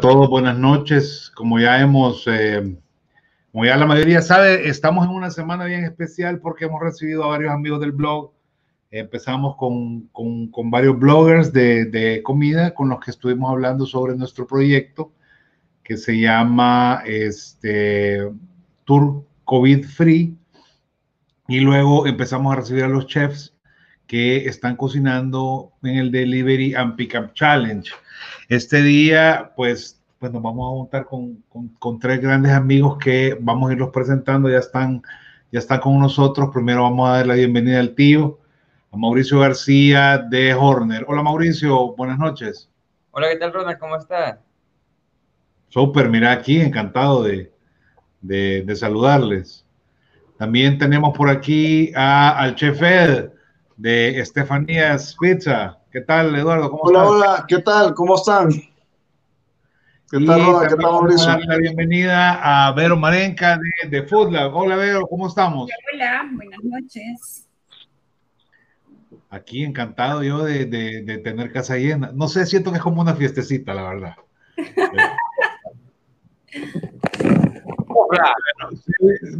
todos, 0.00 0.28
buenas 0.28 0.58
noches. 0.58 1.32
Como 1.34 1.58
ya 1.58 1.80
hemos, 1.80 2.24
eh, 2.26 2.76
como 3.52 3.64
ya 3.64 3.76
la 3.76 3.86
mayoría 3.86 4.22
sabe, 4.22 4.68
estamos 4.68 5.06
en 5.06 5.12
una 5.12 5.30
semana 5.30 5.64
bien 5.64 5.84
especial 5.84 6.40
porque 6.40 6.66
hemos 6.66 6.80
recibido 6.80 7.24
a 7.24 7.28
varios 7.28 7.52
amigos 7.52 7.80
del 7.80 7.92
blog. 7.92 8.32
Empezamos 8.90 9.56
con, 9.56 10.08
con, 10.08 10.48
con 10.48 10.70
varios 10.70 10.98
bloggers 10.98 11.52
de, 11.52 11.86
de, 11.86 12.22
comida 12.22 12.74
con 12.74 12.88
los 12.88 13.00
que 13.00 13.10
estuvimos 13.10 13.50
hablando 13.50 13.86
sobre 13.86 14.16
nuestro 14.16 14.46
proyecto 14.46 15.12
que 15.82 15.96
se 15.96 16.18
llama 16.18 17.02
este, 17.06 18.30
Tour 18.84 19.24
COVID 19.44 19.84
Free. 19.84 20.36
Y 21.48 21.60
luego 21.60 22.06
empezamos 22.06 22.52
a 22.52 22.56
recibir 22.56 22.84
a 22.84 22.88
los 22.88 23.06
chefs 23.06 23.54
que 24.06 24.46
están 24.46 24.76
cocinando 24.76 25.72
en 25.82 25.96
el 25.96 26.10
Delivery 26.10 26.74
and 26.74 26.96
Pickup 26.96 27.34
Challenge. 27.34 27.90
Este 28.48 28.82
día, 28.82 29.52
pues, 29.54 29.97
pues 30.18 30.32
nos 30.32 30.42
vamos 30.42 30.66
a 30.66 30.76
juntar 30.76 31.06
con, 31.06 31.36
con, 31.48 31.68
con, 31.78 31.98
tres 31.98 32.20
grandes 32.20 32.52
amigos 32.52 32.98
que 32.98 33.36
vamos 33.40 33.70
a 33.70 33.72
irlos 33.74 33.90
presentando, 33.90 34.50
ya 34.50 34.58
están, 34.58 35.02
ya 35.52 35.60
están 35.60 35.80
con 35.80 35.98
nosotros. 35.98 36.50
Primero 36.52 36.82
vamos 36.82 37.08
a 37.08 37.18
dar 37.18 37.26
la 37.26 37.34
bienvenida 37.34 37.78
al 37.78 37.94
tío, 37.94 38.38
a 38.90 38.96
Mauricio 38.96 39.38
García 39.38 40.18
de 40.18 40.54
Horner. 40.54 41.04
Hola 41.06 41.22
Mauricio, 41.22 41.94
buenas 41.94 42.18
noches. 42.18 42.68
Hola, 43.12 43.28
¿qué 43.30 43.36
tal 43.36 43.52
Ronald? 43.52 43.78
¿Cómo 43.78 43.96
está? 43.96 44.40
Súper, 45.68 46.08
mira 46.08 46.32
aquí, 46.32 46.60
encantado 46.60 47.22
de, 47.22 47.52
de, 48.20 48.62
de, 48.66 48.76
saludarles. 48.76 49.64
También 50.36 50.78
tenemos 50.78 51.16
por 51.16 51.28
aquí 51.28 51.92
a, 51.94 52.36
al 52.38 52.54
chef 52.56 52.82
Ed 52.82 53.30
de 53.76 54.18
Estefanías 54.18 55.14
Pizza. 55.20 55.78
¿Qué 55.92 56.00
tal, 56.00 56.34
Eduardo? 56.34 56.70
¿Cómo 56.70 56.82
hola, 56.82 56.98
estás? 56.98 57.10
hola, 57.10 57.44
¿qué 57.46 57.58
tal? 57.58 57.94
¿Cómo 57.94 58.14
están? 58.16 58.50
¿Qué 60.10 60.24
tal, 60.24 60.42
Roda? 60.42 60.68
¿Qué 60.68 60.76
tal, 60.76 60.92
Mauricio? 60.92 61.38
La 61.40 61.58
bienvenida 61.58 62.68
a 62.68 62.72
Vero 62.72 62.96
Marenca 62.96 63.58
de, 63.58 63.90
de 63.90 64.02
Foodlab. 64.04 64.54
Hola, 64.56 64.76
Vero, 64.76 65.06
¿cómo 65.06 65.26
estamos? 65.26 65.68
Hola, 65.92 66.26
buenas 66.32 66.64
noches. 66.64 67.46
Aquí 69.28 69.64
encantado 69.64 70.22
yo 70.22 70.44
de, 70.44 70.64
de, 70.64 71.02
de, 71.02 71.18
tener 71.18 71.52
casa 71.52 71.76
llena. 71.76 72.10
No 72.14 72.26
sé, 72.26 72.46
siento 72.46 72.70
que 72.70 72.78
es 72.78 72.82
como 72.82 73.02
una 73.02 73.14
fiestecita, 73.16 73.74
la 73.74 73.82
verdad. 73.82 74.16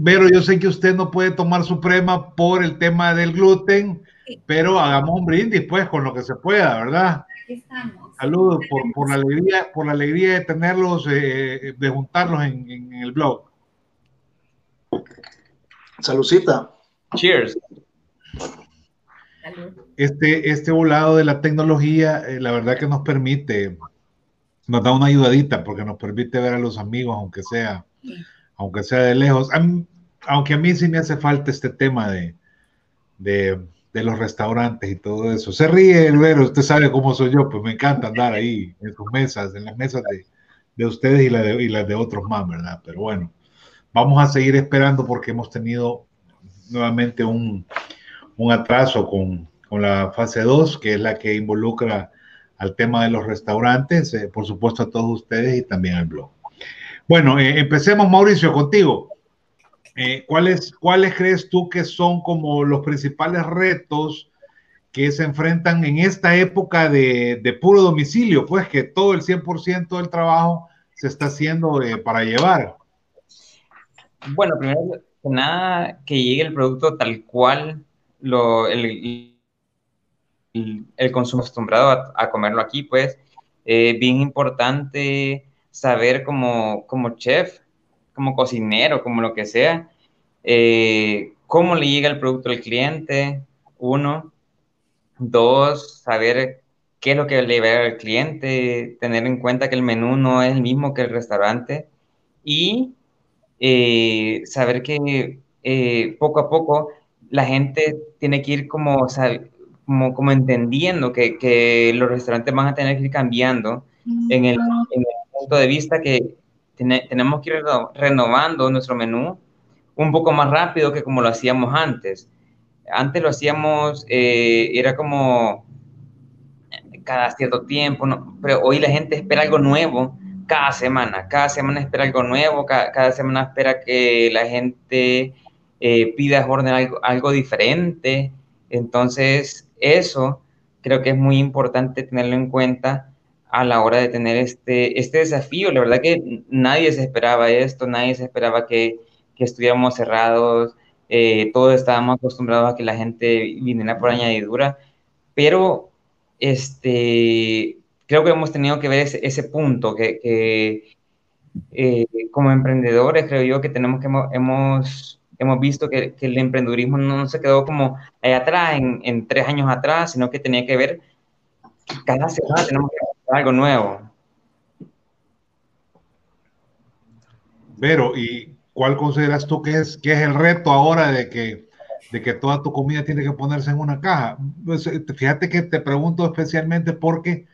Pero 0.04 0.28
yo 0.28 0.42
sé 0.42 0.58
que 0.58 0.68
usted 0.68 0.94
no 0.94 1.10
puede 1.10 1.30
tomar 1.30 1.64
su 1.64 1.80
prema 1.80 2.34
por 2.34 2.62
el 2.62 2.76
tema 2.76 3.14
del 3.14 3.32
gluten, 3.32 4.02
pero 4.44 4.78
hagamos 4.78 5.20
un 5.20 5.24
brindis 5.24 5.62
pues 5.62 5.88
con 5.88 6.04
lo 6.04 6.12
que 6.12 6.22
se 6.22 6.34
pueda, 6.34 6.84
¿verdad? 6.84 7.24
Saludos 8.20 8.64
por, 8.68 8.82
por, 8.92 9.08
la 9.08 9.14
alegría, 9.16 9.72
por 9.72 9.86
la 9.86 9.92
alegría 9.92 10.34
de 10.34 10.44
tenerlos, 10.44 11.06
eh, 11.10 11.74
de 11.76 11.88
juntarlos 11.88 12.42
en, 12.42 12.70
en, 12.70 12.92
el 12.94 13.12
blog. 13.12 13.44
Saludcita. 16.00 16.70
Cheers. 17.14 17.58
Este, 19.96 20.50
este 20.50 20.70
volado 20.70 21.16
de 21.16 21.24
la 21.24 21.40
tecnología, 21.40 22.22
eh, 22.28 22.40
la 22.40 22.52
verdad 22.52 22.78
que 22.78 22.86
nos 22.86 23.00
permite, 23.00 23.78
nos 24.66 24.84
da 24.84 24.92
una 24.92 25.06
ayudadita 25.06 25.64
porque 25.64 25.84
nos 25.84 25.96
permite 25.96 26.40
ver 26.40 26.54
a 26.54 26.58
los 26.58 26.78
amigos, 26.78 27.16
aunque 27.16 27.42
sea, 27.42 27.86
sí. 28.02 28.14
aunque 28.56 28.82
sea 28.82 29.00
de 29.00 29.14
lejos. 29.14 29.52
A 29.52 29.60
mí, 29.60 29.86
aunque 30.26 30.54
a 30.54 30.58
mí 30.58 30.74
sí 30.74 30.88
me 30.88 30.98
hace 30.98 31.16
falta 31.16 31.50
este 31.50 31.70
tema 31.70 32.10
de, 32.10 32.34
de 33.16 33.58
de 33.92 34.02
los 34.02 34.18
restaurantes 34.18 34.90
y 34.90 34.96
todo 34.96 35.32
eso. 35.32 35.52
Se 35.52 35.66
ríe 35.66 36.06
el 36.06 36.18
ver, 36.18 36.38
usted 36.38 36.62
sabe 36.62 36.90
cómo 36.90 37.14
soy 37.14 37.30
yo, 37.32 37.48
pues 37.48 37.62
me 37.62 37.72
encanta 37.72 38.08
andar 38.08 38.34
ahí 38.34 38.74
en 38.80 38.94
sus 38.94 39.06
mesas, 39.12 39.54
en 39.54 39.64
las 39.64 39.76
mesas 39.76 40.02
de, 40.10 40.26
de 40.76 40.86
ustedes 40.86 41.22
y, 41.22 41.30
la 41.30 41.42
de, 41.42 41.62
y 41.62 41.68
las 41.68 41.86
de 41.86 41.94
otros 41.94 42.24
más, 42.24 42.46
¿verdad? 42.46 42.80
Pero 42.84 43.00
bueno, 43.00 43.32
vamos 43.92 44.22
a 44.22 44.26
seguir 44.32 44.56
esperando 44.56 45.06
porque 45.06 45.30
hemos 45.32 45.50
tenido 45.50 46.06
nuevamente 46.70 47.24
un, 47.24 47.66
un 48.36 48.52
atraso 48.52 49.08
con, 49.08 49.48
con, 49.68 49.82
la 49.82 50.12
fase 50.14 50.42
2, 50.42 50.78
que 50.78 50.94
es 50.94 51.00
la 51.00 51.18
que 51.18 51.34
involucra 51.34 52.12
al 52.58 52.74
tema 52.74 53.04
de 53.04 53.10
los 53.10 53.26
restaurantes, 53.26 54.12
eh, 54.14 54.28
por 54.28 54.46
supuesto 54.46 54.82
a 54.82 54.90
todos 54.90 55.22
ustedes 55.22 55.58
y 55.58 55.62
también 55.62 55.94
al 55.94 56.06
blog. 56.06 56.30
Bueno, 57.08 57.38
eh, 57.38 57.58
empecemos 57.58 58.10
Mauricio 58.10 58.52
contigo. 58.52 59.17
Eh, 60.00 60.24
¿cuáles, 60.28 60.72
¿Cuáles 60.76 61.12
crees 61.16 61.50
tú 61.50 61.68
que 61.68 61.82
son 61.82 62.20
como 62.22 62.62
los 62.62 62.84
principales 62.84 63.44
retos 63.44 64.30
que 64.92 65.10
se 65.10 65.24
enfrentan 65.24 65.84
en 65.84 65.98
esta 65.98 66.36
época 66.36 66.88
de, 66.88 67.40
de 67.42 67.52
puro 67.54 67.82
domicilio? 67.82 68.46
Pues 68.46 68.68
que 68.68 68.84
todo 68.84 69.12
el 69.12 69.22
100% 69.22 69.96
del 69.96 70.08
trabajo 70.08 70.68
se 70.94 71.08
está 71.08 71.26
haciendo 71.26 71.82
eh, 71.82 71.96
para 71.98 72.22
llevar. 72.22 72.76
Bueno, 74.36 74.54
primero 74.56 74.78
que 75.20 75.28
nada, 75.28 75.98
que 76.06 76.22
llegue 76.22 76.42
el 76.42 76.54
producto 76.54 76.96
tal 76.96 77.24
cual 77.24 77.84
lo, 78.20 78.68
el, 78.68 79.34
el, 80.54 80.86
el 80.96 81.10
consumo 81.10 81.42
acostumbrado 81.42 81.90
a, 81.90 82.12
a, 82.14 82.30
comerlo 82.30 82.60
aquí, 82.60 82.84
pues, 82.84 83.18
eh, 83.64 83.96
bien 83.98 84.20
importante 84.20 85.44
saber 85.72 86.22
como, 86.22 86.86
como 86.86 87.16
chef 87.16 87.58
como 88.18 88.34
cocinero, 88.34 89.04
como 89.04 89.22
lo 89.22 89.32
que 89.32 89.46
sea, 89.46 89.88
eh, 90.42 91.34
cómo 91.46 91.76
le 91.76 91.88
llega 91.88 92.08
el 92.08 92.18
producto 92.18 92.50
al 92.50 92.60
cliente, 92.60 93.42
uno. 93.78 94.32
Dos, 95.20 96.00
saber 96.02 96.62
qué 96.98 97.12
es 97.12 97.16
lo 97.16 97.28
que 97.28 97.40
le 97.42 97.60
va 97.60 97.86
al 97.86 97.96
cliente, 97.96 98.96
tener 99.00 99.24
en 99.24 99.38
cuenta 99.38 99.68
que 99.68 99.76
el 99.76 99.82
menú 99.82 100.16
no 100.16 100.42
es 100.42 100.52
el 100.52 100.62
mismo 100.62 100.94
que 100.94 101.02
el 101.02 101.10
restaurante 101.10 101.86
y 102.42 102.94
eh, 103.60 104.42
saber 104.46 104.82
que 104.82 105.38
eh, 105.62 106.16
poco 106.18 106.40
a 106.40 106.50
poco 106.50 106.88
la 107.30 107.44
gente 107.44 107.96
tiene 108.18 108.42
que 108.42 108.52
ir 108.52 108.68
como, 108.68 109.06
como, 109.86 110.14
como 110.14 110.32
entendiendo 110.32 111.12
que, 111.12 111.38
que, 111.38 111.92
los 111.94 112.08
restaurantes 112.08 112.52
van 112.52 112.66
a 112.66 112.74
tener 112.74 112.96
que 112.96 113.04
ir 113.04 113.10
cambiando 113.10 113.84
en 114.28 114.44
el, 114.44 114.56
en 114.90 115.00
el 115.00 115.06
punto 115.32 115.56
de 115.56 115.66
vista 115.68 116.00
que 116.00 116.34
tenemos 116.78 117.40
que 117.40 117.50
ir 117.50 117.64
renovando 117.94 118.70
nuestro 118.70 118.94
menú 118.94 119.38
un 119.94 120.12
poco 120.12 120.32
más 120.32 120.48
rápido 120.50 120.92
que 120.92 121.02
como 121.02 121.20
lo 121.20 121.28
hacíamos 121.28 121.74
antes. 121.74 122.30
Antes 122.90 123.22
lo 123.22 123.28
hacíamos, 123.28 124.06
eh, 124.08 124.70
era 124.74 124.96
como 124.96 125.66
cada 127.04 127.30
cierto 127.32 127.66
tiempo, 127.66 128.06
pero 128.40 128.60
hoy 128.60 128.78
la 128.78 128.88
gente 128.88 129.16
espera 129.16 129.42
algo 129.42 129.58
nuevo 129.58 130.16
cada 130.46 130.72
semana, 130.72 131.26
cada 131.28 131.48
semana 131.48 131.80
espera 131.80 132.04
algo 132.04 132.22
nuevo, 132.22 132.64
cada, 132.64 132.92
cada 132.92 133.12
semana 133.12 133.42
espera 133.42 133.80
que 133.80 134.30
la 134.32 134.46
gente 134.46 135.34
eh, 135.80 136.14
pida 136.16 136.46
orden 136.46 136.90
algo 137.02 137.30
diferente. 137.30 138.32
Entonces, 138.70 139.68
eso 139.80 140.40
creo 140.80 141.02
que 141.02 141.10
es 141.10 141.16
muy 141.16 141.38
importante 141.38 142.02
tenerlo 142.02 142.34
en 142.34 142.50
cuenta 142.50 143.07
a 143.50 143.64
la 143.64 143.82
hora 143.82 143.98
de 143.98 144.08
tener 144.08 144.36
este, 144.36 144.98
este 145.00 145.18
desafío. 145.18 145.72
La 145.72 145.80
verdad 145.80 146.00
que 146.02 146.42
nadie 146.48 146.92
se 146.92 147.02
esperaba 147.02 147.50
esto, 147.50 147.86
nadie 147.86 148.14
se 148.14 148.24
esperaba 148.24 148.66
que, 148.66 148.96
que 149.36 149.44
estuviéramos 149.44 149.94
cerrados, 149.94 150.74
eh, 151.08 151.50
todos 151.52 151.74
estábamos 151.74 152.16
acostumbrados 152.16 152.72
a 152.72 152.76
que 152.76 152.84
la 152.84 152.96
gente 152.96 153.38
viniera 153.62 153.98
por 153.98 154.10
añadidura, 154.10 154.78
pero 155.34 155.90
este, 156.38 157.78
creo 158.06 158.24
que 158.24 158.30
hemos 158.30 158.52
tenido 158.52 158.80
que 158.80 158.88
ver 158.88 159.00
ese, 159.00 159.26
ese 159.26 159.44
punto, 159.44 159.94
que, 159.94 160.20
que 160.20 160.96
eh, 161.72 162.06
como 162.30 162.52
emprendedores 162.52 163.26
creo 163.26 163.42
yo 163.42 163.60
que 163.60 163.68
tenemos 163.70 164.00
que 164.00 164.06
hemos, 164.06 165.20
hemos 165.38 165.60
visto 165.60 165.88
que, 165.88 166.14
que, 166.14 166.26
el 166.26 166.38
emprendedurismo 166.38 166.98
no 166.98 167.26
se 167.28 167.40
quedó 167.40 167.64
como 167.64 167.96
ahí 168.22 168.32
atrás, 168.32 168.76
en, 168.78 169.00
en 169.04 169.26
tres 169.26 169.48
años 169.48 169.68
atrás, 169.70 170.12
sino 170.12 170.30
que 170.30 170.38
tenía 170.38 170.66
que 170.66 170.76
ver 170.76 171.00
cada 172.04 172.28
semana 172.28 172.66
tenemos 172.66 172.90
que 172.90 172.97
algo 173.30 173.52
nuevo. 173.52 174.00
Pero, 177.80 178.16
¿y 178.16 178.56
cuál 178.72 178.96
consideras 178.96 179.46
tú 179.46 179.62
que 179.62 179.78
es, 179.78 179.96
que 179.96 180.12
es 180.12 180.18
el 180.20 180.34
reto 180.34 180.70
ahora 180.70 181.12
de 181.12 181.28
que, 181.28 181.68
de 182.10 182.22
que 182.22 182.34
toda 182.34 182.62
tu 182.62 182.72
comida 182.72 183.04
tiene 183.04 183.22
que 183.22 183.32
ponerse 183.32 183.70
en 183.70 183.78
una 183.78 184.00
caja? 184.00 184.38
Pues, 184.64 184.86
eh, 184.86 185.04
fíjate 185.14 185.48
que 185.48 185.62
te 185.62 185.80
pregunto 185.80 186.24
especialmente 186.24 186.92
porque 186.92 187.46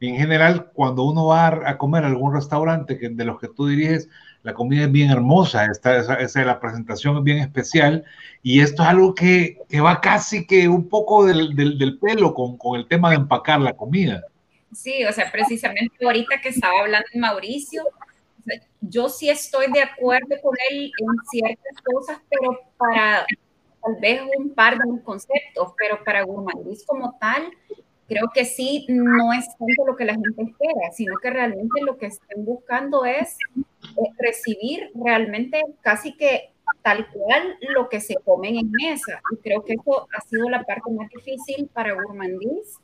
en 0.00 0.16
general 0.16 0.70
cuando 0.72 1.04
uno 1.04 1.26
va 1.26 1.46
a 1.68 1.78
comer 1.78 2.02
a 2.04 2.08
algún 2.08 2.34
restaurante 2.34 2.98
que, 2.98 3.08
de 3.08 3.24
los 3.24 3.38
que 3.38 3.48
tú 3.48 3.68
diriges, 3.68 4.08
la 4.42 4.54
comida 4.54 4.82
es 4.82 4.90
bien 4.90 5.10
hermosa, 5.10 5.66
esta, 5.66 5.96
esa, 6.18 6.44
la 6.44 6.58
presentación 6.58 7.18
es 7.18 7.22
bien 7.22 7.38
especial 7.38 8.04
y 8.42 8.60
esto 8.60 8.82
es 8.82 8.88
algo 8.88 9.14
que, 9.14 9.58
que 9.68 9.80
va 9.80 10.00
casi 10.00 10.44
que 10.44 10.68
un 10.68 10.88
poco 10.88 11.24
del, 11.24 11.54
del, 11.54 11.78
del 11.78 12.00
pelo 12.00 12.34
con, 12.34 12.58
con 12.58 12.80
el 12.80 12.88
tema 12.88 13.10
de 13.10 13.16
empacar 13.16 13.60
la 13.60 13.74
comida. 13.74 14.24
Sí, 14.72 15.04
o 15.04 15.12
sea, 15.12 15.30
precisamente 15.30 16.04
ahorita 16.04 16.40
que 16.40 16.48
estaba 16.48 16.80
hablando 16.80 17.06
Mauricio, 17.14 17.84
yo 18.80 19.08
sí 19.08 19.28
estoy 19.28 19.70
de 19.72 19.82
acuerdo 19.82 20.36
con 20.42 20.56
él 20.70 20.90
en 20.98 21.08
ciertas 21.30 21.82
cosas, 21.84 22.20
pero 22.28 22.58
para 22.76 23.26
tal 23.82 23.96
vez 24.00 24.22
un 24.38 24.54
par 24.54 24.78
de 24.78 25.02
conceptos, 25.02 25.72
pero 25.76 26.02
para 26.04 26.22
gourmandis 26.22 26.84
como 26.86 27.16
tal, 27.20 27.50
creo 28.08 28.28
que 28.32 28.44
sí, 28.44 28.86
no 28.88 29.32
es 29.32 29.46
tanto 29.58 29.86
lo 29.86 29.96
que 29.96 30.04
la 30.04 30.14
gente 30.14 30.42
espera, 30.42 30.92
sino 30.92 31.16
que 31.18 31.30
realmente 31.30 31.80
lo 31.82 31.96
que 31.96 32.06
están 32.06 32.44
buscando 32.44 33.04
es 33.04 33.36
eh, 33.56 34.10
recibir 34.18 34.90
realmente 34.94 35.62
casi 35.80 36.16
que 36.16 36.52
tal 36.82 37.08
cual 37.10 37.56
lo 37.74 37.88
que 37.88 38.00
se 38.00 38.14
comen 38.24 38.56
en 38.56 38.70
mesa. 38.70 39.20
Y 39.32 39.36
creo 39.36 39.64
que 39.64 39.74
eso 39.74 40.06
ha 40.16 40.20
sido 40.22 40.48
la 40.48 40.62
parte 40.64 40.90
más 40.90 41.08
difícil 41.10 41.68
para 41.72 41.94
Gourmandis, 41.94 42.78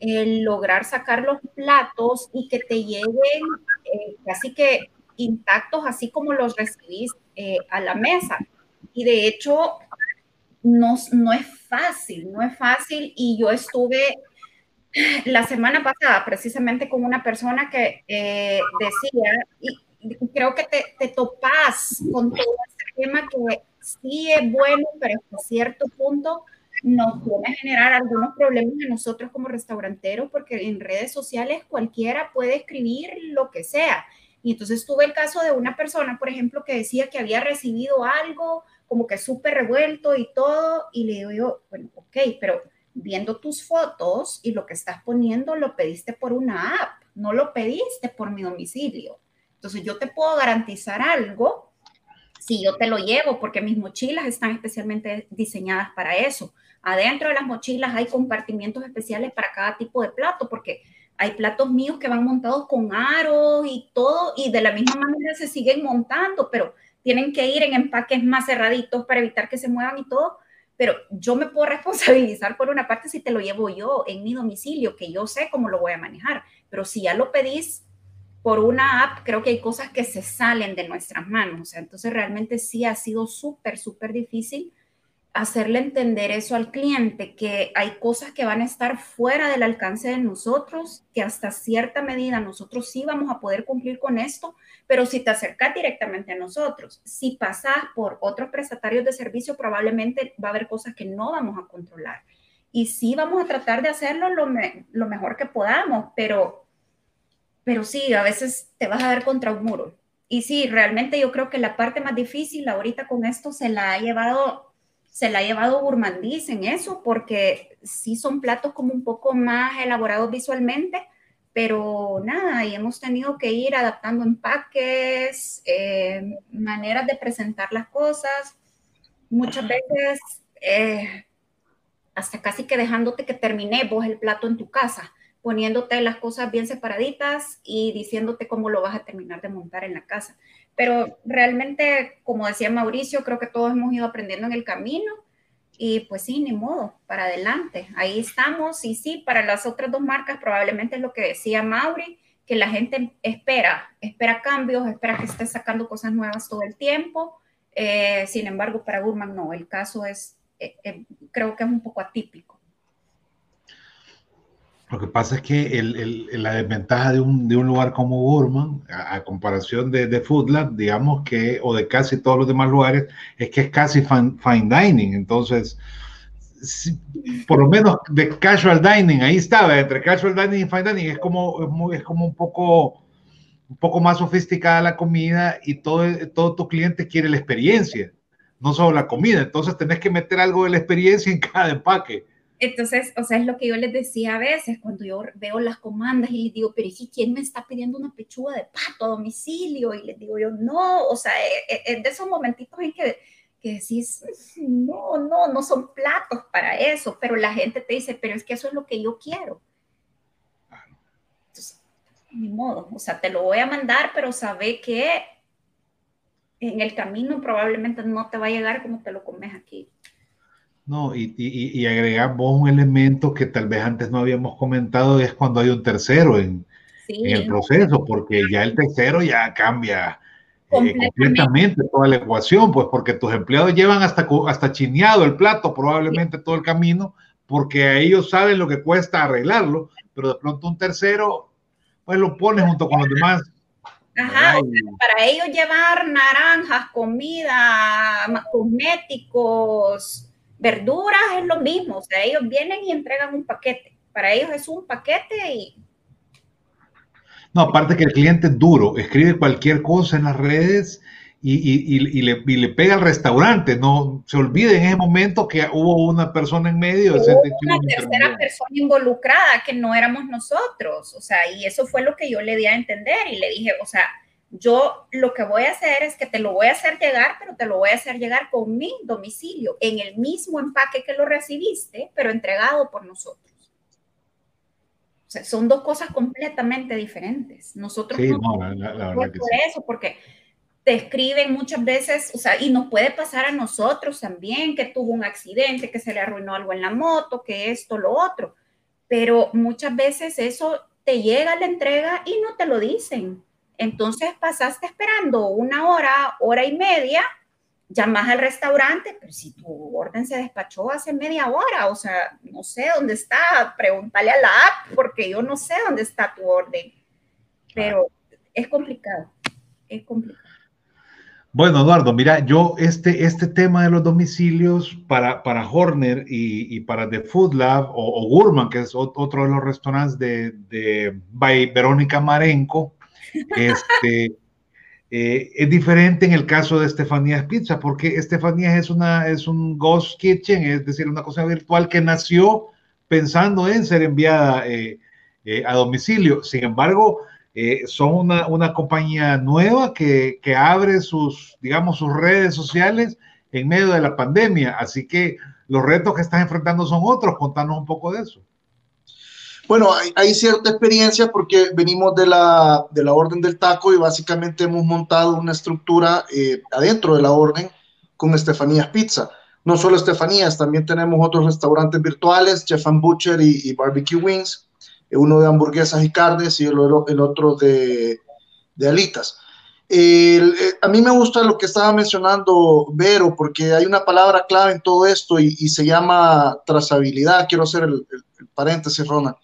el 0.00 0.42
lograr 0.42 0.84
sacar 0.84 1.22
los 1.22 1.38
platos 1.54 2.28
y 2.32 2.48
que 2.48 2.58
te 2.60 2.84
lleguen 2.84 3.42
eh, 3.84 4.16
casi 4.24 4.52
que 4.52 4.90
intactos, 5.16 5.84
así 5.86 6.10
como 6.10 6.32
los 6.32 6.56
recibís 6.56 7.12
eh, 7.34 7.58
a 7.70 7.80
la 7.80 7.94
mesa. 7.94 8.38
Y 8.92 9.04
de 9.04 9.26
hecho, 9.26 9.78
no, 10.62 10.96
no 11.12 11.32
es 11.32 11.46
fácil, 11.68 12.32
no 12.32 12.42
es 12.42 12.56
fácil. 12.56 13.12
Y 13.16 13.38
yo 13.38 13.50
estuve 13.50 14.18
la 15.24 15.46
semana 15.46 15.82
pasada 15.82 16.24
precisamente 16.24 16.88
con 16.88 17.04
una 17.04 17.22
persona 17.22 17.70
que 17.70 18.04
eh, 18.08 18.60
decía, 18.80 19.32
y 19.60 20.28
creo 20.28 20.54
que 20.54 20.64
te, 20.64 20.94
te 20.98 21.08
topas 21.08 22.02
con 22.12 22.32
todo 22.32 22.54
este 22.68 23.02
tema 23.02 23.28
que 23.28 23.62
sí 23.80 24.30
es 24.32 24.50
bueno, 24.50 24.86
pero 25.00 25.20
hasta 25.20 25.38
cierto 25.46 25.86
punto 25.96 26.44
nos 26.86 27.20
puede 27.20 27.52
generar 27.56 27.92
algunos 27.92 28.36
problemas 28.36 28.74
a 28.86 28.88
nosotros 28.88 29.32
como 29.32 29.48
restauranteros, 29.48 30.30
porque 30.30 30.68
en 30.68 30.78
redes 30.78 31.10
sociales 31.10 31.64
cualquiera 31.64 32.30
puede 32.32 32.54
escribir 32.54 33.10
lo 33.24 33.50
que 33.50 33.64
sea. 33.64 34.06
Y 34.40 34.52
entonces 34.52 34.86
tuve 34.86 35.04
el 35.04 35.12
caso 35.12 35.42
de 35.42 35.50
una 35.50 35.74
persona, 35.74 36.16
por 36.16 36.28
ejemplo, 36.28 36.62
que 36.62 36.76
decía 36.76 37.10
que 37.10 37.18
había 37.18 37.40
recibido 37.40 38.04
algo 38.04 38.62
como 38.86 39.08
que 39.08 39.18
súper 39.18 39.54
revuelto 39.54 40.14
y 40.14 40.28
todo, 40.32 40.84
y 40.92 41.04
le 41.06 41.12
digo 41.14 41.32
yo, 41.32 41.62
bueno, 41.70 41.90
ok, 41.96 42.16
pero 42.40 42.62
viendo 42.94 43.40
tus 43.40 43.66
fotos 43.66 44.38
y 44.44 44.52
lo 44.52 44.64
que 44.64 44.74
estás 44.74 45.02
poniendo, 45.02 45.56
lo 45.56 45.74
pediste 45.74 46.12
por 46.12 46.32
una 46.32 46.76
app, 46.76 47.02
no 47.16 47.32
lo 47.32 47.52
pediste 47.52 48.10
por 48.10 48.30
mi 48.30 48.44
domicilio. 48.44 49.18
Entonces 49.56 49.82
yo 49.82 49.98
te 49.98 50.06
puedo 50.06 50.36
garantizar 50.36 51.02
algo 51.02 51.72
si 52.38 52.62
yo 52.62 52.76
te 52.76 52.86
lo 52.86 52.98
llevo, 52.98 53.40
porque 53.40 53.60
mis 53.60 53.76
mochilas 53.76 54.26
están 54.26 54.52
especialmente 54.52 55.26
diseñadas 55.30 55.88
para 55.96 56.14
eso. 56.14 56.54
Adentro 56.88 57.28
de 57.28 57.34
las 57.34 57.42
mochilas 57.42 57.96
hay 57.96 58.06
compartimientos 58.06 58.84
especiales 58.84 59.32
para 59.32 59.50
cada 59.52 59.76
tipo 59.76 60.02
de 60.02 60.10
plato, 60.10 60.48
porque 60.48 60.84
hay 61.18 61.32
platos 61.32 61.68
míos 61.68 61.98
que 61.98 62.06
van 62.06 62.22
montados 62.22 62.68
con 62.68 62.94
aros 62.94 63.66
y 63.68 63.90
todo, 63.92 64.34
y 64.36 64.52
de 64.52 64.60
la 64.60 64.70
misma 64.70 64.94
manera 64.94 65.34
se 65.34 65.48
siguen 65.48 65.82
montando, 65.82 66.48
pero 66.48 66.76
tienen 67.02 67.32
que 67.32 67.44
ir 67.44 67.64
en 67.64 67.74
empaques 67.74 68.22
más 68.22 68.46
cerraditos 68.46 69.04
para 69.04 69.18
evitar 69.18 69.48
que 69.48 69.58
se 69.58 69.68
muevan 69.68 69.98
y 69.98 70.08
todo. 70.08 70.38
Pero 70.76 70.94
yo 71.10 71.34
me 71.34 71.46
puedo 71.46 71.66
responsabilizar 71.70 72.56
por 72.56 72.70
una 72.70 72.86
parte 72.86 73.08
si 73.08 73.18
te 73.18 73.32
lo 73.32 73.40
llevo 73.40 73.68
yo 73.68 74.04
en 74.06 74.22
mi 74.22 74.32
domicilio, 74.34 74.94
que 74.94 75.10
yo 75.10 75.26
sé 75.26 75.48
cómo 75.50 75.68
lo 75.68 75.80
voy 75.80 75.90
a 75.90 75.98
manejar. 75.98 76.44
Pero 76.70 76.84
si 76.84 77.02
ya 77.02 77.14
lo 77.14 77.32
pedís 77.32 77.84
por 78.42 78.60
una 78.60 79.02
app, 79.02 79.24
creo 79.24 79.42
que 79.42 79.50
hay 79.50 79.60
cosas 79.60 79.90
que 79.90 80.04
se 80.04 80.22
salen 80.22 80.76
de 80.76 80.86
nuestras 80.86 81.26
manos. 81.26 81.74
Entonces 81.74 82.12
realmente 82.12 82.60
sí 82.60 82.84
ha 82.84 82.94
sido 82.94 83.26
súper, 83.26 83.76
súper 83.76 84.12
difícil 84.12 84.72
hacerle 85.36 85.80
entender 85.80 86.30
eso 86.30 86.56
al 86.56 86.70
cliente, 86.70 87.34
que 87.34 87.70
hay 87.74 87.98
cosas 88.00 88.32
que 88.32 88.46
van 88.46 88.62
a 88.62 88.64
estar 88.64 88.98
fuera 88.98 89.50
del 89.50 89.62
alcance 89.62 90.08
de 90.08 90.16
nosotros, 90.16 91.04
que 91.12 91.22
hasta 91.22 91.50
cierta 91.50 92.00
medida 92.00 92.40
nosotros 92.40 92.90
sí 92.90 93.04
vamos 93.06 93.30
a 93.30 93.38
poder 93.38 93.66
cumplir 93.66 93.98
con 93.98 94.18
esto, 94.18 94.56
pero 94.86 95.04
si 95.04 95.20
te 95.20 95.30
acercas 95.30 95.74
directamente 95.74 96.32
a 96.32 96.38
nosotros, 96.38 97.02
si 97.04 97.36
pasas 97.36 97.76
por 97.94 98.16
otros 98.22 98.48
prestatarios 98.48 99.04
de 99.04 99.12
servicio, 99.12 99.56
probablemente 99.56 100.34
va 100.42 100.48
a 100.48 100.50
haber 100.52 100.68
cosas 100.68 100.94
que 100.94 101.04
no 101.04 101.32
vamos 101.32 101.58
a 101.58 101.68
controlar. 101.68 102.22
Y 102.72 102.86
sí 102.86 103.14
vamos 103.14 103.42
a 103.42 103.46
tratar 103.46 103.82
de 103.82 103.90
hacerlo 103.90 104.30
lo, 104.30 104.46
mejor 105.06 105.36
que 105.36 105.46
podamos, 105.46 106.12
pero, 106.16 106.66
pero 107.62 107.84
sí, 107.84 108.14
a 108.14 108.22
veces 108.22 108.72
te 108.78 108.86
vas 108.86 109.02
a 109.02 109.08
dar 109.08 109.24
contra 109.24 109.52
un 109.52 109.64
muro. 109.64 109.98
Y 110.28 110.42
sí, 110.42 110.66
realmente 110.66 111.20
yo 111.20 111.30
creo 111.30 111.50
que 111.50 111.58
la 111.58 111.76
parte 111.76 112.00
más 112.00 112.14
difícil 112.14 112.68
ahorita 112.68 113.06
con 113.06 113.24
esto 113.26 113.52
se 113.52 113.68
la 113.68 113.92
ha 113.92 113.98
llevado 113.98 114.66
se 115.16 115.30
la 115.30 115.38
ha 115.38 115.42
llevado 115.42 115.80
Gourmandis 115.80 116.50
en 116.50 116.64
eso, 116.64 117.02
porque 117.02 117.78
sí 117.82 118.16
son 118.16 118.42
platos 118.42 118.74
como 118.74 118.92
un 118.92 119.02
poco 119.02 119.32
más 119.32 119.82
elaborados 119.82 120.30
visualmente, 120.30 121.08
pero 121.54 122.20
nada, 122.22 122.66
y 122.66 122.74
hemos 122.74 123.00
tenido 123.00 123.38
que 123.38 123.50
ir 123.50 123.74
adaptando 123.74 124.24
empaques, 124.24 125.62
eh, 125.64 126.36
maneras 126.50 127.06
de 127.06 127.16
presentar 127.16 127.72
las 127.72 127.88
cosas, 127.88 128.58
muchas 129.30 129.66
veces 129.66 130.20
eh, 130.60 131.24
hasta 132.14 132.42
casi 132.42 132.64
que 132.64 132.76
dejándote 132.76 133.24
que 133.24 133.32
termine 133.32 133.84
vos 133.84 134.04
el 134.04 134.18
plato 134.18 134.46
en 134.46 134.58
tu 134.58 134.68
casa, 134.68 135.14
poniéndote 135.40 135.98
las 136.02 136.16
cosas 136.16 136.50
bien 136.50 136.66
separaditas 136.66 137.62
y 137.64 137.90
diciéndote 137.92 138.48
cómo 138.48 138.68
lo 138.68 138.82
vas 138.82 138.94
a 138.94 139.06
terminar 139.06 139.40
de 139.40 139.48
montar 139.48 139.82
en 139.84 139.94
la 139.94 140.04
casa. 140.04 140.36
Pero 140.76 141.18
realmente, 141.24 142.20
como 142.22 142.46
decía 142.46 142.70
Mauricio, 142.70 143.24
creo 143.24 143.38
que 143.38 143.46
todos 143.46 143.72
hemos 143.72 143.92
ido 143.92 144.06
aprendiendo 144.06 144.46
en 144.46 144.52
el 144.52 144.64
camino 144.64 145.12
y 145.78 146.00
pues 146.00 146.22
sí, 146.22 146.40
ni 146.40 146.52
modo, 146.52 146.94
para 147.06 147.24
adelante. 147.24 147.88
Ahí 147.96 148.20
estamos 148.20 148.84
y 148.84 148.94
sí, 148.94 149.22
para 149.26 149.44
las 149.44 149.66
otras 149.66 149.90
dos 149.90 150.00
marcas 150.00 150.38
probablemente 150.38 150.96
es 150.96 151.02
lo 151.02 151.12
que 151.12 151.22
decía 151.22 151.62
Mauri, 151.62 152.18
que 152.46 152.56
la 152.56 152.68
gente 152.68 153.12
espera, 153.22 153.90
espera 154.00 154.40
cambios, 154.40 154.86
espera 154.86 155.18
que 155.18 155.24
esté 155.24 155.46
sacando 155.46 155.88
cosas 155.88 156.12
nuevas 156.12 156.48
todo 156.48 156.62
el 156.62 156.76
tiempo. 156.76 157.40
Eh, 157.72 158.26
sin 158.26 158.46
embargo, 158.46 158.84
para 158.84 159.00
Gurman 159.00 159.34
no, 159.34 159.52
el 159.52 159.68
caso 159.68 160.06
es, 160.06 160.38
eh, 160.58 160.76
eh, 160.84 161.04
creo 161.32 161.56
que 161.56 161.64
es 161.64 161.68
un 161.68 161.80
poco 161.80 162.00
atípico. 162.00 162.55
Lo 164.88 165.00
que 165.00 165.08
pasa 165.08 165.36
es 165.36 165.42
que 165.42 165.82
la 166.32 166.54
desventaja 166.54 167.12
de 167.12 167.20
un, 167.20 167.48
lugar 167.48 167.92
como 167.92 168.22
Burman, 168.22 168.84
a, 168.88 169.24
comparación 169.24 169.90
de, 169.90 170.06
de 170.06 170.20
Food 170.20 170.50
Lab, 170.50 170.76
digamos 170.76 171.22
que, 171.24 171.58
o 171.60 171.74
de 171.74 171.88
casi 171.88 172.18
todos 172.22 172.38
los 172.38 172.46
demás 172.46 172.70
lugares, 172.70 173.06
es 173.36 173.50
que 173.50 173.62
es 173.62 173.70
casi 173.70 174.02
fine, 174.02 174.36
dining. 174.44 175.14
Entonces, 175.14 175.76
por 177.48 177.58
lo 177.58 177.68
menos 177.68 177.96
de 178.10 178.28
casual 178.38 178.80
dining, 178.80 179.22
ahí 179.22 179.36
estaba, 179.38 179.76
entre 179.76 180.00
casual 180.02 180.36
dining 180.36 180.66
y 180.66 180.70
fine 180.70 180.84
dining, 180.84 181.10
es 181.10 181.18
como, 181.18 181.92
es, 181.92 182.04
como 182.04 182.24
un 182.24 182.34
poco, 182.36 183.02
un 183.68 183.76
poco 183.78 183.98
más 183.98 184.18
sofisticada 184.18 184.80
la 184.82 184.96
comida 184.96 185.58
y 185.64 185.74
todo, 185.74 186.06
todo 186.28 186.54
tu 186.54 186.68
cliente 186.68 187.08
quiere 187.08 187.28
la 187.28 187.38
experiencia, 187.38 188.12
no 188.60 188.72
solo 188.72 188.92
la 188.92 189.08
comida. 189.08 189.40
Entonces, 189.40 189.76
tenés 189.76 189.98
que 189.98 190.10
meter 190.10 190.38
algo 190.38 190.62
de 190.62 190.70
la 190.70 190.78
experiencia 190.78 191.32
en 191.32 191.40
cada 191.40 191.70
empaque. 191.70 192.24
Entonces, 192.58 193.12
o 193.16 193.22
sea, 193.22 193.36
es 193.38 193.44
lo 193.44 193.58
que 193.58 193.66
yo 193.66 193.76
les 193.76 193.92
decía 193.92 194.36
a 194.36 194.38
veces 194.38 194.78
cuando 194.80 195.04
yo 195.04 195.22
veo 195.34 195.60
las 195.60 195.78
comandas 195.78 196.30
y 196.30 196.44
les 196.44 196.54
digo, 196.54 196.72
pero 196.74 196.88
¿y 196.88 197.10
quién 197.12 197.34
me 197.34 197.40
está 197.40 197.66
pidiendo 197.66 197.98
una 197.98 198.14
pechuga 198.14 198.54
de 198.54 198.64
pato 198.64 199.04
a 199.04 199.08
domicilio? 199.08 199.92
Y 199.92 200.04
les 200.04 200.18
digo 200.18 200.38
yo, 200.38 200.50
no, 200.50 201.06
o 201.06 201.16
sea, 201.16 201.32
es 201.68 201.80
e, 201.84 202.00
de 202.00 202.08
esos 202.08 202.26
momentitos 202.26 202.78
en 202.80 202.92
que, 202.92 203.18
que 203.60 203.74
decís, 203.74 204.24
no, 204.56 205.18
no, 205.18 205.52
no 205.52 205.62
son 205.62 205.92
platos 205.92 206.44
para 206.50 206.76
eso, 206.76 207.18
pero 207.20 207.36
la 207.36 207.52
gente 207.52 207.82
te 207.82 207.94
dice, 207.94 208.14
pero 208.14 208.34
es 208.34 208.42
que 208.42 208.54
eso 208.54 208.68
es 208.68 208.74
lo 208.74 208.86
que 208.86 209.02
yo 209.02 209.18
quiero. 209.18 209.60
Entonces, 211.48 211.82
ni 212.32 212.48
modo, 212.48 212.88
o 212.90 212.98
sea, 212.98 213.20
te 213.20 213.28
lo 213.28 213.42
voy 213.42 213.58
a 213.58 213.66
mandar, 213.66 214.12
pero 214.14 214.32
sabe 214.32 214.80
que 214.80 215.22
en 216.60 216.80
el 216.80 216.94
camino 216.94 217.40
probablemente 217.42 218.02
no 218.02 218.30
te 218.30 218.38
va 218.38 218.46
a 218.46 218.50
llegar 218.50 218.82
como 218.82 219.02
te 219.02 219.12
lo 219.12 219.24
comes 219.24 219.54
aquí. 219.54 219.90
No, 220.86 221.16
y, 221.16 221.34
y, 221.36 221.84
agregamos 221.86 222.60
un 222.60 222.68
elemento 222.68 223.34
que 223.34 223.46
tal 223.46 223.66
vez 223.66 223.82
antes 223.82 224.08
no 224.12 224.18
habíamos 224.18 224.56
comentado, 224.56 225.18
es 225.18 225.34
cuando 225.34 225.58
hay 225.58 225.68
un 225.68 225.82
tercero 225.82 226.38
en, 226.38 226.64
el 227.08 227.44
proceso, 227.46 228.04
porque 228.04 228.42
ya 228.50 228.62
el 228.62 228.76
tercero 228.76 229.20
ya 229.20 229.52
cambia 229.52 230.20
eh, 230.70 230.94
completamente. 230.96 231.82
toda 231.90 232.06
la 232.06 232.16
ecuación, 232.16 232.70
pues 232.70 232.86
porque 232.88 233.14
tus 233.14 233.32
empleados 233.32 233.74
llevan 233.74 234.02
hasta, 234.02 234.28
hasta 234.46 234.70
chineado 234.70 235.24
el 235.24 235.34
plato 235.34 235.74
probablemente 235.74 236.38
todo 236.38 236.54
el 236.54 236.62
camino, 236.62 237.16
porque 237.46 237.98
ellos 237.98 238.30
saben 238.30 238.58
lo 238.58 238.68
que 238.68 238.82
cuesta 238.82 239.24
arreglarlo, 239.24 239.90
pero 240.14 240.28
de 240.28 240.34
pronto 240.36 240.68
un 240.68 240.78
tercero, 240.78 241.50
pues 242.04 242.16
lo 242.18 242.36
pones 242.36 242.64
junto 242.64 242.88
con 242.88 243.00
los 243.00 243.08
demás. 243.08 243.42
Ajá, 244.18 244.60
para 244.98 245.26
ellos 245.26 245.48
llevar 245.48 246.08
naranjas, 246.08 246.90
comida, 246.92 248.44
cosméticos, 248.50 250.25
Verduras 250.58 251.20
es 251.38 251.44
lo 251.44 251.60
mismo, 251.60 251.98
o 251.98 252.02
sea, 252.02 252.22
ellos 252.22 252.42
vienen 252.48 252.84
y 252.84 252.90
entregan 252.90 253.34
un 253.34 253.44
paquete. 253.44 253.96
Para 254.12 254.32
ellos 254.32 254.50
es 254.54 254.68
un 254.68 254.86
paquete 254.86 255.52
y... 255.52 255.76
No, 257.52 257.62
aparte 257.62 257.96
que 257.96 258.04
el 258.04 258.12
cliente 258.12 258.48
es 258.48 258.58
duro, 258.58 258.96
escribe 258.96 259.38
cualquier 259.38 259.82
cosa 259.82 260.16
en 260.16 260.24
las 260.24 260.36
redes 260.36 261.00
y, 261.42 262.22
le, 262.22 262.42
le, 262.44 262.68
pega 262.70 262.94
al 262.94 263.02
restaurante. 263.02 263.76
No 263.76 264.24
se 264.26 264.36
olvide 264.36 264.78
en 264.78 264.84
ese 264.84 264.96
momento 264.96 265.46
que 265.46 265.68
hubo 265.72 266.08
una 266.08 266.32
persona 266.32 266.70
en 266.70 266.78
medio. 266.78 267.14
Hubo 267.14 267.42
una 267.62 267.78
tercera 267.80 268.36
persona 268.36 268.70
involucrada 268.72 269.62
que 269.64 269.72
no 269.72 269.94
éramos 269.94 270.24
nosotros. 270.26 271.14
O 271.14 271.20
sea, 271.20 271.50
y 271.52 271.64
eso 271.64 271.86
fue 271.86 272.02
lo 272.02 272.16
que 272.16 272.28
yo 272.30 272.40
le 272.40 272.56
di 272.56 272.66
a 272.66 272.74
entender 272.74 273.28
y 273.30 273.38
le 273.38 273.50
dije, 273.50 273.72
o 273.80 273.86
sea, 273.86 274.04
yo 274.50 275.06
lo 275.10 275.34
que 275.34 275.44
voy 275.44 275.64
a 275.64 275.72
hacer 275.72 276.02
es 276.02 276.16
que 276.16 276.26
te 276.26 276.38
lo 276.38 276.52
voy 276.52 276.68
a 276.68 276.72
hacer 276.72 276.98
llegar, 276.98 277.36
pero 277.38 277.56
te 277.56 277.66
lo 277.66 277.78
voy 277.78 277.90
a 277.90 277.94
hacer 277.94 278.18
llegar 278.18 278.48
con 278.50 278.76
mi 278.76 278.94
domicilio, 279.04 279.76
en 279.80 279.98
el 279.98 280.16
mismo 280.16 280.60
empaque 280.60 281.02
que 281.04 281.14
lo 281.14 281.24
recibiste, 281.24 282.10
pero 282.14 282.30
entregado 282.30 282.90
por 282.90 283.04
nosotros. 283.04 283.44
son 285.26 285.68
dos 285.68 285.82
cosas 285.82 286.10
completamente 286.10 286.94
diferentes. 286.94 287.76
Nosotros 287.76 288.20
sí, 288.20 288.30
no, 288.30 288.58
la, 288.74 288.94
la, 288.94 289.08
verdad 289.08 289.32
que 289.32 289.38
por 289.38 289.50
eso, 289.68 289.84
porque 289.84 290.16
te 290.86 290.94
escriben 290.94 291.52
muchas 291.52 291.84
veces, 291.84 292.30
o 292.32 292.38
sea, 292.38 292.62
y 292.62 292.70
nos 292.70 292.88
puede 292.88 293.10
pasar 293.10 293.46
a 293.46 293.50
nosotros 293.50 294.20
también, 294.20 294.76
que 294.76 294.84
tuvo 294.84 295.12
un 295.12 295.24
accidente, 295.24 295.90
que 295.90 295.98
se 295.98 296.14
le 296.14 296.20
arruinó 296.20 296.54
algo 296.54 296.72
en 296.72 296.80
la 296.80 296.90
moto, 296.90 297.42
que 297.42 297.72
esto, 297.72 297.98
lo 297.98 298.12
otro, 298.12 298.54
pero 299.08 299.50
muchas 299.52 299.96
veces 299.96 300.38
eso 300.38 300.80
te 301.02 301.22
llega 301.22 301.56
la 301.56 301.66
entrega 301.66 302.22
y 302.24 302.40
no 302.40 302.54
te 302.56 302.66
lo 302.66 302.78
dicen. 302.78 303.42
Entonces 303.78 304.30
pasaste 304.40 304.86
esperando 304.86 305.48
una 305.48 305.88
hora, 305.88 306.36
hora 306.40 306.64
y 306.64 306.76
media, 306.76 307.22
llamas 307.88 308.28
al 308.28 308.38
restaurante, 308.38 309.16
pero 309.20 309.32
si 309.32 309.52
tu 309.52 309.96
orden 309.96 310.26
se 310.26 310.36
despachó 310.36 310.90
hace 310.90 311.12
media 311.12 311.48
hora, 311.48 311.88
o 311.88 311.94
sea, 311.94 312.38
no 312.42 312.62
sé 312.62 312.86
dónde 312.94 313.14
está, 313.14 313.74
pregúntale 313.76 314.30
a 314.30 314.40
la 314.40 314.48
app, 314.48 314.94
porque 314.94 315.30
yo 315.30 315.42
no 315.42 315.56
sé 315.56 315.74
dónde 315.86 316.02
está 316.02 316.34
tu 316.34 316.48
orden. 316.48 316.92
Pero 317.74 318.08
es 318.54 318.68
complicado, 318.68 319.30
es 319.88 320.04
complicado. 320.04 320.46
Bueno, 321.52 321.80
Eduardo, 321.80 322.12
mira, 322.12 322.44
yo 322.44 322.74
este, 322.76 323.24
este 323.24 323.46
tema 323.46 323.84
de 323.84 323.90
los 323.90 324.02
domicilios 324.02 324.94
para, 325.08 325.42
para 325.42 325.66
Horner 325.66 326.26
y, 326.28 326.76
y 326.76 326.80
para 326.80 327.08
The 327.08 327.20
Food 327.20 327.54
Lab 327.54 327.92
o, 327.94 327.94
o, 327.94 328.28
Gurman, 328.28 328.68
que 328.68 328.80
es 328.80 328.94
otro 328.94 329.44
de 329.44 329.48
los 329.48 329.64
restaurantes 329.64 330.18
de, 330.18 330.52
de 330.68 331.18
by 331.32 331.72
Verónica 331.72 332.20
Marenco, 332.20 332.95
este, 333.56 334.36
eh, 335.10 335.50
es 335.54 335.70
diferente 335.70 336.26
en 336.26 336.32
el 336.32 336.46
caso 336.46 336.78
de 336.78 336.86
Estefanías 336.86 337.44
Pizza, 337.44 337.78
porque 337.78 338.16
Estefanías 338.16 338.76
es, 338.76 338.90
una, 338.90 339.28
es 339.28 339.46
un 339.46 339.78
ghost 339.78 340.18
kitchen, 340.20 340.64
es 340.64 340.84
decir, 340.84 341.08
una 341.08 341.22
cosa 341.22 341.44
virtual 341.44 341.88
que 341.88 342.00
nació 342.00 342.66
pensando 343.08 343.68
en 343.68 343.84
ser 343.84 344.02
enviada 344.02 344.66
eh, 344.66 344.98
eh, 345.44 345.62
a 345.66 345.74
domicilio. 345.74 346.42
Sin 346.42 346.64
embargo, 346.64 347.20
son 347.86 348.12
una, 348.12 348.46
una, 348.48 348.74
compañía 348.74 349.38
nueva 349.38 349.94
que, 349.94 350.40
que, 350.42 350.54
abre 350.54 351.00
sus, 351.00 351.56
digamos, 351.62 351.96
sus 351.96 352.14
redes 352.14 352.54
sociales 352.54 353.16
en 353.50 353.68
medio 353.68 353.92
de 353.92 354.02
la 354.02 354.14
pandemia. 354.14 354.76
Así 354.78 355.06
que 355.06 355.38
los 355.68 355.82
retos 355.82 356.14
que 356.14 356.20
estás 356.20 356.42
enfrentando 356.42 356.84
son 356.84 357.00
otros. 357.02 357.36
Contanos 357.38 357.78
un 357.78 357.86
poco 357.86 358.12
de 358.12 358.22
eso. 358.22 358.42
Bueno, 359.68 359.92
hay, 359.92 360.12
hay, 360.14 360.32
cierta 360.32 360.70
experiencia 360.70 361.32
porque 361.32 361.70
venimos 361.74 362.14
de 362.14 362.26
la, 362.26 362.86
de 362.92 363.02
la 363.02 363.12
orden 363.12 363.40
del 363.40 363.58
taco 363.58 363.92
y 363.92 363.96
básicamente 363.96 364.64
hemos 364.64 364.84
montado 364.84 365.36
una 365.36 365.50
estructura 365.50 366.24
eh, 366.32 366.62
adentro 366.70 367.16
de 367.16 367.22
la 367.22 367.32
orden 367.32 367.68
con 368.16 368.32
Estefanías 368.32 368.88
Pizza. 368.88 369.28
No 369.64 369.76
solo 369.76 369.96
Estefanías, 369.96 370.56
también 370.56 370.86
tenemos 370.86 371.18
otros 371.20 371.46
restaurantes 371.46 372.00
virtuales, 372.00 372.64
Chef 372.64 372.86
and 372.86 373.00
Butcher 373.00 373.40
y, 373.40 373.62
y 373.64 373.74
Barbecue 373.74 374.16
Wings, 374.16 374.68
eh, 375.10 375.16
uno 375.16 375.40
de 375.40 375.48
hamburguesas 375.48 376.04
y 376.04 376.12
carnes 376.12 376.60
y 376.60 376.66
el, 376.66 376.78
el 377.08 377.20
otro 377.20 377.56
de, 377.56 378.20
de 378.76 378.88
alitas. 378.88 379.36
El, 379.88 380.54
eh, 380.60 380.74
a 380.80 380.86
mí 380.86 381.02
me 381.02 381.10
gusta 381.10 381.42
lo 381.42 381.58
que 381.58 381.66
estaba 381.66 381.92
mencionando 381.92 382.86
Vero, 382.92 383.34
porque 383.36 383.74
hay 383.74 383.84
una 383.84 384.04
palabra 384.04 384.46
clave 384.48 384.72
en 384.72 384.80
todo 384.80 385.06
esto 385.06 385.40
y, 385.40 385.56
y 385.58 385.68
se 385.70 385.84
llama 385.84 386.56
trazabilidad. 386.64 387.46
Quiero 387.48 387.64
hacer 387.64 387.82
el, 387.82 388.06
el 388.38 388.46
paréntesis, 388.54 389.04
Ronald. 389.04 389.34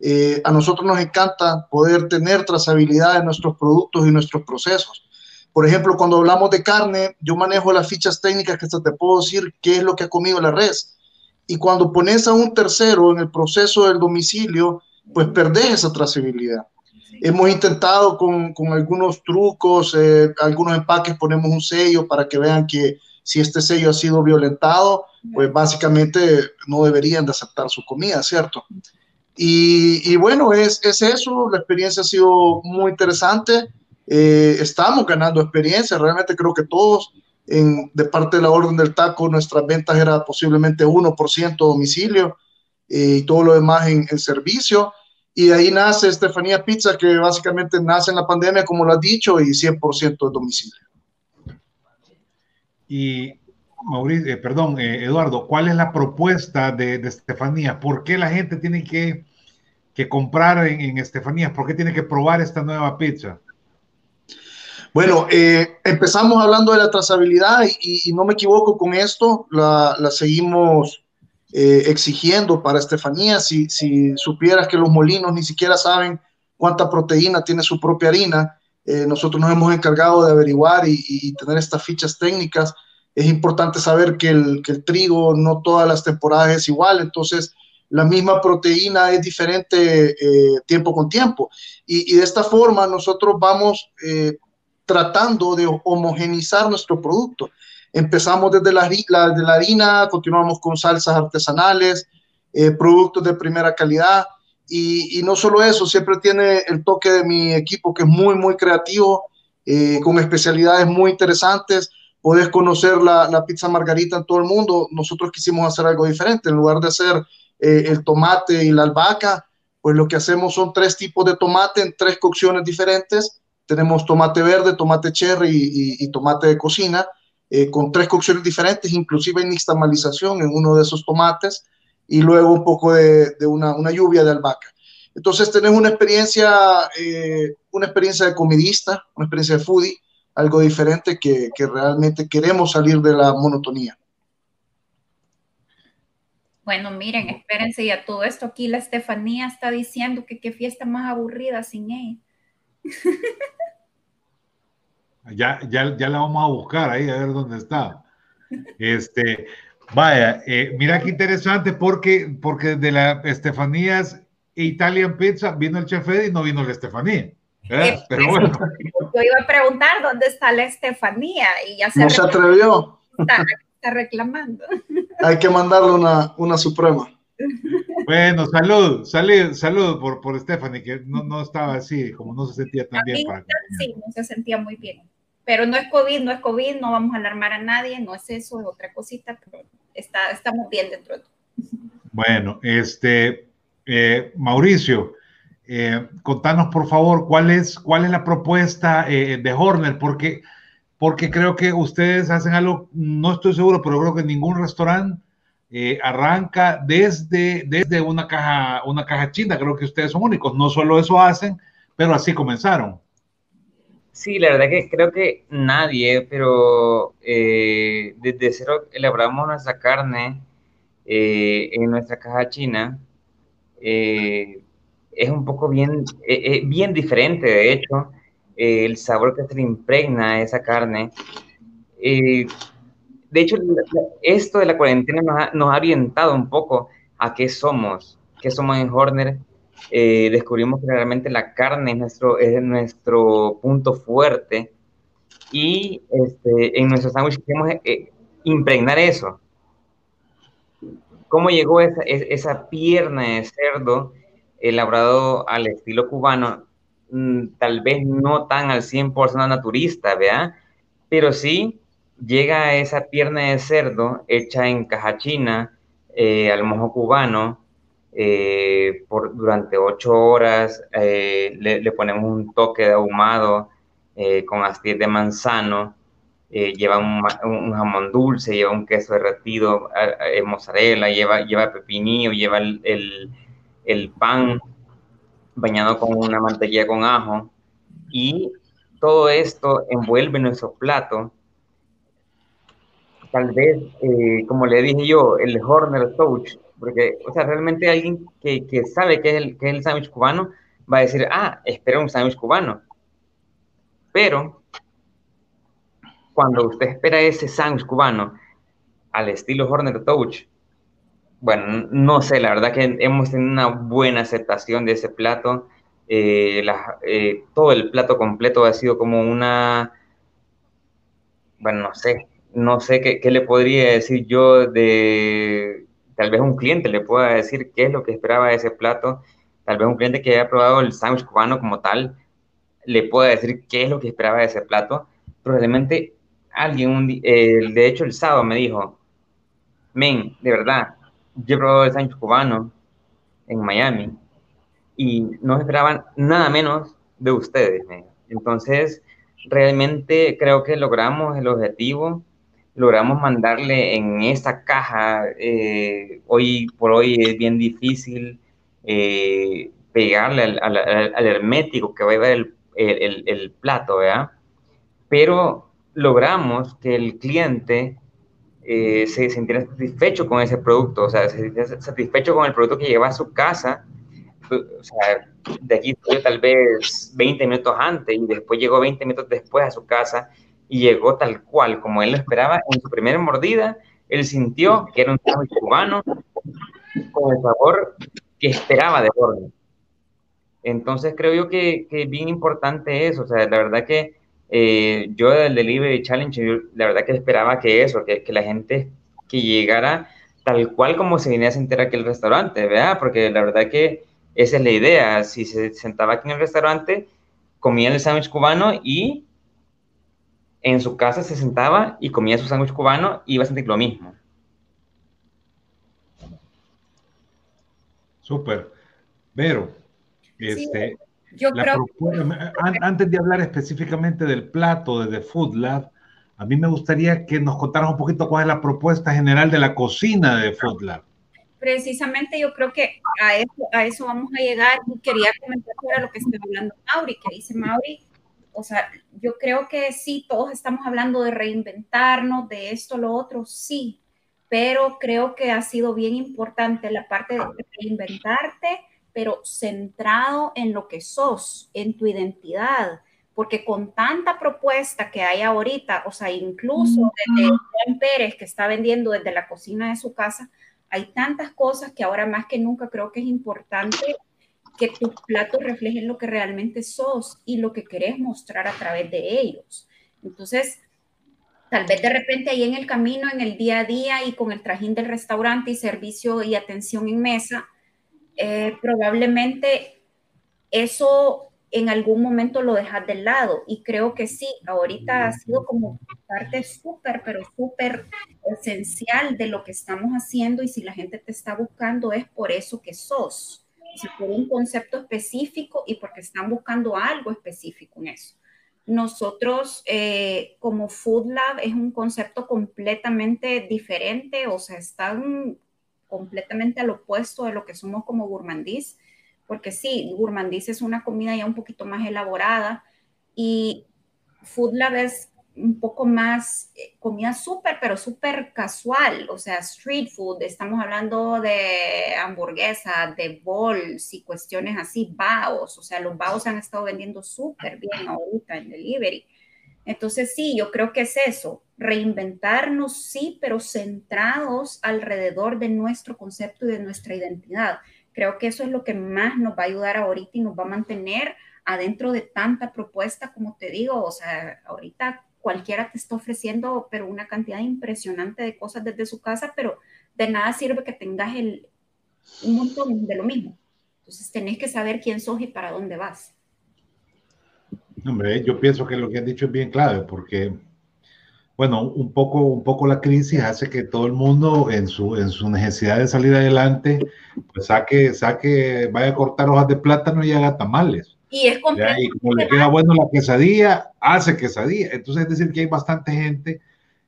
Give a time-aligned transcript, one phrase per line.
[0.00, 5.08] Eh, a nosotros nos encanta poder tener trazabilidad de nuestros productos y nuestros procesos.
[5.52, 9.20] Por ejemplo, cuando hablamos de carne, yo manejo las fichas técnicas que hasta te puedo
[9.20, 10.96] decir qué es lo que ha comido la res.
[11.46, 16.66] Y cuando pones a un tercero en el proceso del domicilio, pues perdés esa trazabilidad.
[17.20, 22.66] Hemos intentado con, con algunos trucos, eh, algunos empaques ponemos un sello para que vean
[22.66, 26.20] que si este sello ha sido violentado, pues básicamente
[26.66, 28.64] no deberían de aceptar su comida, ¿cierto?
[29.40, 33.68] Y, y bueno, es, es, eso, la experiencia ha sido muy interesante,
[34.08, 37.12] eh, estamos ganando experiencia, realmente creo que todos
[37.46, 42.36] en, de parte de la orden del taco, nuestras ventas era posiblemente 1% domicilio
[42.88, 44.92] eh, y todo lo demás en, en, servicio.
[45.32, 49.00] Y de ahí nace Estefanía Pizza, que básicamente nace en la pandemia, como lo has
[49.00, 50.80] dicho, y 100% de domicilio.
[52.88, 53.34] Y
[53.84, 57.78] Mauricio, eh, perdón, eh, Eduardo, ¿cuál es la propuesta de, de, Estefanía?
[57.78, 59.27] ¿Por qué la gente tiene que,
[59.98, 61.52] que comprar en, en, Estefanía?
[61.52, 63.40] ¿Por qué tiene que probar esta nueva pizza?
[64.94, 69.96] Bueno, eh, empezamos hablando de la trazabilidad y, y, no me equivoco con esto, la,
[69.98, 71.02] la seguimos
[71.52, 73.40] eh, exigiendo para Estefanía.
[73.40, 76.20] Si, si, supieras que los molinos ni siquiera saben
[76.56, 81.34] cuánta proteína tiene su propia harina, eh, nosotros nos hemos encargado de averiguar y, y
[81.34, 82.72] tener estas fichas técnicas
[83.16, 87.52] es importante saber que el, que el, trigo no todas las temporadas es igual, entonces
[87.90, 91.50] la misma proteína es diferente eh, tiempo con tiempo.
[91.86, 94.36] Y, y, de esta forma nosotros vamos eh,
[94.84, 97.50] tratando de homogenizar nuestro producto.
[97.92, 102.06] Empezamos desde la, la, de la harina, continuamos con salsas artesanales,
[102.52, 104.26] eh, productos de primera calidad.
[104.68, 108.34] Y, y, no solo eso, siempre tiene el toque de mi equipo que es muy,
[108.34, 109.24] muy creativo,
[109.64, 111.90] eh, con especialidades muy interesantes
[112.20, 114.88] podés conocer la, la, pizza margarita en todo el mundo.
[114.90, 116.48] Nosotros quisimos hacer algo diferente.
[116.48, 117.22] En lugar de hacer
[117.58, 119.44] eh, el tomate y la albahaca,
[119.80, 123.40] pues lo que hacemos son tres tipos de tomate en tres cocciones diferentes.
[123.66, 127.06] Tenemos tomate verde, tomate cherry y, tomate de cocina,
[127.50, 131.64] eh, con tres cocciones diferentes, inclusive hay nixtamalización en uno de esos tomates
[132.06, 134.68] y luego un poco de, una, lluvia de albahaca.
[135.14, 139.98] Entonces tenemos una experiencia, eh, una experiencia de comidista, una experiencia de foodie,
[140.34, 143.98] algo diferente que, realmente queremos salir de la monotonía.
[146.68, 151.10] Bueno, miren, espérense ya todo esto aquí la Estefanía está diciendo que qué fiesta más
[151.10, 152.18] aburrida sin ella.
[155.30, 158.02] Ya, ya, ya la vamos a buscar ahí a ver dónde está.
[158.78, 159.46] Este,
[159.94, 164.22] vaya, eh, mira qué interesante porque, porque de la Estefanías
[164.54, 167.30] Italian Pizza vino el chef Eddie y no vino la Estefanía.
[167.68, 167.98] ¿Eh?
[168.08, 168.52] Pero bueno.
[169.14, 172.98] Yo iba a preguntar dónde está la Estefanía y ya se, no se atrevió.
[173.18, 173.44] Está,
[173.78, 174.64] está, reclamando.
[175.20, 177.08] Hay que mandarle una, una suprema.
[178.04, 182.54] Bueno, salud, salud, salud por, por Stephanie, que no, no estaba así, como no se
[182.54, 183.26] sentía tan bien.
[183.26, 183.44] Para
[183.78, 185.02] sí, no se sentía muy bien.
[185.44, 188.28] Pero no es COVID, no es COVID, no vamos a alarmar a nadie, no es
[188.28, 191.32] eso, es otra cosita, pero está, estamos bien dentro de todo.
[192.12, 193.48] Bueno, este,
[193.86, 195.14] eh, Mauricio,
[195.70, 200.40] Eh, contanos, por favor, cuál es, cuál es la propuesta eh, de Horner, porque,
[200.98, 205.22] porque creo que ustedes hacen algo, no estoy seguro, pero creo que ningún restaurante
[205.70, 209.58] eh, arranca desde, desde una, caja, una caja china.
[209.58, 210.54] Creo que ustedes son únicos.
[210.54, 211.56] No solo eso hacen,
[211.94, 213.00] pero así comenzaron.
[214.10, 220.40] Sí, la verdad que creo que nadie, pero desde cero elaboramos nuestra carne
[221.04, 222.98] en nuestra caja china
[225.18, 228.12] es un poco bien, eh, eh, bien diferente, de hecho,
[228.58, 231.10] eh, el sabor que se le impregna a esa carne.
[231.96, 232.46] de
[233.40, 233.56] hecho,
[234.22, 238.90] esto de la cuarentena nos ha, orientado un poco a qué somos, qué somos en
[238.90, 239.38] Horner.
[239.90, 244.72] descubrimos que realmente la carne es nuestro, es nuestro punto fuerte
[245.52, 247.74] y este, en nuestro sándwich queremos
[248.44, 249.40] impregnar eso.
[251.28, 254.12] ¿Cómo llegó esa, esa pierna de cerdo
[254.60, 256.64] elaborado al estilo cubano,
[257.58, 260.54] tal vez no tan al 100% naturista, ¿verdad?
[261.08, 261.80] Pero sí
[262.24, 265.78] llega esa pierna de cerdo hecha en caja china,
[266.14, 267.60] eh, al mojo cubano,
[268.12, 273.70] eh, por, durante ocho horas, eh, le, ponemos un toque de ahumado
[274.46, 275.94] con astillas de manzano,
[276.50, 277.22] lleva un,
[277.72, 279.90] jamón dulce, lleva un queso derretido,
[280.44, 283.30] mozzarella, lleva, lleva pepinillo, lleva el
[283.88, 284.60] el pan
[285.60, 287.50] bañado con una mantequilla con ajo
[288.10, 288.52] y
[289.00, 291.32] todo esto envuelve nuestro plato.
[293.30, 298.26] Tal vez, eh, como le dije yo, el Horner Touch, porque, o sea, realmente alguien
[298.40, 300.50] que, que sabe que es el, que el sándwich cubano
[300.90, 302.80] va a decir, ah, espera un sándwich cubano.
[304.12, 304.62] Pero,
[306.32, 308.34] cuando usted espera ese sándwich cubano
[309.12, 310.46] al estilo Horner Touch,
[311.40, 315.68] bueno, no sé, la verdad que hemos tenido una buena aceptación de ese plato.
[316.08, 316.64] Eh,
[317.02, 319.92] eh, todo el plato completo ha sido como una,
[321.58, 325.86] bueno, no sé, no sé qué, le podría decir yo de,
[326.16, 329.22] tal vez un cliente le pueda decir qué es lo que esperaba de ese plato,
[329.64, 332.16] tal vez un cliente que haya probado el sándwich cubano como tal,
[332.86, 335.06] le pueda decir qué es lo que esperaba de ese plato.
[335.42, 336.14] Probablemente
[336.52, 338.98] alguien, eh, de hecho el sábado me dijo,
[339.94, 340.97] men, de verdad,
[341.46, 342.70] yo probado el sándwich cubano
[343.46, 344.10] en Miami
[344.96, 347.82] y no esperaban nada menos de ustedes.
[348.28, 349.02] Entonces,
[349.46, 352.22] realmente creo que logramos el objetivo,
[352.74, 358.38] logramos mandarle en esta caja, eh, hoy por hoy es bien difícil
[358.84, 362.54] eh, pegarle al, hermético que va a llevar el,
[363.26, 364.30] el plato, ¿verdad?
[365.08, 367.96] Pero logramos que el cliente
[368.70, 372.76] eh, se sintiera satisfecho con ese producto, o sea, se sintiera satisfecho con el producto
[372.76, 373.86] que lleva a su casa.
[374.50, 375.26] O sea,
[375.62, 379.86] de aquí tal vez 20 minutos antes y después llegó 20 minutos después a su
[379.86, 380.28] casa
[380.68, 382.60] y llegó tal cual, como él lo esperaba.
[382.70, 383.78] En su primera mordida,
[384.10, 387.96] él sintió que era un sándwich cubano con el sabor
[388.38, 389.50] que esperaba de orden.
[390.62, 394.17] Entonces creo yo que, que es bien importante eso, o sea, la verdad que
[394.50, 398.88] eh, yo del Delivery Challenge, la verdad que esperaba que eso, que, que, la gente
[399.28, 400.08] que llegara
[400.44, 402.98] tal cual como se venía a sentir aquí el restaurante, ¿verdad?
[402.98, 405.24] Porque la verdad que esa es la idea.
[405.24, 407.08] Si se sentaba aquí en el restaurante,
[407.60, 409.24] comía el sándwich cubano y
[410.62, 413.76] en su casa se sentaba y comía su sándwich cubano y iba a sentir lo
[413.76, 414.14] mismo.
[418.22, 418.70] Súper.
[419.34, 419.70] Pero,
[420.38, 420.96] este,
[421.32, 421.86] yo creo
[422.80, 425.90] Antes de hablar específicamente del plato de The Food Lab,
[426.36, 429.58] a mí me gustaría que nos contaras un poquito cuál es la propuesta general de
[429.58, 431.02] la cocina de Food Lab.
[431.58, 436.00] Precisamente yo creo que a eso, a eso vamos a llegar y quería comentar sobre
[436.02, 438.06] lo que está hablando Mauri, que dice Mauri,
[438.52, 443.44] o sea, yo creo que sí, todos estamos hablando de reinventarnos, de esto, lo otro,
[443.44, 444.00] sí,
[444.48, 448.80] pero creo que ha sido bien importante la parte de reinventarte
[449.18, 453.00] pero centrado en lo que sos, en tu identidad,
[453.34, 458.68] porque con tanta propuesta que hay ahorita, o sea, incluso desde Juan Pérez que está
[458.68, 460.52] vendiendo desde la cocina de su casa,
[460.88, 463.98] hay tantas cosas que ahora más que nunca creo que es importante
[464.78, 469.10] que tus platos reflejen lo que realmente sos y lo que querés mostrar a través
[469.10, 469.88] de ellos.
[470.22, 470.78] Entonces,
[471.72, 474.52] tal vez de repente ahí en el camino, en el día a día y con
[474.52, 477.68] el trajín del restaurante y servicio y atención en mesa,
[478.38, 480.00] eh, probablemente
[480.70, 485.66] eso en algún momento lo dejas de lado y creo que sí, ahorita ha sido
[485.66, 488.06] como parte súper, pero súper
[488.58, 492.52] esencial de lo que estamos haciendo y si la gente te está buscando es por
[492.52, 493.66] eso que sos,
[494.18, 498.36] por un concepto específico y porque están buscando algo específico en eso.
[498.86, 505.58] Nosotros, eh, como Food Lab, es un concepto completamente diferente, o sea, están
[506.08, 508.98] completamente al opuesto de lo que somos como gourmandís,
[509.46, 512.84] porque sí, gourmandís es una comida ya un poquito más elaborada
[513.34, 513.86] y
[514.42, 520.08] Food Lab es un poco más eh, comida súper, pero súper casual, o sea, street
[520.08, 526.46] food, estamos hablando de hamburguesa, de bowls y cuestiones así, baos, o sea, los baos
[526.46, 529.26] han estado vendiendo súper bien ahorita en delivery.
[529.84, 536.66] Entonces, sí, yo creo que es eso, reinventarnos, sí, pero centrados alrededor de nuestro concepto
[536.66, 537.78] y de nuestra identidad.
[538.12, 540.64] Creo que eso es lo que más nos va a ayudar ahorita y nos va
[540.64, 546.16] a mantener adentro de tanta propuesta, como te digo, o sea, ahorita cualquiera te está
[546.16, 549.78] ofreciendo, pero una cantidad impresionante de cosas desde su casa, pero
[550.14, 551.68] de nada sirve que tengas el,
[552.42, 553.56] un montón de lo mismo.
[554.00, 556.34] Entonces tenés que saber quién sos y para dónde vas.
[558.06, 560.52] Hombre, yo pienso que lo que has dicho es bien clave, porque,
[561.58, 565.28] bueno, un poco, un poco la crisis hace que todo el mundo en su, en
[565.28, 567.00] su necesidad de salir adelante,
[567.52, 571.16] pues saque, saque, vaya a cortar hojas de plátano y haga tamales.
[571.30, 571.58] Y es.
[571.98, 574.90] Y como le queda bueno la quesadilla, hace quesadilla.
[574.92, 576.60] Entonces, es decir, que hay bastante gente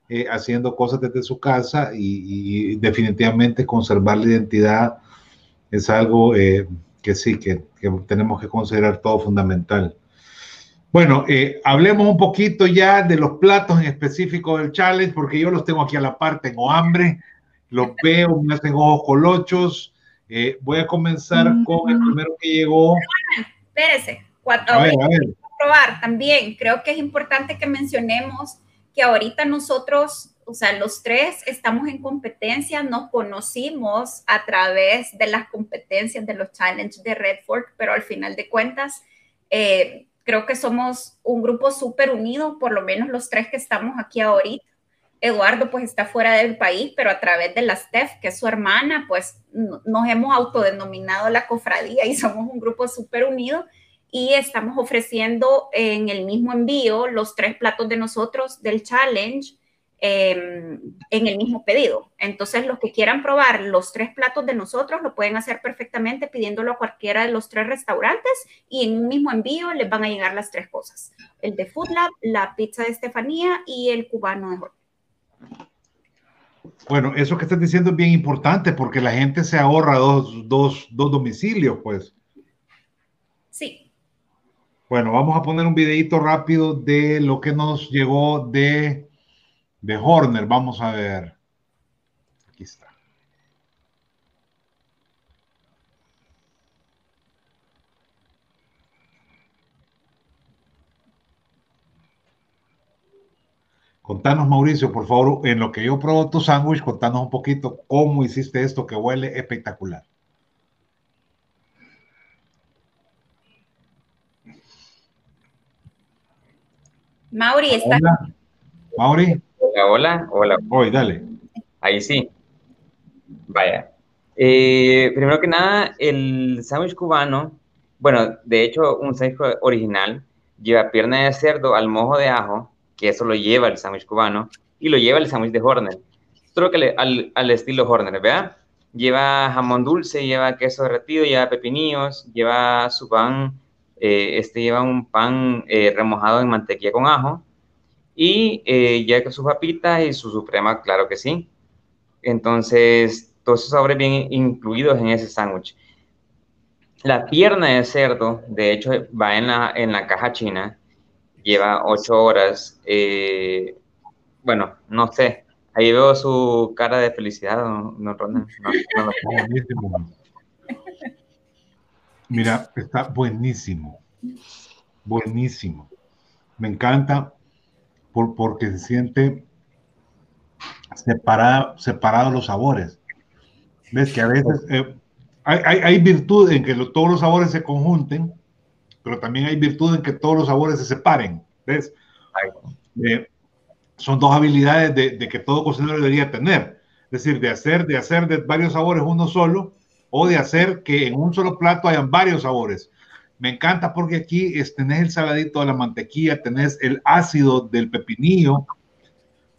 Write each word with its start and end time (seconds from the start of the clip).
eh, 0.09 0.25
haciendo 0.29 0.75
cosas 0.75 0.99
desde 0.99 1.23
su 1.23 1.39
casa 1.39 1.91
y, 1.93 2.75
definitivamente 2.75 3.65
conservar 3.65 4.17
la 4.17 4.25
identidad 4.25 4.97
es 5.71 5.89
algo 5.89 6.35
eh, 6.35 6.67
que 7.01 7.15
sí, 7.15 7.39
que, 7.39 7.63
tenemos 8.05 8.41
que 8.41 8.49
considerar 8.49 8.97
todo 8.97 9.17
fundamental. 9.17 9.95
Bueno, 10.91 11.25
eh, 11.27 11.61
hablemos 11.63 12.07
un 12.07 12.17
poquito 12.17 12.67
ya 12.67 13.01
de 13.01 13.15
los 13.15 13.37
platos 13.39 13.79
en 13.79 13.85
específico 13.85 14.57
del 14.57 14.71
challenge, 14.71 15.13
porque 15.13 15.39
yo 15.39 15.49
los 15.49 15.63
tengo 15.63 15.81
aquí 15.81 15.95
a 15.95 16.01
la 16.01 16.17
parte, 16.17 16.49
tengo 16.49 16.69
hambre, 16.69 17.19
los 17.69 17.91
veo, 18.03 18.41
me 18.41 18.55
hacen 18.55 18.73
ojos 18.73 19.03
colochos. 19.05 19.93
voy 20.61 20.79
a 20.79 20.87
comenzar 20.87 21.47
con 21.65 21.89
el 21.89 21.97
primero 21.97 22.35
que 22.39 22.49
llegó 22.49 22.95
espérese, 23.73 24.25
cuatro, 24.43 24.75
a 24.75 24.89
probar 25.57 26.01
también. 26.01 26.55
Creo 26.55 26.83
que 26.83 26.91
es 26.91 26.97
importante 26.97 27.57
que 27.57 27.67
mencionemos 27.67 28.57
que 28.93 29.03
ahorita 29.03 29.45
nosotros, 29.45 30.35
o 30.45 30.53
sea, 30.53 30.73
los 30.73 31.01
tres 31.03 31.43
estamos 31.45 31.87
en 31.87 32.01
competencia, 32.01 32.83
nos 32.83 33.09
conocimos 33.09 34.23
a 34.27 34.45
través 34.45 35.17
de 35.17 35.27
las 35.27 35.47
competencias 35.49 36.25
de 36.25 36.33
los 36.33 36.51
challenges 36.51 37.03
de 37.03 37.15
Red 37.15 37.39
Fork, 37.45 37.73
pero 37.77 37.93
al 37.93 38.01
final 38.01 38.35
de 38.35 38.49
cuentas, 38.49 39.03
eh, 39.49 40.07
creo 40.23 40.45
que 40.45 40.55
somos 40.55 41.17
un 41.23 41.41
grupo 41.41 41.71
súper 41.71 42.11
unido, 42.11 42.59
por 42.59 42.71
lo 42.71 42.81
menos 42.81 43.09
los 43.09 43.29
tres 43.29 43.47
que 43.49 43.57
estamos 43.57 43.95
aquí 43.97 44.21
ahorita. 44.21 44.65
Eduardo 45.19 45.69
pues 45.69 45.83
está 45.83 46.05
fuera 46.05 46.33
del 46.33 46.57
país, 46.57 46.93
pero 46.95 47.11
a 47.11 47.19
través 47.19 47.53
de 47.53 47.61
la 47.61 47.75
Steph, 47.75 48.19
que 48.21 48.29
es 48.29 48.39
su 48.39 48.47
hermana, 48.47 49.05
pues 49.07 49.37
nos 49.53 50.07
hemos 50.07 50.35
autodenominado 50.35 51.29
la 51.29 51.47
cofradía 51.47 52.05
y 52.05 52.15
somos 52.17 52.51
un 52.51 52.59
grupo 52.59 52.87
súper 52.87 53.25
unido 53.25 53.65
y 54.11 54.33
estamos 54.33 54.77
ofreciendo 54.77 55.69
en 55.71 56.09
el 56.09 56.25
mismo 56.25 56.51
envío 56.51 57.07
los 57.07 57.35
tres 57.35 57.55
platos 57.55 57.87
de 57.87 57.97
nosotros 57.97 58.61
del 58.61 58.83
challenge 58.83 59.55
em, 60.01 60.81
en 61.09 61.27
el 61.27 61.37
mismo 61.37 61.63
pedido. 61.63 62.11
Entonces, 62.17 62.65
los 62.65 62.79
que 62.79 62.91
quieran 62.91 63.23
probar 63.23 63.61
los 63.61 63.93
tres 63.93 64.13
platos 64.13 64.45
de 64.45 64.55
nosotros 64.55 65.01
lo 65.01 65.15
pueden 65.15 65.37
hacer 65.37 65.61
perfectamente 65.61 66.27
pidiéndolo 66.27 66.73
a 66.73 66.77
cualquiera 66.77 67.25
de 67.25 67.31
los 67.31 67.47
tres 67.47 67.67
restaurantes 67.67 68.31
y 68.67 68.85
en 68.85 68.97
un 68.97 69.07
mismo 69.07 69.31
envío 69.31 69.73
les 69.73 69.89
van 69.89 70.03
a 70.03 70.09
llegar 70.09 70.33
las 70.33 70.51
tres 70.51 70.67
cosas. 70.69 71.13
El 71.41 71.55
de 71.55 71.67
Food 71.67 71.89
Lab, 71.91 72.09
la 72.21 72.55
pizza 72.55 72.83
de 72.83 72.89
Estefanía 72.89 73.61
y 73.65 73.89
el 73.89 74.07
cubano 74.09 74.51
de 74.51 74.57
Jorge. 74.57 74.75
Bueno, 76.89 77.13
eso 77.15 77.37
que 77.37 77.45
estás 77.45 77.59
diciendo 77.59 77.91
es 77.91 77.95
bien 77.95 78.11
importante 78.11 78.73
porque 78.73 79.01
la 79.01 79.11
gente 79.11 79.43
se 79.43 79.57
ahorra 79.57 79.97
dos, 79.97 80.47
dos, 80.47 80.87
dos 80.91 81.11
domicilios, 81.11 81.79
pues. 81.83 82.13
Sí. 83.49 83.91
Bueno, 84.89 85.13
vamos 85.13 85.37
a 85.37 85.41
poner 85.41 85.65
un 85.65 85.75
videito 85.75 86.19
rápido 86.19 86.73
de 86.73 87.21
lo 87.21 87.39
que 87.39 87.53
nos 87.53 87.89
llegó 87.91 88.47
de, 88.47 89.10
de 89.81 89.97
Horner. 89.97 90.45
Vamos 90.45 90.79
a 90.81 90.91
ver. 90.91 91.35
Aquí 92.47 92.63
está. 92.63 92.87
Contanos, 104.01 104.47
Mauricio, 104.47 104.91
por 104.91 105.07
favor, 105.07 105.47
en 105.47 105.59
lo 105.59 105.71
que 105.71 105.85
yo 105.85 105.97
pruebo 105.97 106.29
tu 106.29 106.41
sándwich, 106.41 106.83
contanos 106.83 107.21
un 107.21 107.29
poquito 107.29 107.81
cómo 107.87 108.23
hiciste 108.23 108.61
esto 108.61 108.85
que 108.85 108.95
huele 108.95 109.37
espectacular. 109.39 110.03
Mauri, 117.31 117.75
está. 117.75 117.95
Hola. 117.95 118.33
Mauri. 118.97 119.41
Hola, 119.73 119.85
hola, 119.85 120.27
hola. 120.31 120.57
Hoy, 120.69 120.91
dale. 120.91 121.23
Ahí 121.79 122.01
sí. 122.01 122.29
Vaya. 123.47 123.89
Eh, 124.35 125.11
primero 125.15 125.39
que 125.39 125.47
nada, 125.47 125.95
el 125.97 126.61
sándwich 126.61 126.93
cubano, 126.93 127.53
bueno, 127.97 128.37
de 128.43 128.63
hecho, 128.63 128.97
un 128.97 129.15
sándwich 129.15 129.39
original 129.61 130.23
lleva 130.61 130.91
pierna 130.91 131.23
de 131.23 131.31
cerdo 131.31 131.73
al 131.73 131.87
mojo 131.87 132.17
de 132.17 132.27
ajo, 132.27 132.69
que 132.97 133.09
eso 133.09 133.23
lo 133.23 133.33
lleva 133.33 133.69
el 133.69 133.77
sándwich 133.77 134.05
cubano 134.05 134.49
y 134.77 134.89
lo 134.89 134.97
lleva 134.97 135.19
el 135.19 135.27
sándwich 135.27 135.53
de 135.53 135.61
Horner. 135.61 135.99
Creo 136.53 136.69
que 136.69 136.93
al, 136.97 137.31
al, 137.33 137.51
estilo 137.51 137.89
Horner, 137.89 138.19
¿verdad? 138.19 138.57
Lleva 138.93 139.51
jamón 139.53 139.85
dulce, 139.85 140.25
lleva 140.25 140.57
queso 140.57 140.83
derretido, 140.83 141.23
lleva 141.23 141.49
pepinillos, 141.49 142.25
lleva 142.33 142.89
su 142.89 143.07
pan, 143.07 143.53
eh, 144.01 144.37
este 144.37 144.61
lleva 144.61 144.81
un 144.81 145.05
pan 145.05 145.63
eh, 145.69 145.93
remojado 145.95 146.41
en 146.41 146.49
mantequilla 146.49 146.91
con 146.91 147.07
ajo 147.07 147.41
y 148.15 148.61
eh, 148.65 149.03
lleva 149.05 149.31
sus 149.31 149.45
papitas 149.45 150.03
y 150.03 150.13
su 150.13 150.29
suprema, 150.29 150.81
claro 150.81 151.07
que 151.07 151.17
sí. 151.17 151.49
Entonces, 152.21 153.33
todos 153.43 153.61
esos 153.61 153.71
sabores 153.71 153.97
bien 153.97 154.27
incluidos 154.31 154.99
en 154.99 155.07
ese 155.07 155.27
sándwich. 155.27 155.75
La 157.03 157.25
pierna 157.25 157.67
de 157.67 157.83
cerdo, 157.83 158.43
de 158.47 158.73
hecho, 158.73 158.91
va 159.19 159.37
en 159.37 159.47
la, 159.47 159.73
en 159.75 159.91
la 159.91 160.05
caja 160.05 160.31
china 160.31 160.77
lleva 161.43 161.85
ocho 161.85 162.23
horas. 162.23 162.79
Eh, 162.85 163.75
bueno, 164.43 164.75
no 164.89 165.11
sé. 165.11 165.45
Ahí 165.73 165.91
veo 165.91 166.13
su 166.15 166.73
cara 166.75 166.97
de 166.97 167.11
felicidad, 167.11 167.63
no, 167.63 167.95
no, 167.97 168.47
Mira, 172.27 172.71
está 172.75 173.03
buenísimo. 173.03 173.99
Buenísimo. 175.05 175.89
Me 176.57 176.67
encanta 176.67 177.33
por, 178.11 178.35
porque 178.35 178.71
se 178.71 178.79
siente 178.79 179.45
separado, 180.95 181.77
separado 181.77 182.31
los 182.31 182.47
sabores. 182.47 182.99
Ves 183.91 184.13
que 184.13 184.21
a 184.21 184.27
veces 184.27 184.65
eh, 184.69 184.95
hay, 185.43 185.59
hay, 185.65 185.79
hay, 185.79 185.99
virtud 185.99 186.51
en 186.51 186.63
que 186.63 186.75
todos 186.75 187.09
los 187.09 187.19
sabores 187.19 187.51
se 187.51 187.63
conjunten 187.63 188.33
pero 189.03 189.19
también 189.19 189.45
hay 189.47 189.55
virtud 189.55 189.95
en 189.95 190.01
que 190.01 190.13
todos 190.13 190.37
los 190.37 190.47
sabores 190.47 190.79
se 190.79 190.85
separen. 190.85 191.43
¿Ves? 191.65 191.93
Eh, 193.03 193.27
son 193.97 194.19
dos 194.19 194.33
habilidades 194.33 194.95
de, 194.95 195.11
de, 195.17 195.27
que 195.27 195.39
todo 195.39 195.63
cocinero 195.63 195.97
debería 195.97 196.31
tener. 196.31 196.81
Es 197.11 197.23
decir, 197.23 197.39
de 197.39 197.49
hacer, 197.49 197.85
de 197.85 197.97
hacer 197.97 198.27
de 198.27 198.37
varios 198.37 198.73
sabores 198.73 199.03
uno 199.05 199.27
solo 199.27 199.73
o 200.09 200.27
de 200.27 200.37
hacer 200.37 200.83
que 200.83 201.07
en 201.07 201.15
un 201.15 201.33
solo 201.33 201.57
plato 201.57 201.87
hayan 201.87 202.09
varios 202.09 202.43
sabores. 202.43 202.89
Me 203.41 203.49
encanta 203.49 203.91
porque 203.91 204.17
aquí 204.17 204.59
es, 204.59 204.75
tenés 204.75 204.99
el 204.99 205.09
saladito 205.09 205.61
de 205.61 205.65
la 205.65 205.73
mantequilla, 205.73 206.43
tenés 206.43 206.77
el 206.79 207.01
ácido 207.03 207.61
del 207.61 207.89
pepinillo, 207.89 208.67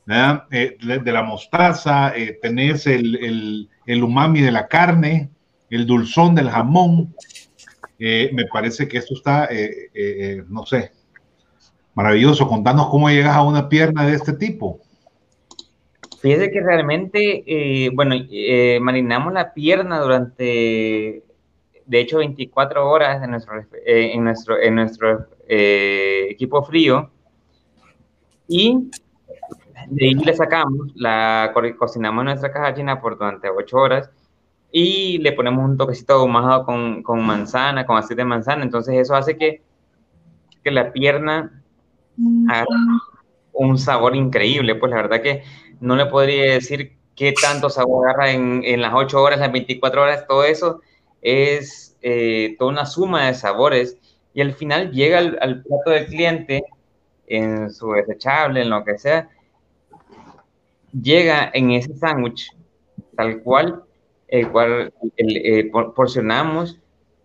eh, 0.08 0.76
de, 0.80 1.12
la 1.12 1.24
mostaza, 1.24 2.16
eh, 2.16 2.38
tenés 2.40 2.86
el, 2.86 3.68
umami 3.88 4.40
de 4.40 4.52
la 4.52 4.68
carne, 4.68 5.30
el 5.68 5.84
dulzón 5.84 6.36
del 6.36 6.48
jamón. 6.48 7.12
Eh, 7.98 8.30
me 8.32 8.46
parece 8.46 8.86
que 8.86 8.98
esto 8.98 9.14
está, 9.14 9.48
no 10.46 10.64
sé, 10.64 10.92
maravilloso. 11.94 12.46
Contanos 12.46 12.86
cómo 12.86 13.10
llegas 13.10 13.34
a 13.34 13.42
una 13.42 13.68
pierna 13.68 14.06
de 14.06 14.14
este 14.14 14.34
tipo. 14.34 14.78
Fíjese 16.20 16.52
que 16.52 16.60
realmente, 16.60 17.90
bueno, 17.94 18.14
marinamos 18.80 19.32
la 19.32 19.52
pierna 19.52 19.98
durante 19.98 21.24
de 21.86 22.00
hecho 22.00 22.18
24 22.18 22.88
horas 22.88 23.22
en 23.22 23.30
nuestro, 23.30 23.58
eh, 23.84 24.12
en 24.14 24.24
nuestro, 24.24 24.58
en 24.58 24.74
nuestro 24.74 25.26
eh, 25.48 26.26
equipo 26.30 26.62
frío. 26.62 27.10
Y 28.48 28.90
de 29.88 30.06
ahí 30.06 30.14
le 30.14 30.34
sacamos, 30.34 30.92
la 30.94 31.52
cocinamos 31.78 32.24
nuestra 32.24 32.52
caja 32.52 32.74
china 32.74 33.00
por 33.00 33.18
durante 33.18 33.48
8 33.48 33.76
horas 33.76 34.10
y 34.70 35.18
le 35.18 35.32
ponemos 35.32 35.64
un 35.64 35.76
toquecito 35.76 36.14
ahumado 36.14 36.64
con, 36.64 37.02
con 37.02 37.24
manzana, 37.24 37.84
con 37.86 37.98
aceite 37.98 38.22
de 38.22 38.24
manzana, 38.24 38.62
entonces 38.62 38.94
eso 38.96 39.14
hace 39.14 39.36
que, 39.36 39.62
que 40.64 40.70
la 40.70 40.92
pierna 40.92 41.62
haga 42.48 42.66
un 43.52 43.78
sabor 43.78 44.16
increíble, 44.16 44.74
pues 44.74 44.90
la 44.90 44.96
verdad 44.96 45.20
que 45.20 45.42
no 45.80 45.94
le 45.94 46.06
podría 46.06 46.54
decir 46.54 46.96
qué 47.14 47.34
tanto 47.40 47.68
sabor 47.68 48.08
agarra 48.08 48.32
en, 48.32 48.62
en 48.64 48.80
las 48.80 48.94
8 48.94 49.22
horas, 49.22 49.40
las 49.40 49.52
24 49.52 50.02
horas, 50.02 50.26
todo 50.26 50.44
eso, 50.44 50.80
es 51.22 51.96
eh, 52.02 52.56
toda 52.58 52.72
una 52.72 52.86
suma 52.86 53.26
de 53.26 53.34
sabores 53.34 53.96
y 54.34 54.40
al 54.40 54.52
final 54.54 54.90
llega 54.90 55.18
al, 55.18 55.62
plato 55.62 55.90
del 55.90 56.06
cliente 56.06 56.64
en 57.26 57.70
su 57.70 57.92
desechable, 57.92 58.62
en 58.62 58.70
lo 58.70 58.84
que 58.84 58.98
sea, 58.98 59.28
llega 60.92 61.50
en 61.54 61.70
ese 61.70 61.94
sándwich 61.96 62.50
tal 63.16 63.42
cual, 63.42 63.84
el 64.28 64.50
cual 64.50 64.92
eh, 65.16 65.70
porcionamos 65.94 66.78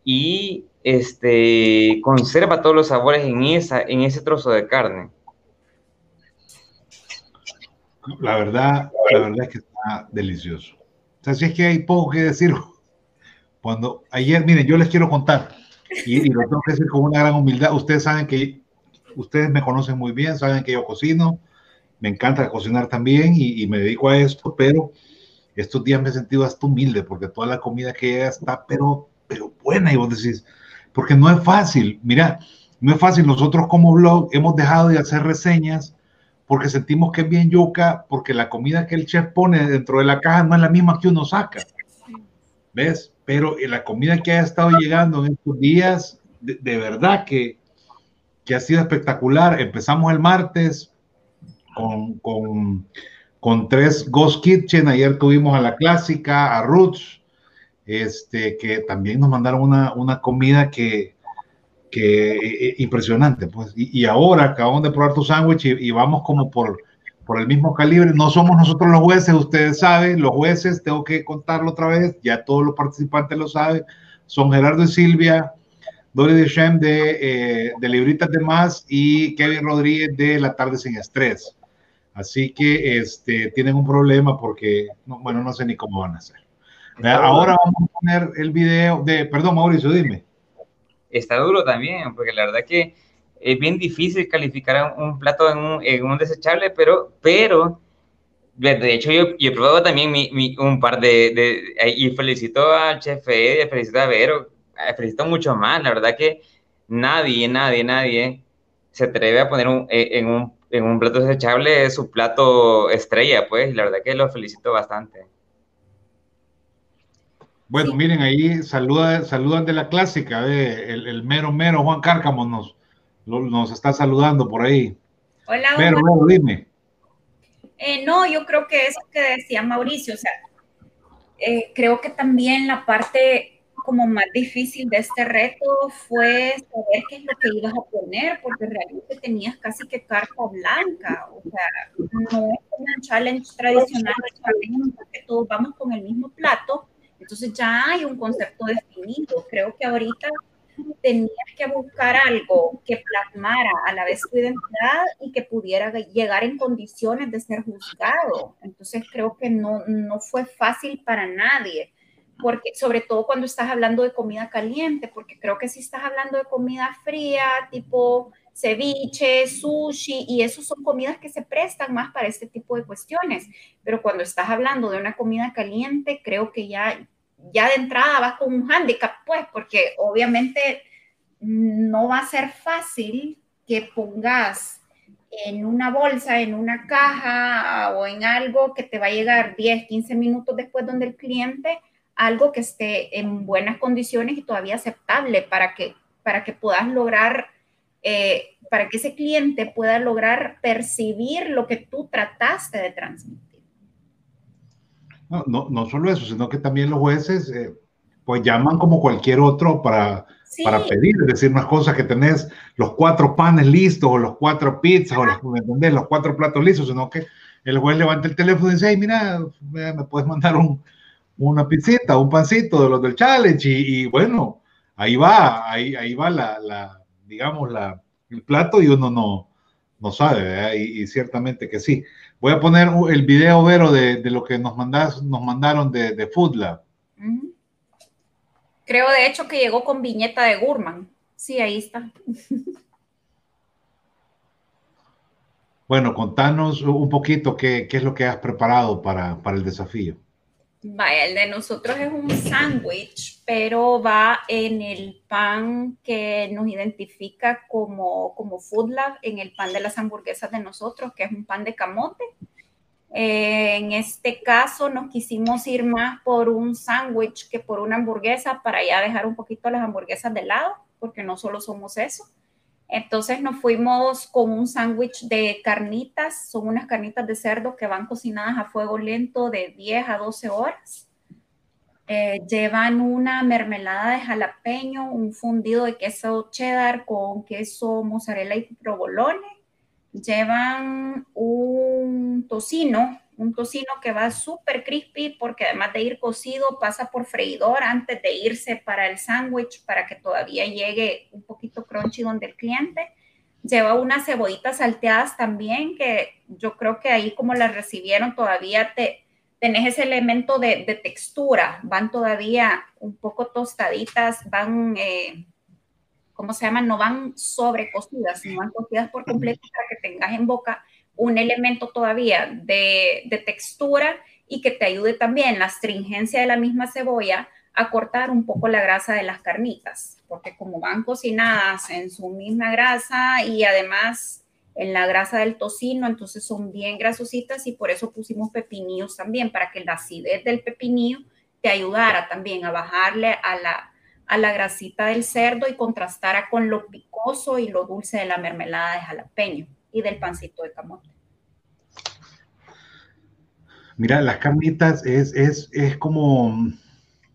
y 0.03 0.65
este, 0.83 1.99
conserva 2.01 2.62
todos 2.62 2.75
los 2.75 2.88
sabores 2.88 3.25
en, 3.25 3.43
esa, 3.43 3.81
en 3.81 4.01
ese 4.01 4.21
trozo 4.21 4.51
de 4.51 4.67
carne. 4.67 5.10
La 8.19 8.38
verdad, 8.38 8.91
la 9.12 9.19
verdad 9.19 9.43
es 9.43 9.49
que 9.49 9.57
está 9.57 10.07
delicioso. 10.12 10.75
O 10.75 11.23
sea, 11.23 11.33
si 11.33 11.45
es 11.45 11.53
que 11.53 11.65
hay 11.65 11.79
poco 11.79 12.12
que 12.12 12.19
decir, 12.19 12.53
cuando 13.62 14.04
ayer, 14.12 14.46
miren, 14.46 14.65
yo 14.65 14.78
les 14.78 14.89
quiero 14.89 15.10
contar, 15.10 15.50
y, 16.06 16.30
lo 16.30 16.41
tengo 16.41 16.62
que 16.65 16.74
decir 16.74 16.88
con 16.88 17.04
una 17.04 17.20
gran 17.20 17.36
humildad, 17.36 17.74
ustedes 17.74 18.04
saben 18.04 18.28
que, 18.28 18.62
ustedes 19.15 19.50
me 19.50 19.62
conocen 19.62 19.98
muy 19.98 20.12
bien, 20.12 20.38
saben 20.38 20.63
que 20.63 20.74
yo 20.74 20.86
cocino, 20.86 21.39
me 22.00 22.10
encanta 22.10 22.50
cocinar 22.50 22.88
también 22.88 23.34
y, 23.36 23.65
me 23.67 23.80
dedico 23.80 24.10
a 24.10 24.17
esto, 24.17 24.56
pero 24.56 24.91
estos 25.56 25.84
días 25.84 26.02
me 26.02 26.10
he 26.10 26.12
sentido 26.12 26.43
hasta 26.43 26.67
humilde 26.67 27.04
porque 27.04 27.28
toda 27.28 27.48
la 27.48 27.60
comida 27.60 27.93
que 27.93 28.12
llega 28.12 28.28
está, 28.28 28.65
pero, 28.67 29.10
pero 29.28 29.52
buena, 29.63 29.91
y 29.91 29.96
vos 29.96 30.10
decís, 30.10 30.46
porque 30.93 31.15
no 31.15 31.30
es 31.30 31.43
fácil, 31.43 32.00
mira, 32.04 32.39
no 32.80 32.93
es 32.93 33.00
fácil, 33.00 33.26
nosotros 33.26 33.67
como 33.67 33.93
blog 33.93 34.30
hemos 34.34 34.56
dejado 34.56 34.89
de 34.89 35.00
hacer 35.00 35.24
reseñas 35.24 35.96
porque 36.46 36.70
sentimos 36.70 37.12
que 37.12 37.22
es 37.22 37.30
bien 37.30 37.50
yuca, 37.50 38.06
porque 38.08 38.34
la 38.34 38.50
comida 38.50 38.88
que 38.88 38.96
el 38.96 39.06
chef 39.06 39.28
pone 39.34 39.67
dentro 39.67 40.00
de 40.00 40.06
la 40.06 40.22
caja 40.22 40.43
no 40.43 40.56
es 40.56 40.62
la 40.62 40.70
misma 40.70 40.98
que 41.00 41.10
uno 41.10 41.26
saca. 41.26 41.60
¿Ves? 42.78 43.12
pero 43.26 43.56
la 43.68 43.84
comida 43.84 44.20
que 44.20 44.34
ha 44.34 44.42
estado 44.42 44.70
llegando 44.80 45.26
en 45.26 45.34
estos 45.34 45.60
días, 45.60 46.22
de, 46.42 46.78
verdad 46.78 47.26
que, 47.26 47.58
que, 48.46 48.54
ha 48.54 48.60
sido 48.60 48.82
espectacular. 48.82 49.60
Empezamos 49.60 50.13
el 50.13 50.20
martes 50.20 50.94
con, 51.76 52.20
con, 52.20 52.88
con, 53.40 53.68
tres 53.68 54.10
Ghost 54.12 54.44
Kitchen, 54.44 54.88
ayer 54.88 55.18
tuvimos 55.18 55.58
a 55.58 55.62
la 55.62 55.76
clásica, 55.76 56.56
a 56.56 56.62
Roots, 56.62 57.20
este, 57.88 58.58
que 58.58 58.82
también 58.88 59.22
nos 59.22 59.30
mandaron 59.30 59.62
una, 59.62 59.96
una 59.96 60.22
comida 60.22 60.70
que, 60.70 61.16
que 61.90 62.36
eh, 62.36 62.76
impresionante, 62.78 63.48
pues, 63.48 63.74
y, 63.76 64.06
ahora 64.06 64.44
acabamos 64.44 64.84
de 64.84 64.92
probar 64.92 65.16
tu 65.16 65.24
sándwich 65.24 65.66
y 65.66 65.90
vamos 65.90 66.22
como 66.24 66.52
por 66.52 66.84
por 67.28 67.40
el 67.40 67.48
mismo 67.48 67.74
calibre. 67.74 68.12
No 68.16 68.30
somos 68.30 68.58
nosotros 68.58 68.90
los 68.90 69.02
jueces, 69.02 69.36
ustedes 69.36 69.80
saben, 69.80 70.22
los 70.22 70.32
jueces, 70.32 70.82
tengo 70.82 71.04
que 71.04 71.24
contarlo 71.26 71.72
otra 71.72 71.88
vez, 71.88 72.18
ya 72.24 72.44
todos 72.46 72.66
los 72.66 72.76
participantes 72.76 73.38
lo 73.38 73.48
saben, 73.48 73.84
son 74.26 74.52
Gerardo 74.52 74.84
y 74.84 74.88
Silvia, 74.88 75.54
Dori 76.13 76.34
de 76.34 76.48
Shem 76.48 76.80
de, 76.80 77.18
eh, 77.22 77.74
de 77.80 77.90
Libritas 77.90 78.32
de 78.32 78.40
Más 78.40 78.86
y 78.88 79.36
Kevin 79.36 79.63
Rodríguez 79.63 80.16
de 80.18 80.40
La 80.40 80.56
Tarde 80.56 80.78
Sin 80.78 80.98
Estrés. 80.98 81.56
Así 82.13 82.52
que 82.52 82.98
este, 82.98 83.52
tienen 83.52 83.76
un 83.76 83.86
problema 83.86 84.40
porque, 84.40 84.88
bueno, 85.06 85.44
no 85.44 85.54
sé 85.54 85.66
ni 85.66 85.76
cómo 85.76 86.00
van 86.00 86.16
a 86.16 86.18
hacer. 86.18 86.38
Ahora 87.04 87.56
vamos 87.63 87.84
a 87.84 88.00
poner 88.00 88.32
el 88.38 88.50
video 88.50 89.04
de, 89.04 89.26
perdón, 89.26 89.54
Mauricio, 89.54 89.92
dime. 89.92 90.24
Está 91.12 91.38
duro 91.38 91.63
también, 91.63 92.16
porque 92.16 92.34
la 92.34 92.46
verdad 92.46 92.66
que 92.68 92.96
es 93.41 93.60
bien 93.60 93.78
difícil 93.78 94.28
calificar 94.28 94.95
un 94.97 95.19
plato 95.19 95.50
en 95.52 95.58
un, 95.58 95.86
en 95.86 96.06
un 96.06 96.17
desechable, 96.17 96.69
pero, 96.71 97.12
pero 97.21 97.80
de 98.58 98.93
hecho 98.93 99.12
yo, 99.12 99.38
yo 99.38 99.50
he 99.50 99.54
probado 99.54 99.84
también 99.84 100.12
mi, 100.12 100.56
un 100.58 100.80
par 100.80 101.00
de, 101.00 101.32
de, 101.34 101.91
y 101.95 102.10
felicito 102.12 102.73
al 102.73 103.00
chef 103.00 103.23
felicito 103.23 104.00
a 104.00 104.08
Vero, 104.08 104.50
eh, 104.78 104.93
felicito 104.95 105.26
mucho 105.26 105.56
más, 105.56 105.82
la 105.84 105.89
verdad 105.89 106.15
que 106.17 106.41
nadie, 106.88 107.47
nadie, 107.47 107.84
nadie 107.84 108.43
se 108.91 109.06
atreve 109.06 109.39
a 109.39 109.50
poner 109.50 109.67
un, 109.67 109.88
eh, 109.89 110.10
en, 110.13 110.28
un, 110.28 110.54
en 110.71 110.84
un 110.84 111.00
plato 111.00 111.19
desechable 111.19 111.89
su 111.91 112.10
plato 112.10 112.89
estrella, 112.89 113.47
pues, 113.47 113.76
la 113.76 113.86
verdad 113.86 114.00
que 114.04 114.15
lo 114.15 114.30
felicito 114.30 114.71
bastante. 114.71 115.28
Bueno, 117.69 117.93
miren, 117.93 118.21
ahí 118.21 118.63
saluda, 118.63 119.23
saludan 119.26 119.65
de 119.65 119.73
la 119.73 119.89
clásica, 119.89 120.45
el, 120.45 121.06
el, 121.06 121.23
mero 121.23 121.52
mero 121.52 121.84
Juan 121.84 122.00
Cárcamo 122.00 122.45
nos, 122.45 122.77
nos 123.28 123.72
está 123.72 123.94
saludando 123.94 124.48
por 124.48 124.63
ahí. 124.63 124.98
Hola, 125.48 125.70
Pero, 125.78 126.00
dime. 126.28 126.68
Eh, 127.78 128.04
no, 128.06 128.26
yo 128.26 128.46
creo 128.46 128.68
que 128.68 128.88
eso 128.88 129.00
que 129.12 129.22
decía 129.22 129.62
Mauricio, 129.62 130.16
o 130.16 130.18
sea, 130.18 130.32
eh, 131.38 131.72
creo 131.76 132.02
que 132.02 132.10
también 132.10 132.68
la 132.68 132.86
parte 132.86 133.62
como 133.76 134.06
más 134.08 134.26
difícil 134.34 134.90
de 134.90 134.98
este 134.98 135.24
reto 135.24 135.90
fue 136.10 136.56
saber 136.70 137.04
qué 137.10 137.16
es 137.18 137.24
lo 137.24 137.38
que 137.40 137.48
ibas 137.54 137.74
a 137.74 137.90
poner, 137.90 138.42
porque 138.42 138.66
realmente 138.66 139.16
tenías 139.22 139.56
casi 139.58 139.88
que 139.88 140.04
carta 140.06 140.34
blanca, 140.52 141.30
o 141.32 141.42
sea, 141.50 142.08
no 142.12 142.52
es 142.52 142.60
un 142.78 143.02
challenge 143.02 143.46
tradicional, 143.56 144.13
que 145.13 145.24
todos 145.26 145.48
vamos 145.48 145.74
con 145.78 145.94
el 145.94 146.02
mismo 146.02 146.30
plato, 146.30 146.90
entonces 147.20 147.54
ya 147.54 147.86
hay 147.92 148.04
un 148.04 148.18
concepto 148.18 148.66
definido. 148.66 149.46
Creo 149.50 149.76
que 149.78 149.86
ahorita 149.86 150.30
tenías 151.02 151.32
que 151.56 151.68
buscar 151.68 152.16
algo 152.16 152.82
que 152.86 152.98
plasmara 152.98 153.72
a 153.86 153.94
la 153.94 154.06
vez 154.06 154.22
tu 154.22 154.38
identidad 154.38 155.06
y 155.20 155.32
que 155.32 155.44
pudiera 155.44 155.92
llegar 155.92 156.44
en 156.44 156.58
condiciones 156.58 157.32
de 157.32 157.40
ser 157.40 157.63
juzgado. 157.63 158.58
Entonces 158.62 159.04
creo 159.12 159.38
que 159.38 159.50
no, 159.50 159.84
no 159.88 160.20
fue 160.20 160.46
fácil 160.46 161.02
para 161.04 161.26
nadie, 161.28 161.94
porque 162.42 162.72
sobre 162.76 163.02
todo 163.02 163.26
cuando 163.26 163.46
estás 163.46 163.70
hablando 163.70 164.04
de 164.04 164.13
comida 164.13 164.50
caliente, 164.50 165.08
porque 165.08 165.40
creo 165.40 165.58
que 165.58 165.70
si 165.70 165.80
estás 165.80 166.04
hablando 166.04 166.38
de 166.38 166.46
comida 166.46 166.96
fría, 167.04 167.46
tipo 167.72 168.32
ceviche, 168.54 169.48
sushi, 169.48 170.26
y 170.28 170.42
eso 170.42 170.62
son 170.63 170.84
comidas 170.84 171.20
que 171.20 171.30
se 171.30 171.44
prestan 171.44 171.94
más 171.94 172.12
para 172.12 172.28
este 172.28 172.48
tipo 172.48 172.76
de 172.76 172.86
cuestiones. 172.86 173.48
Pero 173.84 174.02
cuando 174.02 174.24
estás 174.24 174.50
hablando 174.50 174.90
de 174.90 175.00
una 175.00 175.16
comida 175.16 175.54
caliente, 175.54 176.22
creo 176.24 176.52
que 176.52 176.68
ya 176.68 177.08
ya 177.52 177.67
de 177.69 177.76
entrada 177.76 178.19
vas 178.19 178.34
con 178.34 178.54
un 178.54 178.67
hándicap, 178.67 179.26
pues, 179.26 179.45
porque 179.52 179.93
obviamente 179.97 180.84
no 181.39 182.08
va 182.08 182.19
a 182.19 182.28
ser 182.28 182.50
fácil 182.50 183.38
que 183.67 183.89
pongas 183.93 184.82
en 185.45 185.65
una 185.65 185.91
bolsa, 185.91 186.39
en 186.39 186.54
una 186.54 186.88
caja 186.88 187.95
o 187.95 188.08
en 188.08 188.23
algo 188.23 188.73
que 188.73 188.84
te 188.84 188.97
va 188.97 189.08
a 189.08 189.12
llegar 189.12 189.56
10, 189.56 189.88
15 189.88 190.15
minutos 190.15 190.56
después 190.56 190.86
donde 190.86 191.06
el 191.06 191.15
cliente, 191.15 191.80
algo 192.15 192.52
que 192.52 192.62
esté 192.62 193.19
en 193.19 193.45
buenas 193.45 193.78
condiciones 193.78 194.38
y 194.38 194.41
todavía 194.41 194.76
aceptable 194.76 195.41
para 195.43 195.76
que, 195.76 195.95
para 196.23 196.43
que 196.43 196.54
puedas 196.54 196.88
lograr, 196.88 197.47
eh, 198.02 198.56
para 198.69 198.89
que 198.89 198.97
ese 198.97 199.15
cliente 199.15 199.65
pueda 199.67 200.00
lograr 200.00 200.58
percibir 200.62 201.50
lo 201.50 201.67
que 201.67 201.78
tú 201.78 202.08
trataste 202.12 202.80
de 202.80 202.91
transmitir. 202.91 203.46
No, 205.30 205.44
no, 205.48 205.68
no 205.70 205.86
solo 205.90 206.12
eso, 206.12 206.26
sino 206.26 206.48
que 206.48 206.58
también 206.58 206.90
los 206.90 207.00
jueces 207.00 207.50
eh, 207.50 207.74
pues 208.24 208.42
llaman 208.42 208.78
como 208.78 209.00
cualquier 209.00 209.40
otro 209.40 209.82
para, 209.82 210.26
para 210.63 210.86
pedir, 210.86 211.16
es 211.22 211.28
decir, 211.28 211.52
unas 211.52 211.66
cosas 211.66 211.96
que 211.96 212.04
tenés 212.04 212.48
los 212.76 212.94
cuatro 212.94 213.36
panes 213.36 213.68
listos 213.68 214.10
o 214.12 214.18
los 214.18 214.38
cuatro 214.38 214.82
pizzas 214.82 215.18
o 215.18 215.26
los, 215.26 215.40
los 215.44 216.08
cuatro 216.08 216.36
platos 216.36 216.63
listos, 216.63 216.88
sino 216.88 217.10
que 217.10 217.26
el 217.63 217.80
juez 217.80 217.98
levanta 217.98 218.28
el 218.28 218.36
teléfono 218.36 218.70
y 218.70 218.74
dice, 218.76 218.90
hey, 218.90 218.98
mira, 218.98 219.40
me 219.72 220.04
puedes 220.06 220.28
mandar 220.28 220.56
un, 220.56 220.82
una 221.38 221.68
pizzita, 221.68 222.18
un 222.18 222.30
pancito 222.30 222.84
de 222.84 222.90
los 222.90 223.02
del 223.02 223.16
challenge 223.16 223.70
y, 223.70 224.06
bueno, 224.08 224.62
ahí 224.96 225.16
va, 225.16 225.70
ahí, 225.70 225.96
ahí 225.96 226.16
va 226.16 226.30
la, 226.30 226.60
la 226.60 227.02
digamos, 227.26 227.72
la, 227.72 228.02
el 228.30 228.42
plato 228.44 228.82
y 228.82 228.88
uno 228.88 229.10
no, 229.10 229.50
no 230.00 230.12
sabe, 230.12 230.78
y, 230.78 231.02
y, 231.02 231.08
ciertamente 231.08 231.70
que 231.70 231.80
sí. 231.80 232.04
Voy 232.39 232.54
a 232.54 232.60
poner 232.60 232.89
el 233.10 233.26
video, 233.26 233.63
Vero, 233.63 233.91
de, 233.91 234.17
de 234.17 234.30
lo 234.30 234.43
que 234.43 234.60
nos, 234.60 234.78
mandas, 234.78 235.23
nos 235.23 235.41
mandaron 235.41 235.91
de, 235.91 236.13
de 236.13 236.28
Food 236.28 236.56
Lab. 236.56 236.84
Creo 238.86 239.10
de 239.10 239.26
hecho 239.26 239.47
que 239.47 239.60
llegó 239.60 239.84
con 239.84 240.02
viñeta 240.02 240.43
de 240.43 240.58
Gurman. 240.58 241.10
Sí, 241.36 241.60
ahí 241.60 241.78
está. 241.80 242.10
Bueno, 245.88 246.13
contanos 246.13 246.82
un 246.82 247.10
poquito 247.10 247.56
qué, 247.56 247.88
qué 247.89 247.97
es 247.97 248.04
lo 248.04 248.13
que 248.13 248.26
has 248.26 248.38
preparado 248.38 249.02
para, 249.02 249.41
para 249.41 249.58
el 249.58 249.63
desafío. 249.63 250.17
Vaya, 250.89 251.26
el 251.26 251.36
de 251.36 251.47
nosotros 251.47 251.97
es 251.97 252.10
un 252.10 252.30
sándwich, 252.30 253.43
pero 253.45 254.02
va 254.02 254.39
en 254.47 254.82
el 254.82 255.21
pan 255.28 255.97
que 256.02 256.50
nos 256.54 256.65
identifica 256.69 257.65
como, 257.67 258.34
como 258.36 258.62
Food 258.62 258.91
Lab, 258.91 259.17
en 259.21 259.39
el 259.39 259.54
pan 259.54 259.73
de 259.73 259.82
las 259.82 259.97
hamburguesas 259.97 260.50
de 260.50 260.60
nosotros, 260.60 261.12
que 261.13 261.26
es 261.26 261.32
un 261.32 261.43
pan 261.43 261.65
de 261.65 261.76
camote. 261.76 262.23
Eh, 263.13 263.76
en 263.76 263.91
este 263.91 264.41
caso 264.41 264.89
nos 264.89 265.10
quisimos 265.12 265.67
ir 265.67 265.84
más 265.84 266.21
por 266.23 266.47
un 266.47 266.73
sándwich 266.73 267.50
que 267.50 267.60
por 267.60 267.82
una 267.82 267.97
hamburguesa 267.97 268.62
para 268.63 268.86
ya 268.86 269.02
dejar 269.02 269.26
un 269.26 269.36
poquito 269.36 269.69
las 269.69 269.82
hamburguesas 269.82 270.34
de 270.34 270.43
lado, 270.43 270.73
porque 271.00 271.21
no 271.21 271.36
solo 271.36 271.60
somos 271.60 271.97
eso. 271.97 272.23
Entonces 272.89 273.41
nos 273.41 273.58
fuimos 273.58 274.28
con 274.28 274.52
un 274.52 274.67
sándwich 274.67 275.28
de 275.28 275.62
carnitas, 275.63 276.50
son 276.50 276.67
unas 276.69 276.86
carnitas 276.86 277.28
de 277.28 277.36
cerdo 277.36 277.76
que 277.76 277.88
van 277.88 278.08
cocinadas 278.08 278.58
a 278.58 278.69
fuego 278.69 278.97
lento 278.97 279.50
de 279.50 279.73
10 279.76 280.08
a 280.08 280.17
12 280.17 280.50
horas. 280.50 281.10
Eh, 282.10 282.39
llevan 282.50 283.02
una 283.02 283.43
mermelada 283.43 284.12
de 284.12 284.21
jalapeño, 284.21 285.12
un 285.12 285.34
fundido 285.34 285.84
de 285.84 285.97
queso 285.97 286.47
cheddar 286.52 287.06
con 287.06 287.43
queso 287.43 288.04
mozzarella 288.04 288.56
y 288.56 288.73
provolone. 288.76 289.47
Llevan 290.13 291.28
un 291.34 292.47
tocino, 292.47 293.19
un 293.38 293.54
tocino 293.54 293.93
que 294.02 294.12
va 294.12 294.32
súper 294.32 294.84
crispy 294.84 295.38
porque 295.39 295.65
además 295.65 295.93
de 295.93 296.02
ir 296.02 296.19
cocido 296.19 296.80
pasa 296.80 297.12
por 297.12 297.26
freidor 297.26 297.84
antes 297.84 298.21
de 298.21 298.34
irse 298.34 298.76
para 298.76 299.08
el 299.08 299.19
sándwich 299.19 299.86
para 299.86 300.08
que 300.08 300.15
todavía 300.15 300.65
llegue 300.65 301.30
un 301.32 301.43
poquito 301.43 301.86
crunchy 301.86 302.23
donde 302.23 302.47
el 302.47 302.56
cliente. 302.56 303.13
Lleva 303.62 303.93
unas 303.93 304.26
cebollitas 304.26 304.78
salteadas 304.78 305.38
también 305.38 305.95
que 305.95 306.41
yo 306.47 306.78
creo 306.78 307.00
que 307.00 307.10
ahí 307.10 307.36
como 307.36 307.54
las 307.54 307.76
recibieron 307.76 308.36
todavía 308.36 308.93
te 308.95 309.23
tenés 309.60 309.88
ese 309.88 310.04
elemento 310.04 310.60
de, 310.60 311.00
textura, 311.04 311.80
van 311.84 312.12
todavía 312.12 312.86
un 313.00 313.15
poco 313.15 313.47
tostaditas, 313.47 314.47
van, 314.50 314.95
eh, 314.97 315.47
¿cómo 316.34 316.54
se 316.54 316.65
llaman? 316.65 316.88
No 316.88 316.97
van 316.97 317.36
sobrecocidas, 317.36 318.41
sino 318.41 318.60
van 318.60 318.69
cocidas 318.69 319.10
por 319.10 319.26
completo 319.26 319.62
para 319.73 319.88
que 319.89 320.08
tengas 320.08 320.34
en 320.34 320.45
boca 320.45 320.84
un 321.17 321.38
elemento 321.38 321.89
todavía 321.89 322.49
de, 322.63 323.43
textura 323.45 324.15
y 324.47 324.62
que 324.62 324.71
te 324.71 324.86
ayude 324.86 325.13
también 325.13 325.60
la 325.60 325.65
astringencia 325.65 326.39
de 326.39 326.47
la 326.47 326.58
misma 326.58 326.88
cebolla 326.88 327.49
a 327.73 327.89
cortar 327.89 328.32
un 328.32 328.45
poco 328.45 328.67
la 328.67 328.82
grasa 328.82 329.13
de 329.13 329.23
las 329.23 329.41
carnitas, 329.41 330.17
porque 330.27 330.56
como 330.56 330.80
van 330.80 331.03
cocinadas 331.03 331.89
en 331.89 332.10
su 332.10 332.30
misma 332.30 332.71
grasa 332.71 333.43
y 333.43 333.63
además 333.63 334.43
en 334.73 334.93
la 334.93 335.06
grasa 335.06 335.39
del 335.39 335.58
tocino, 335.58 336.08
entonces 336.08 336.45
son 336.45 336.71
bien 336.71 336.97
grasositas 336.97 337.67
y 337.67 337.73
por 337.73 337.91
eso 337.91 338.12
pusimos 338.12 338.51
pepinillos 338.51 339.17
también, 339.17 339.51
para 339.51 339.71
que 339.71 339.84
la 339.84 339.93
acidez 339.93 340.43
del 340.43 340.62
pepinillo 340.62 341.19
te 341.62 341.69
ayudara 341.69 342.27
también 342.30 342.63
a 342.63 342.71
bajarle 342.71 343.36
a 343.43 343.58
la, 343.58 343.91
a 344.27 344.38
la 344.38 344.53
grasita 344.53 345.08
del 345.08 345.23
cerdo 345.23 345.67
y 345.67 345.75
contrastara 345.75 346.49
con 346.49 346.69
lo 346.69 346.88
picoso 346.88 347.60
y 347.60 347.69
lo 347.69 347.86
dulce 347.86 348.17
de 348.17 348.25
la 348.25 348.38
mermelada 348.38 348.93
de 348.93 349.01
jalapeño 349.01 349.67
y 349.97 350.01
del 350.01 350.19
pancito 350.19 350.63
de 350.63 350.71
camote. 350.71 351.10
Mira, 353.97 354.21
las 354.21 354.38
carnitas 354.38 355.03
es, 355.05 355.33
es, 355.33 355.69
es 355.71 355.97
como, 355.97 356.71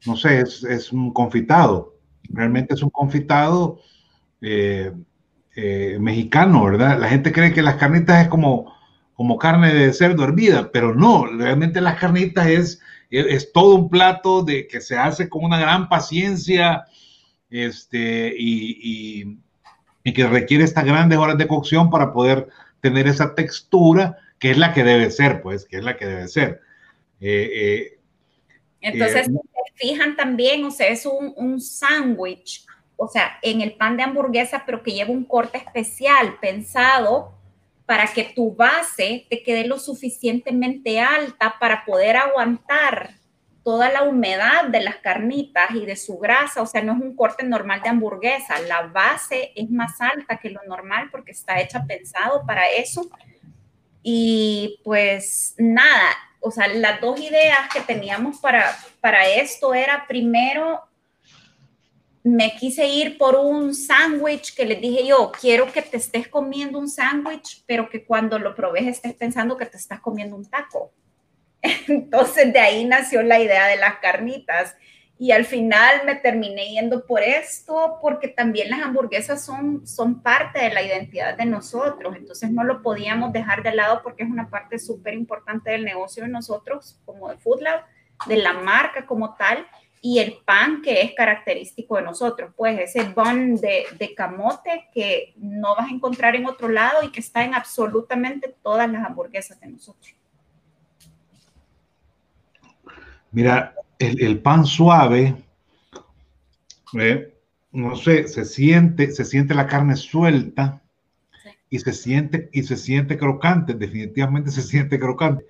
no 0.06 0.16
sé, 0.16 0.40
es, 0.40 0.62
es, 0.62 0.92
un 0.92 1.12
confitado. 1.12 1.96
Realmente 2.28 2.74
es 2.74 2.82
un 2.82 2.90
confitado 2.90 3.80
eh, 4.40 4.92
eh, 5.56 5.96
mexicano, 6.00 6.64
¿verdad? 6.64 7.00
La 7.00 7.08
gente 7.08 7.32
cree 7.32 7.52
que 7.52 7.62
las 7.62 7.74
carnitas 7.76 8.22
es 8.22 8.28
como, 8.28 8.72
como 9.14 9.38
carne 9.38 9.74
de 9.74 9.92
cerdo 9.92 10.22
hervida, 10.22 10.70
pero 10.70 10.94
no, 10.94 11.26
realmente 11.26 11.80
las 11.80 11.98
carnitas 11.98 12.46
es, 12.46 12.80
es, 13.10 13.50
todo 13.52 13.74
un 13.74 13.90
plato 13.90 14.44
de, 14.44 14.68
que 14.68 14.80
se 14.80 14.96
hace 14.96 15.28
con 15.28 15.44
una 15.44 15.58
gran 15.58 15.88
paciencia 15.88 16.84
este, 17.50 18.32
y, 18.38 18.78
y 19.22 19.38
y 20.04 20.12
que 20.12 20.26
requiere 20.26 20.64
estas 20.64 20.84
grandes 20.84 21.18
horas 21.18 21.38
de 21.38 21.46
cocción 21.46 21.90
para 21.90 22.12
poder 22.12 22.48
tener 22.80 23.06
esa 23.06 23.34
textura 23.34 24.18
que 24.38 24.50
es 24.50 24.58
la 24.58 24.74
que 24.74 24.82
debe 24.82 25.10
ser, 25.10 25.40
pues, 25.40 25.64
que 25.64 25.76
es 25.76 25.84
la 25.84 25.96
que 25.96 26.06
debe 26.06 26.28
ser. 26.28 26.60
Eh, 27.20 27.50
eh, 27.54 27.98
Entonces, 28.80 29.28
eh, 29.28 29.32
se 29.32 29.88
fijan 29.88 30.16
también, 30.16 30.64
o 30.64 30.70
sea, 30.70 30.88
es 30.88 31.06
un, 31.06 31.32
un 31.36 31.60
sándwich, 31.60 32.66
o 32.96 33.06
sea, 33.06 33.38
en 33.42 33.60
el 33.60 33.74
pan 33.74 33.96
de 33.96 34.02
hamburguesa, 34.02 34.64
pero 34.66 34.82
que 34.82 34.92
lleva 34.92 35.10
un 35.10 35.24
corte 35.24 35.58
especial 35.58 36.38
pensado 36.40 37.32
para 37.86 38.06
que 38.12 38.32
tu 38.34 38.54
base 38.54 39.26
te 39.30 39.42
quede 39.42 39.66
lo 39.66 39.78
suficientemente 39.78 40.98
alta 40.98 41.56
para 41.60 41.84
poder 41.84 42.16
aguantar 42.16 43.10
toda 43.62 43.90
la 43.90 44.02
humedad 44.02 44.64
de 44.68 44.80
las 44.80 44.96
carnitas 44.96 45.70
y 45.72 45.86
de 45.86 45.96
su 45.96 46.18
grasa, 46.18 46.62
o 46.62 46.66
sea, 46.66 46.82
no 46.82 46.92
es 46.92 47.00
un 47.00 47.14
corte 47.14 47.44
normal 47.44 47.80
de 47.82 47.90
hamburguesa, 47.90 48.58
la 48.60 48.82
base 48.82 49.52
es 49.54 49.70
más 49.70 50.00
alta 50.00 50.38
que 50.38 50.50
lo 50.50 50.60
normal 50.66 51.08
porque 51.10 51.30
está 51.32 51.60
hecha 51.60 51.84
pensado 51.86 52.44
para 52.46 52.68
eso. 52.68 53.08
Y 54.02 54.80
pues 54.82 55.54
nada, 55.58 56.10
o 56.40 56.50
sea, 56.50 56.66
las 56.66 57.00
dos 57.00 57.20
ideas 57.20 57.68
que 57.72 57.80
teníamos 57.80 58.38
para, 58.38 58.76
para 59.00 59.28
esto 59.28 59.74
era 59.74 60.06
primero, 60.08 60.80
me 62.24 62.54
quise 62.56 62.86
ir 62.86 63.16
por 63.16 63.36
un 63.36 63.74
sándwich 63.74 64.54
que 64.54 64.64
les 64.64 64.80
dije 64.80 65.06
yo, 65.06 65.30
quiero 65.40 65.70
que 65.72 65.82
te 65.82 65.96
estés 65.96 66.26
comiendo 66.28 66.78
un 66.78 66.88
sándwich, 66.88 67.64
pero 67.66 67.88
que 67.88 68.04
cuando 68.04 68.38
lo 68.38 68.54
probes 68.54 68.86
estés 68.86 69.14
pensando 69.14 69.56
que 69.56 69.66
te 69.66 69.76
estás 69.76 70.00
comiendo 70.00 70.34
un 70.34 70.48
taco. 70.48 70.92
Entonces 71.88 72.52
de 72.52 72.58
ahí 72.58 72.84
nació 72.84 73.22
la 73.22 73.40
idea 73.40 73.66
de 73.66 73.76
las 73.76 73.96
carnitas. 73.96 74.76
Y 75.18 75.30
al 75.30 75.44
final 75.44 76.02
me 76.04 76.16
terminé 76.16 76.70
yendo 76.70 77.06
por 77.06 77.22
esto 77.22 77.98
porque 78.02 78.26
también 78.26 78.70
las 78.70 78.82
hamburguesas 78.82 79.44
son, 79.44 79.86
son 79.86 80.20
parte 80.20 80.58
de 80.58 80.74
la 80.74 80.82
identidad 80.82 81.36
de 81.36 81.44
nosotros. 81.44 82.16
Entonces 82.16 82.50
no 82.50 82.64
lo 82.64 82.82
podíamos 82.82 83.32
dejar 83.32 83.62
de 83.62 83.74
lado 83.74 84.02
porque 84.02 84.24
es 84.24 84.30
una 84.30 84.50
parte 84.50 84.80
súper 84.80 85.14
importante 85.14 85.70
del 85.70 85.84
negocio 85.84 86.24
de 86.24 86.28
nosotros, 86.28 86.98
como 87.04 87.28
de 87.28 87.38
Food 87.38 87.60
de 88.26 88.36
la 88.36 88.52
marca 88.52 89.06
como 89.06 89.34
tal 89.34 89.66
y 90.04 90.18
el 90.18 90.38
pan 90.44 90.82
que 90.82 91.00
es 91.00 91.14
característico 91.14 91.96
de 91.96 92.02
nosotros, 92.02 92.52
pues 92.56 92.78
ese 92.80 93.04
bun 93.04 93.54
de, 93.54 94.14
camote 94.16 94.88
que 94.92 95.32
no 95.36 95.76
vas 95.76 95.88
a 95.88 95.94
encontrar 95.94 96.34
en 96.34 96.46
otro 96.46 96.68
lado 96.68 97.04
y 97.04 97.12
que 97.12 97.20
está 97.20 97.44
en 97.44 97.54
absolutamente 97.54 98.52
todas 98.62 98.90
las 98.90 99.06
hamburguesas 99.06 99.60
de 99.60 99.68
nosotros. 99.68 100.16
Mira, 103.32 103.74
el, 103.98 104.40
pan 104.40 104.66
suave, 104.66 105.34
eh, 106.98 107.34
no 107.72 107.96
sé, 107.96 108.28
se 108.28 108.44
siente, 108.44 109.10
se 109.10 109.24
siente 109.24 109.54
la 109.54 109.66
carne 109.66 109.96
suelta 109.96 110.82
y 111.70 111.78
se 111.78 111.94
siente 111.94 112.50
y 112.52 112.62
se 112.64 112.76
siente 112.76 113.16
crocante, 113.16 113.72
definitivamente 113.72 114.50
se 114.50 114.60
siente 114.60 114.98
crocante. 114.98 115.46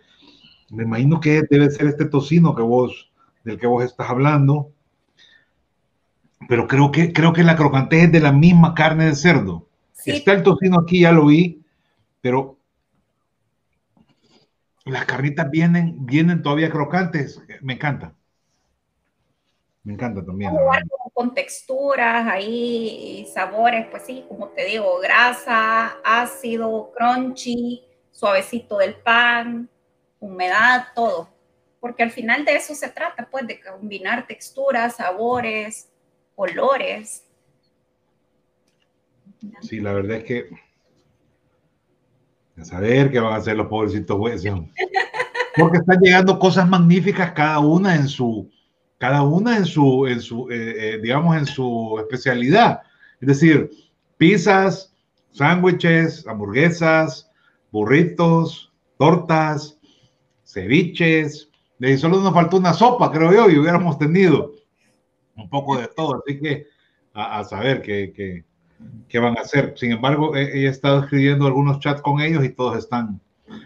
Me 0.71 0.85
imagino 0.85 1.21
que 1.21 1.43
debe 1.51 1.71
ser 1.71 1.89
este 1.89 2.05
tocino 2.05 2.55
que 2.55 2.63
vos, 2.63 3.11
del 3.43 3.59
que 3.59 3.67
vos 3.67 3.85
estás 3.85 4.09
hablando, 4.09 4.71
pero 6.49 6.69
creo 6.69 6.93
que, 6.93 7.13
creo 7.13 7.33
que 7.33 7.43
la 7.43 7.57
crocante 7.57 8.05
es 8.05 8.13
de 8.13 8.21
la 8.21 8.33
misma 8.33 8.75
carne 8.75 9.07
de 9.07 9.17
cerdo. 9.17 9.67
Está 10.07 10.33
el 10.33 10.45
tocino 10.45 10.79
aquí, 10.79 11.01
ya 11.01 11.11
lo 11.13 11.27
vi, 11.27 11.61
pero 12.21 12.59
las 14.85 15.05
carnitas 15.05 15.51
vienen, 15.51 16.05
vienen 16.07 16.43
todavía 16.43 16.71
crocantes. 16.71 17.41
Me 17.61 17.75
encanta. 17.75 18.15
Me 19.85 19.95
encanta 19.95 20.25
también. 20.25 20.53
Con 21.13 21.35
texturas, 21.35 22.27
ahí 22.27 23.29
sabores, 23.33 23.87
pues 23.91 24.05
sí, 24.07 24.25
como 24.29 24.49
te 24.49 24.65
digo, 24.65 24.99
grasa, 25.01 25.99
ácido, 26.05 26.93
crunchy, 26.97 27.85
suavecito 28.11 28.79
del 28.79 28.95
pan, 28.95 29.69
humedad, 30.21 30.89
todo. 30.95 31.29
Porque 31.81 32.03
al 32.05 32.11
final 32.11 32.45
de 32.45 32.57
eso 32.57 32.75
se 32.75 32.89
trata, 32.89 33.29
pues, 33.31 33.47
de 33.47 33.61
combinar 33.61 34.27
texturas, 34.27 34.97
sabores, 34.97 35.91
olores. 36.37 37.25
Sí, 39.61 39.81
la 39.81 39.93
verdad 39.93 40.19
es 40.19 40.25
que 40.25 40.49
a 42.57 42.65
saber 42.65 43.11
qué 43.11 43.21
van 43.21 43.33
a 43.33 43.37
hacer 43.37 43.57
los 43.57 43.67
pobrecitos 43.67 44.17
jueces. 44.17 44.53
Porque 45.57 45.79
están 45.79 46.01
llegando 46.01 46.39
cosas 46.39 46.69
magníficas 46.69 47.33
cada 47.33 47.59
una 47.59 47.95
en 47.95 48.09
su, 48.09 48.51
cada 48.99 49.23
una 49.23 49.57
en 49.57 49.67
su, 49.67 50.07
en 50.07 50.21
su 50.21 50.49
eh, 50.51 50.95
eh, 50.95 51.01
digamos, 51.03 51.37
en 51.37 51.47
su 51.47 51.97
especialidad. 51.99 52.83
Es 53.21 53.29
decir, 53.29 53.71
pizzas, 54.17 54.95
sándwiches, 55.33 56.27
hamburguesas, 56.27 57.31
burritos, 57.71 58.73
tortas, 58.99 59.79
ceviches. 60.45 61.49
Y 61.79 61.97
solo 61.97 62.21
nos 62.21 62.33
faltó 62.33 62.59
una 62.59 62.73
sopa, 62.73 63.11
creo 63.11 63.33
yo, 63.33 63.51
y 63.51 63.59
hubiéramos 63.59 63.99
tenido. 63.99 64.53
un 65.37 65.49
poco 65.49 65.79
de 65.79 65.89
todo, 65.89 66.23
así 66.23 66.39
que 66.39 66.67
a, 67.15 67.43
saber 67.45 67.83
qué, 67.83 68.45
qué, 69.09 69.19
van 69.19 69.37
a 69.37 69.43
hacer. 69.43 69.75
Sin 69.77 69.93
embargo, 69.93 70.37
he, 70.37 70.67
estado 70.67 71.01
escribiendo 71.01 71.47
algunos 71.47 71.81
chats 71.81 72.03
con 72.03 72.21
ellos 72.21 72.45
y 72.45 72.51
todos 72.51 72.79
están, 72.79 73.21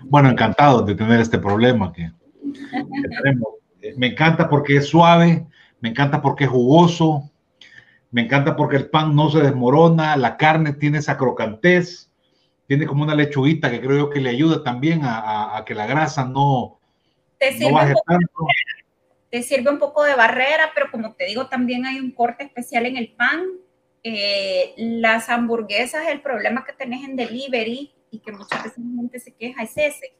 bueno, 0.04 0.30
encantados 0.30 0.86
de 0.86 0.94
tener 0.94 1.20
este 1.20 1.38
problema 1.38 1.92
que, 1.92 2.10
tenemos. 3.22 3.48
Me 3.96 4.08
encanta 4.08 4.48
porque 4.48 4.76
es 4.76 4.88
suave, 4.88 5.46
me 5.80 5.90
encanta 5.90 6.20
porque 6.20 6.44
es 6.44 6.50
jugoso, 6.50 7.30
me 8.10 8.22
encanta 8.22 8.56
porque 8.56 8.76
el 8.76 8.88
pan 8.88 9.14
no 9.14 9.30
se 9.30 9.40
desmorona, 9.40 10.16
la 10.16 10.36
carne 10.36 10.72
tiene 10.72 10.98
esa 10.98 11.16
crocantez, 11.16 12.10
tiene 12.66 12.86
como 12.86 13.04
una 13.04 13.14
lechuguita 13.14 13.70
que 13.70 13.80
creo 13.80 13.96
yo 13.96 14.10
que 14.10 14.20
le 14.20 14.30
ayuda 14.30 14.64
también 14.64 15.00
a, 15.04 15.62
que 15.64 15.74
la 15.74 15.86
grasa 15.86 16.24
no, 16.24 16.80
no 17.60 17.72
baje 17.72 17.94
tanto 18.06 18.46
te 19.30 19.42
sirve 19.42 19.70
un 19.70 19.78
poco 19.78 20.04
de 20.04 20.14
barrera, 20.14 20.70
pero 20.74 20.90
como 20.90 21.14
te 21.14 21.26
digo, 21.26 21.48
también 21.48 21.84
hay 21.86 21.98
un 21.98 22.12
corte 22.12 22.44
especial 22.44 22.86
en 22.86 22.96
el 22.96 23.12
pan. 23.12 23.44
Eh, 24.08 24.72
las 24.76 25.28
hamburguesas, 25.28 26.06
el 26.06 26.20
problema 26.20 26.64
que 26.64 26.72
tenés 26.72 27.02
en 27.02 27.16
delivery 27.16 27.92
y 28.12 28.20
que 28.20 28.30
muchas 28.30 28.62
veces 28.62 28.78
la 28.78 29.00
gente 29.00 29.18
se 29.18 29.34
queja 29.34 29.64
es 29.64 29.76
ese, 29.76 30.14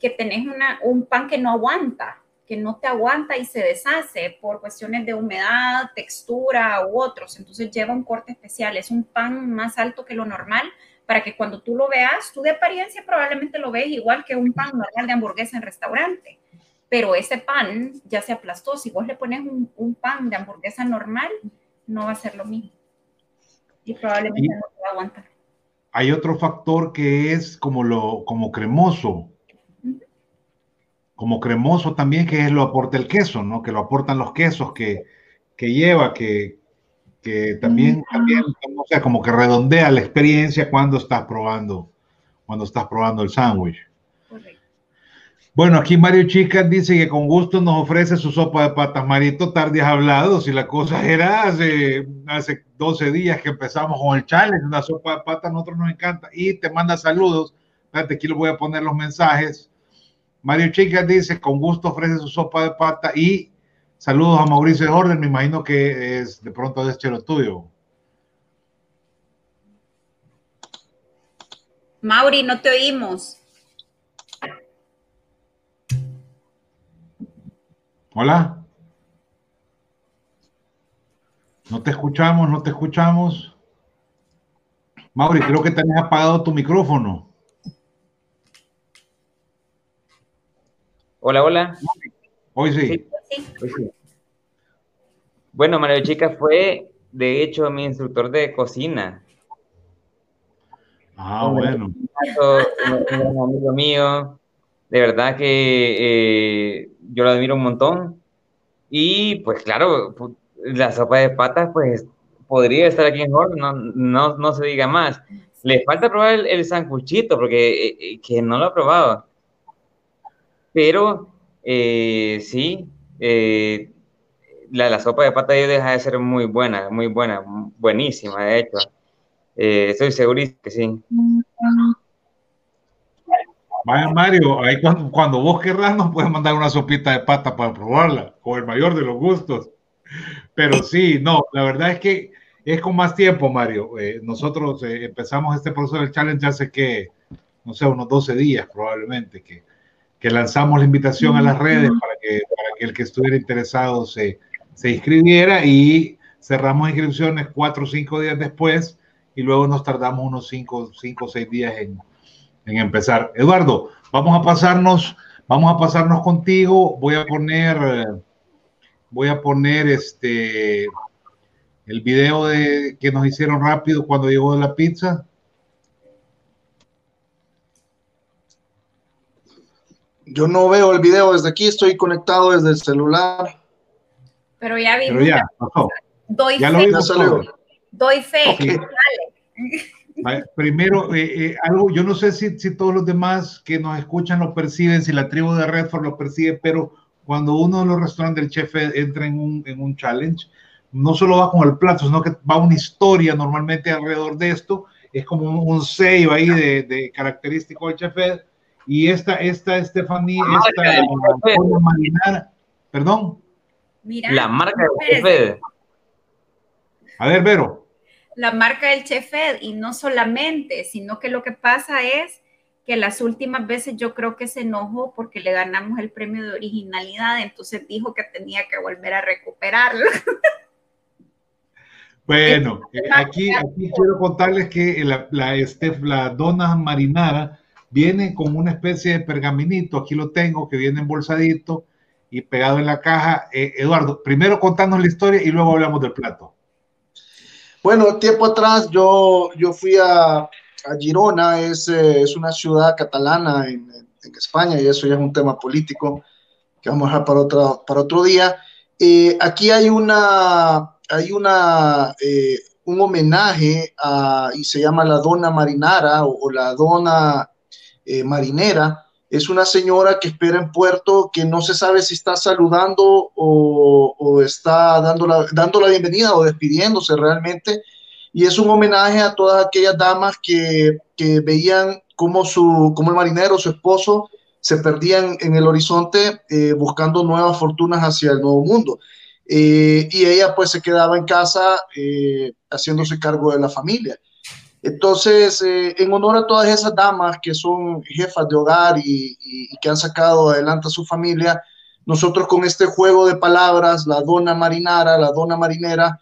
que 0.00 0.10
tenés 0.10 0.44
un 0.82 1.06
pan 1.06 1.28
que 1.28 1.38
no 1.38 1.52
aguanta, 1.52 2.20
que 2.46 2.56
no 2.56 2.78
te 2.78 2.88
aguanta 2.88 3.36
y 3.36 3.44
se 3.44 3.60
deshace 3.60 4.36
por 4.40 4.60
cuestiones 4.60 5.06
de 5.06 5.14
humedad, 5.14 5.90
textura 5.94 6.84
u 6.84 7.00
otros. 7.00 7.38
Entonces 7.38 7.70
lleva 7.70 7.94
un 7.94 8.02
corte 8.02 8.32
especial, 8.32 8.76
es 8.76 8.90
un 8.90 9.04
pan 9.04 9.48
más 9.54 9.78
alto 9.78 10.04
que 10.04 10.14
lo 10.14 10.24
normal 10.24 10.68
para 11.06 11.22
que 11.22 11.36
cuando 11.36 11.62
tú 11.62 11.76
lo 11.76 11.88
veas, 11.88 12.32
tú 12.34 12.42
de 12.42 12.50
apariencia 12.50 13.04
probablemente 13.06 13.60
lo 13.60 13.70
ves 13.70 13.86
igual 13.86 14.24
que 14.24 14.34
un 14.34 14.52
pan 14.52 14.72
normal 14.72 15.06
de 15.06 15.12
hamburguesa 15.12 15.56
en 15.56 15.62
restaurante 15.62 16.38
pero 16.88 17.14
ese 17.14 17.38
pan 17.38 17.92
ya 18.04 18.22
se 18.22 18.32
aplastó. 18.32 18.76
Si 18.76 18.90
vos 18.90 19.06
le 19.06 19.14
pones 19.14 19.40
un, 19.40 19.94
pan 19.94 20.30
de 20.30 20.36
hamburguesa 20.36 20.84
normal, 20.84 21.30
no 21.86 22.06
va 22.06 22.12
a 22.12 22.14
ser 22.14 22.34
lo 22.34 22.44
mismo. 22.44 22.77
Y 23.88 23.94
probablemente 23.94 24.54
no. 24.94 25.10
Hay 25.92 26.12
otro 26.12 26.38
factor 26.38 26.92
que 26.92 27.32
es 27.32 27.56
como 27.56 27.82
lo 27.82 28.22
como 28.26 28.52
cremoso. 28.52 29.30
Como 31.14 31.40
cremoso 31.40 31.94
también 31.94 32.26
que 32.26 32.44
es 32.44 32.50
lo 32.52 32.60
aporta 32.60 32.98
el 32.98 33.08
queso, 33.08 33.42
¿no? 33.42 33.62
Que 33.62 33.72
lo 33.72 33.78
aportan 33.78 34.18
los 34.18 34.32
quesos 34.32 34.74
que, 34.74 35.06
lleva, 35.58 36.12
que, 36.12 36.58
también, 37.62 38.04
también, 38.12 38.44
o 38.76 38.84
sea, 38.86 39.00
como 39.00 39.22
que 39.22 39.32
redondea 39.32 39.90
la 39.90 40.00
experiencia 40.00 40.70
cuando 40.70 40.98
estás 40.98 41.24
probando, 41.24 41.90
cuando 42.44 42.66
estás 42.66 42.86
probando 42.88 43.22
el 43.22 43.30
sándwich. 43.30 43.87
Bueno, 45.58 45.76
aquí 45.76 45.96
Mario 45.96 46.24
Chicas 46.28 46.70
dice 46.70 46.96
que 46.96 47.08
con 47.08 47.26
gusto 47.26 47.60
nos 47.60 47.82
ofrece 47.82 48.16
su 48.16 48.30
sopa 48.30 48.62
de 48.62 48.74
patas. 48.74 49.04
Marito, 49.04 49.52
tarde 49.52 49.82
has 49.82 49.88
hablado. 49.88 50.40
Si 50.40 50.52
la 50.52 50.68
cosa 50.68 51.04
era 51.04 51.42
hace, 51.42 52.06
hace 52.28 52.64
12 52.76 53.10
días 53.10 53.42
que 53.42 53.48
empezamos 53.48 54.00
con 54.00 54.16
el 54.16 54.24
challenge, 54.24 54.64
una 54.64 54.82
sopa 54.82 55.16
de 55.16 55.22
patas, 55.22 55.50
a 55.50 55.52
nosotros 55.52 55.78
nos 55.78 55.90
encanta. 55.90 56.28
Y 56.32 56.54
te 56.60 56.70
manda 56.70 56.96
saludos. 56.96 57.56
Espérate, 57.86 58.14
aquí 58.14 58.28
les 58.28 58.36
voy 58.36 58.48
a 58.48 58.56
poner 58.56 58.84
los 58.84 58.94
mensajes. 58.94 59.68
Mario 60.42 60.70
Chicas 60.70 61.04
dice, 61.08 61.40
con 61.40 61.58
gusto 61.58 61.88
ofrece 61.88 62.18
su 62.18 62.28
sopa 62.28 62.62
de 62.62 62.70
pata 62.78 63.10
y 63.12 63.50
saludos 63.96 64.38
a 64.38 64.46
Mauricio 64.46 64.94
Orden, 64.94 65.18
me 65.18 65.26
imagino 65.26 65.64
que 65.64 66.20
es 66.20 66.40
de 66.40 66.52
pronto 66.52 66.88
es 66.88 66.98
chelo 66.98 67.20
tuyo. 67.22 67.64
Mauri, 72.00 72.44
no 72.44 72.60
te 72.60 72.70
oímos. 72.70 73.37
Hola. 78.20 78.64
No 81.70 81.80
te 81.84 81.92
escuchamos, 81.92 82.50
no 82.50 82.60
te 82.64 82.70
escuchamos. 82.70 83.56
Mauri, 85.14 85.38
creo 85.38 85.62
que 85.62 85.70
tenés 85.70 85.96
apagado 85.96 86.42
tu 86.42 86.52
micrófono. 86.52 87.28
Hola, 91.20 91.44
hola. 91.44 91.78
Hoy 92.54 92.72
sí. 92.72 93.08
Bueno, 95.52 95.78
Mario 95.78 96.02
Chica 96.02 96.30
fue, 96.36 96.90
de 97.12 97.44
hecho, 97.44 97.70
mi 97.70 97.84
instructor 97.84 98.32
de 98.32 98.52
cocina. 98.52 99.22
Ah, 101.16 101.48
bueno. 101.52 101.94
Un, 101.94 103.40
amigo 103.40 103.72
mío. 103.72 104.37
De 104.90 105.00
verdad 105.00 105.36
que 105.36 105.96
eh, 106.00 106.90
yo 107.12 107.24
lo 107.24 107.30
admiro 107.30 107.54
un 107.54 107.62
montón. 107.62 108.22
Y 108.90 109.36
pues 109.40 109.62
claro, 109.62 110.14
la 110.56 110.92
sopa 110.92 111.18
de 111.18 111.30
patas 111.30 111.70
pues 111.72 112.06
podría 112.46 112.86
estar 112.86 113.06
aquí 113.06 113.22
en 113.22 113.30
no, 113.30 113.46
no, 113.74 114.36
no, 114.36 114.52
se 114.52 114.66
diga 114.66 114.86
más. 114.86 115.20
Le 115.62 115.84
falta 115.84 116.08
probar 116.08 116.34
el, 116.34 116.46
el 116.46 116.66
porque 117.30 117.88
eh, 117.88 117.96
eh, 118.00 118.20
que 118.20 118.42
no 118.42 118.58
lo 118.58 118.66
ha 118.66 118.74
probado. 118.74 119.26
Pero 120.72 121.28
eh, 121.62 122.40
sí, 122.42 122.88
la, 124.70 124.90
la, 124.90 125.00
sopa 125.00 125.24
de 125.24 125.32
patas 125.32 125.56
deja 125.56 125.92
de 125.92 126.00
ser 126.00 126.18
muy 126.18 126.46
buena, 126.46 126.88
muy 126.90 127.08
buena, 127.08 127.42
buenísima 127.78 128.44
de 128.44 128.58
hecho. 128.60 128.78
estoy 129.56 130.12
segurísimo 130.12 130.58
que 130.62 130.70
sí. 130.70 131.02
Vaya 133.88 134.10
Mario, 134.10 134.62
ahí 134.62 134.82
cuando, 134.82 135.40
vos 135.40 135.62
querrás 135.62 135.96
nos 135.96 136.12
puedes 136.12 136.30
mandar 136.30 136.52
una 136.52 136.68
sopita 136.68 137.10
de 137.12 137.20
pata 137.20 137.56
para 137.56 137.72
probarla, 137.72 138.34
con 138.42 138.58
el 138.58 138.66
mayor 138.66 138.94
de 138.94 139.00
los 139.00 139.16
gustos. 139.16 139.70
Pero 140.54 140.82
sí, 140.82 141.18
no, 141.22 141.44
la 141.54 141.62
verdad 141.62 141.92
es 141.92 141.98
que 141.98 142.32
es 142.66 142.82
con 142.82 142.94
más 142.94 143.14
tiempo, 143.14 143.48
Mario. 143.48 143.98
Eh, 143.98 144.20
nosotros 144.22 144.82
eh, 144.82 145.06
empezamos 145.06 145.56
este 145.56 145.72
proceso 145.72 146.02
del 146.02 146.12
challenge 146.12 146.46
hace 146.46 146.70
que, 146.70 147.08
no 147.64 147.72
sé, 147.72 147.86
unos 147.86 148.06
12 148.10 148.34
días 148.34 148.68
probablemente, 148.70 149.42
que, 149.42 149.64
que 150.18 150.30
lanzamos 150.30 150.78
la 150.78 150.84
invitación 150.84 151.36
a 151.36 151.40
las 151.40 151.58
redes 151.58 151.90
para 151.98 152.12
que, 152.20 152.42
para 152.54 152.68
que 152.78 152.84
el 152.84 152.92
que 152.92 153.04
estuviera 153.04 153.36
interesado 153.36 154.04
se, 154.04 154.38
se 154.74 154.90
inscribiera 154.90 155.64
y 155.64 156.18
cerramos 156.42 156.90
inscripciones 156.90 157.48
cuatro 157.54 157.84
o 157.84 157.86
cinco 157.86 158.20
días 158.20 158.38
después 158.38 158.98
y 159.34 159.40
luego 159.40 159.66
nos 159.66 159.82
tardamos 159.82 160.26
unos 160.26 160.48
cinco 160.48 160.92
o 161.20 161.28
seis 161.28 161.48
días 161.48 161.78
en, 161.78 161.98
en 162.68 162.78
empezar. 162.78 163.32
Eduardo, 163.34 163.90
vamos 164.12 164.38
a 164.38 164.42
pasarnos, 164.42 165.16
vamos 165.46 165.72
a 165.72 165.78
pasarnos 165.78 166.22
contigo. 166.22 166.96
Voy 166.98 167.14
a 167.14 167.24
poner, 167.24 167.78
voy 169.10 169.28
a 169.28 169.40
poner 169.40 169.88
este 169.88 170.86
el 171.86 172.02
video 172.02 172.46
de 172.46 172.98
que 173.00 173.10
nos 173.10 173.26
hicieron 173.26 173.62
rápido 173.62 174.06
cuando 174.06 174.28
llegó 174.28 174.54
la 174.56 174.74
pizza. 174.74 175.24
Yo 180.26 180.46
no 180.46 180.68
veo 180.68 180.92
el 180.92 181.00
video 181.00 181.32
desde 181.32 181.48
aquí, 181.48 181.66
estoy 181.66 181.96
conectado 181.96 182.50
desde 182.50 182.68
el 182.68 182.76
celular. 182.76 183.58
Pero 184.58 184.76
ya 184.76 184.98
vi. 184.98 185.06
Pero 185.08 185.22
ya, 185.22 185.42
pasó. 185.56 185.88
Doy 186.28 186.58
ya 186.58 186.70
fe. 186.70 186.88
Lo 186.90 187.42
Doy 187.90 188.20
fe. 188.20 188.78
Primero, 190.54 191.14
eh, 191.14 191.46
eh, 191.46 191.56
algo, 191.62 191.90
yo 191.90 192.02
no 192.02 192.14
sé 192.14 192.32
si, 192.32 192.58
si, 192.58 192.76
todos 192.76 192.94
los 192.94 193.06
demás 193.06 193.60
que 193.64 193.78
nos 193.78 193.98
escuchan 193.98 194.40
lo 194.40 194.54
perciben, 194.54 195.02
si 195.02 195.12
la 195.12 195.28
tribu 195.28 195.54
de 195.54 195.66
Redford 195.66 196.02
lo 196.02 196.16
percibe, 196.16 196.54
pero 196.54 196.92
cuando 197.24 197.54
uno 197.56 197.80
de 197.80 197.86
los 197.86 198.00
restaurantes 198.00 198.42
del 198.42 198.50
chef 198.50 198.74
entra 198.94 199.26
en 199.26 199.38
un, 199.38 199.62
en 199.66 199.80
un 199.80 199.96
challenge, 199.96 200.46
no 200.92 201.14
solo 201.14 201.38
va 201.38 201.50
con 201.50 201.68
el 201.68 201.78
plato, 201.78 202.06
sino 202.06 202.22
que 202.22 202.32
va 202.50 202.56
una 202.56 202.74
historia 202.74 203.34
normalmente 203.34 203.90
alrededor 203.90 204.36
de 204.36 204.50
esto, 204.50 204.86
es 205.12 205.24
como 205.24 205.42
un, 205.48 205.74
un 205.74 205.82
sello 205.82 206.32
ahí 206.32 206.48
de, 206.48 206.82
de, 206.82 207.10
característico 207.10 207.88
del 207.88 207.96
chef 207.96 208.14
y 208.86 209.08
esta, 209.08 209.34
esta 209.34 209.76
Estefanía, 209.76 210.42
esta 210.66 211.02
marinara, 211.80 212.50
perdón. 212.90 213.38
Mira, 214.02 214.32
la 214.32 214.48
marca 214.48 214.82
del 214.82 215.22
chef 215.22 215.60
A 217.18 217.28
ver, 217.28 217.42
Vero 217.42 217.77
la 218.38 218.52
marca 218.52 218.90
del 218.90 219.02
Chef 219.02 219.34
Ed 219.34 219.58
y 219.62 219.72
no 219.72 219.92
solamente, 219.92 220.84
sino 220.84 221.18
que 221.18 221.28
lo 221.28 221.42
que 221.42 221.50
pasa 221.50 222.04
es 222.04 222.40
que 222.86 222.96
las 222.96 223.20
últimas 223.20 223.66
veces 223.66 223.96
yo 223.96 224.14
creo 224.14 224.36
que 224.36 224.46
se 224.46 224.60
enojó 224.60 225.12
porque 225.12 225.40
le 225.40 225.50
ganamos 225.50 225.98
el 225.98 226.12
premio 226.12 226.44
de 226.44 226.52
originalidad, 226.52 227.42
entonces 227.42 227.88
dijo 227.88 228.14
que 228.14 228.22
tenía 228.22 228.68
que 228.70 228.78
volver 228.78 229.14
a 229.14 229.20
recuperarlo. 229.20 230.06
Bueno, 232.26 232.82
eh, 232.92 233.00
aquí, 233.10 233.54
aquí 233.54 233.90
quiero 233.90 234.18
contarles 234.18 234.68
que 234.68 235.02
la, 235.02 235.28
la, 235.30 235.54
este, 235.54 235.98
la 236.00 236.28
dona 236.28 236.76
marinara 236.76 237.58
viene 237.88 238.34
con 238.34 238.54
una 238.54 238.72
especie 238.72 239.12
de 239.12 239.20
pergaminito, 239.20 239.96
aquí 239.96 240.14
lo 240.14 240.30
tengo, 240.30 240.68
que 240.68 240.76
viene 240.76 241.00
embolsadito 241.00 241.86
y 242.28 242.42
pegado 242.42 242.80
en 242.80 242.84
la 242.84 243.00
caja. 243.00 243.48
Eh, 243.50 243.72
Eduardo, 243.78 244.22
primero 244.22 244.60
contanos 244.60 245.00
la 245.00 245.06
historia 245.06 245.42
y 245.42 245.50
luego 245.50 245.72
hablamos 245.72 246.02
del 246.02 246.12
plato. 246.12 246.57
Bueno, 247.82 248.16
tiempo 248.16 248.46
atrás 248.46 248.90
yo, 248.90 249.50
yo 249.56 249.72
fui 249.72 249.96
a, 249.96 250.38
a 250.38 250.96
Girona, 250.98 251.60
es, 251.60 251.88
eh, 251.88 252.22
es, 252.22 252.36
una 252.36 252.50
ciudad 252.50 252.96
catalana 252.96 253.66
en, 253.68 253.88
en, 253.90 254.34
España 254.36 254.80
y 254.80 254.86
eso 254.86 255.06
ya 255.06 255.14
es 255.14 255.20
un 255.20 255.32
tema 255.32 255.58
político 255.58 256.22
que 256.82 256.90
vamos 256.90 257.06
a 257.06 257.12
dejar 257.12 257.24
para, 257.24 257.40
otra, 257.40 257.84
para 257.86 258.00
otro 258.00 258.22
día. 258.24 258.56
Eh, 258.98 259.38
aquí 259.40 259.70
hay 259.70 259.88
una, 259.88 260.96
hay 261.08 261.32
una, 261.32 262.14
eh, 262.20 262.58
un 262.84 263.00
homenaje 263.00 263.94
a, 264.02 264.50
y 264.54 264.64
se 264.64 264.80
llama 264.80 265.04
la 265.04 265.18
dona 265.18 265.50
marinara 265.50 266.24
o, 266.24 266.50
la 266.50 266.74
dona 266.74 267.48
marinera. 268.24 269.06
Es 269.30 269.48
una 269.48 269.64
señora 269.64 270.18
que 270.18 270.28
espera 270.28 270.58
en 270.58 270.72
puerto 270.72 271.30
que 271.32 271.44
no 271.44 271.60
se 271.60 271.74
sabe 271.74 272.02
si 272.02 272.14
está 272.14 272.34
saludando 272.36 273.30
o, 273.34 274.42
está 274.44 275.00
dando 275.00 275.26
la, 275.26 275.46
dando 275.52 275.80
la 275.80 275.88
bienvenida 275.88 276.34
o 276.34 276.44
despidiéndose 276.44 277.14
realmente. 277.16 277.82
Y 278.32 278.46
es 278.46 278.58
un 278.58 278.70
homenaje 278.70 279.20
a 279.20 279.34
todas 279.34 279.66
aquellas 279.66 279.98
damas 279.98 280.36
que, 280.42 280.98
que 281.16 281.40
veían 281.40 282.00
cómo, 282.14 282.44
su, 282.44 282.92
cómo 282.96 283.10
el 283.10 283.16
marinero, 283.16 283.58
su 283.58 283.70
esposo, 283.70 284.30
se 284.60 284.78
perdían 284.78 285.36
en 285.40 285.56
el 285.56 285.66
horizonte 285.66 286.42
eh, 286.50 286.72
buscando 286.72 287.22
nuevas 287.22 287.58
fortunas 287.58 288.00
hacia 288.00 288.32
el 288.32 288.40
nuevo 288.40 288.64
mundo. 288.64 288.98
Eh, 289.46 290.08
y 290.10 290.26
ella 290.26 290.54
pues 290.54 290.70
se 290.70 290.82
quedaba 290.82 291.16
en 291.16 291.24
casa 291.24 291.80
eh, 291.96 292.52
haciéndose 292.70 293.18
cargo 293.18 293.52
de 293.52 293.60
la 293.60 293.68
familia. 293.68 294.18
Entonces, 294.82 295.62
en 295.62 296.12
honor 296.12 296.36
a 296.36 296.46
todas 296.46 296.68
esas 296.68 296.94
damas 296.94 297.38
que 297.42 297.54
son 297.54 298.02
jefas 298.02 298.48
de 298.48 298.56
hogar 298.56 298.96
y, 298.98 299.36
que 299.80 299.88
han 299.88 299.96
sacado 299.96 300.50
adelante 300.50 300.88
a 300.88 300.90
su 300.90 301.04
familia, 301.04 301.62
nosotros 302.06 302.46
con 302.46 302.64
este 302.64 302.86
juego 302.86 303.26
de 303.26 303.36
palabras, 303.36 304.06
la 304.06 304.20
dona 304.22 304.54
marinara, 304.54 305.18
la 305.18 305.32
dona 305.32 305.56
marinera, 305.56 306.18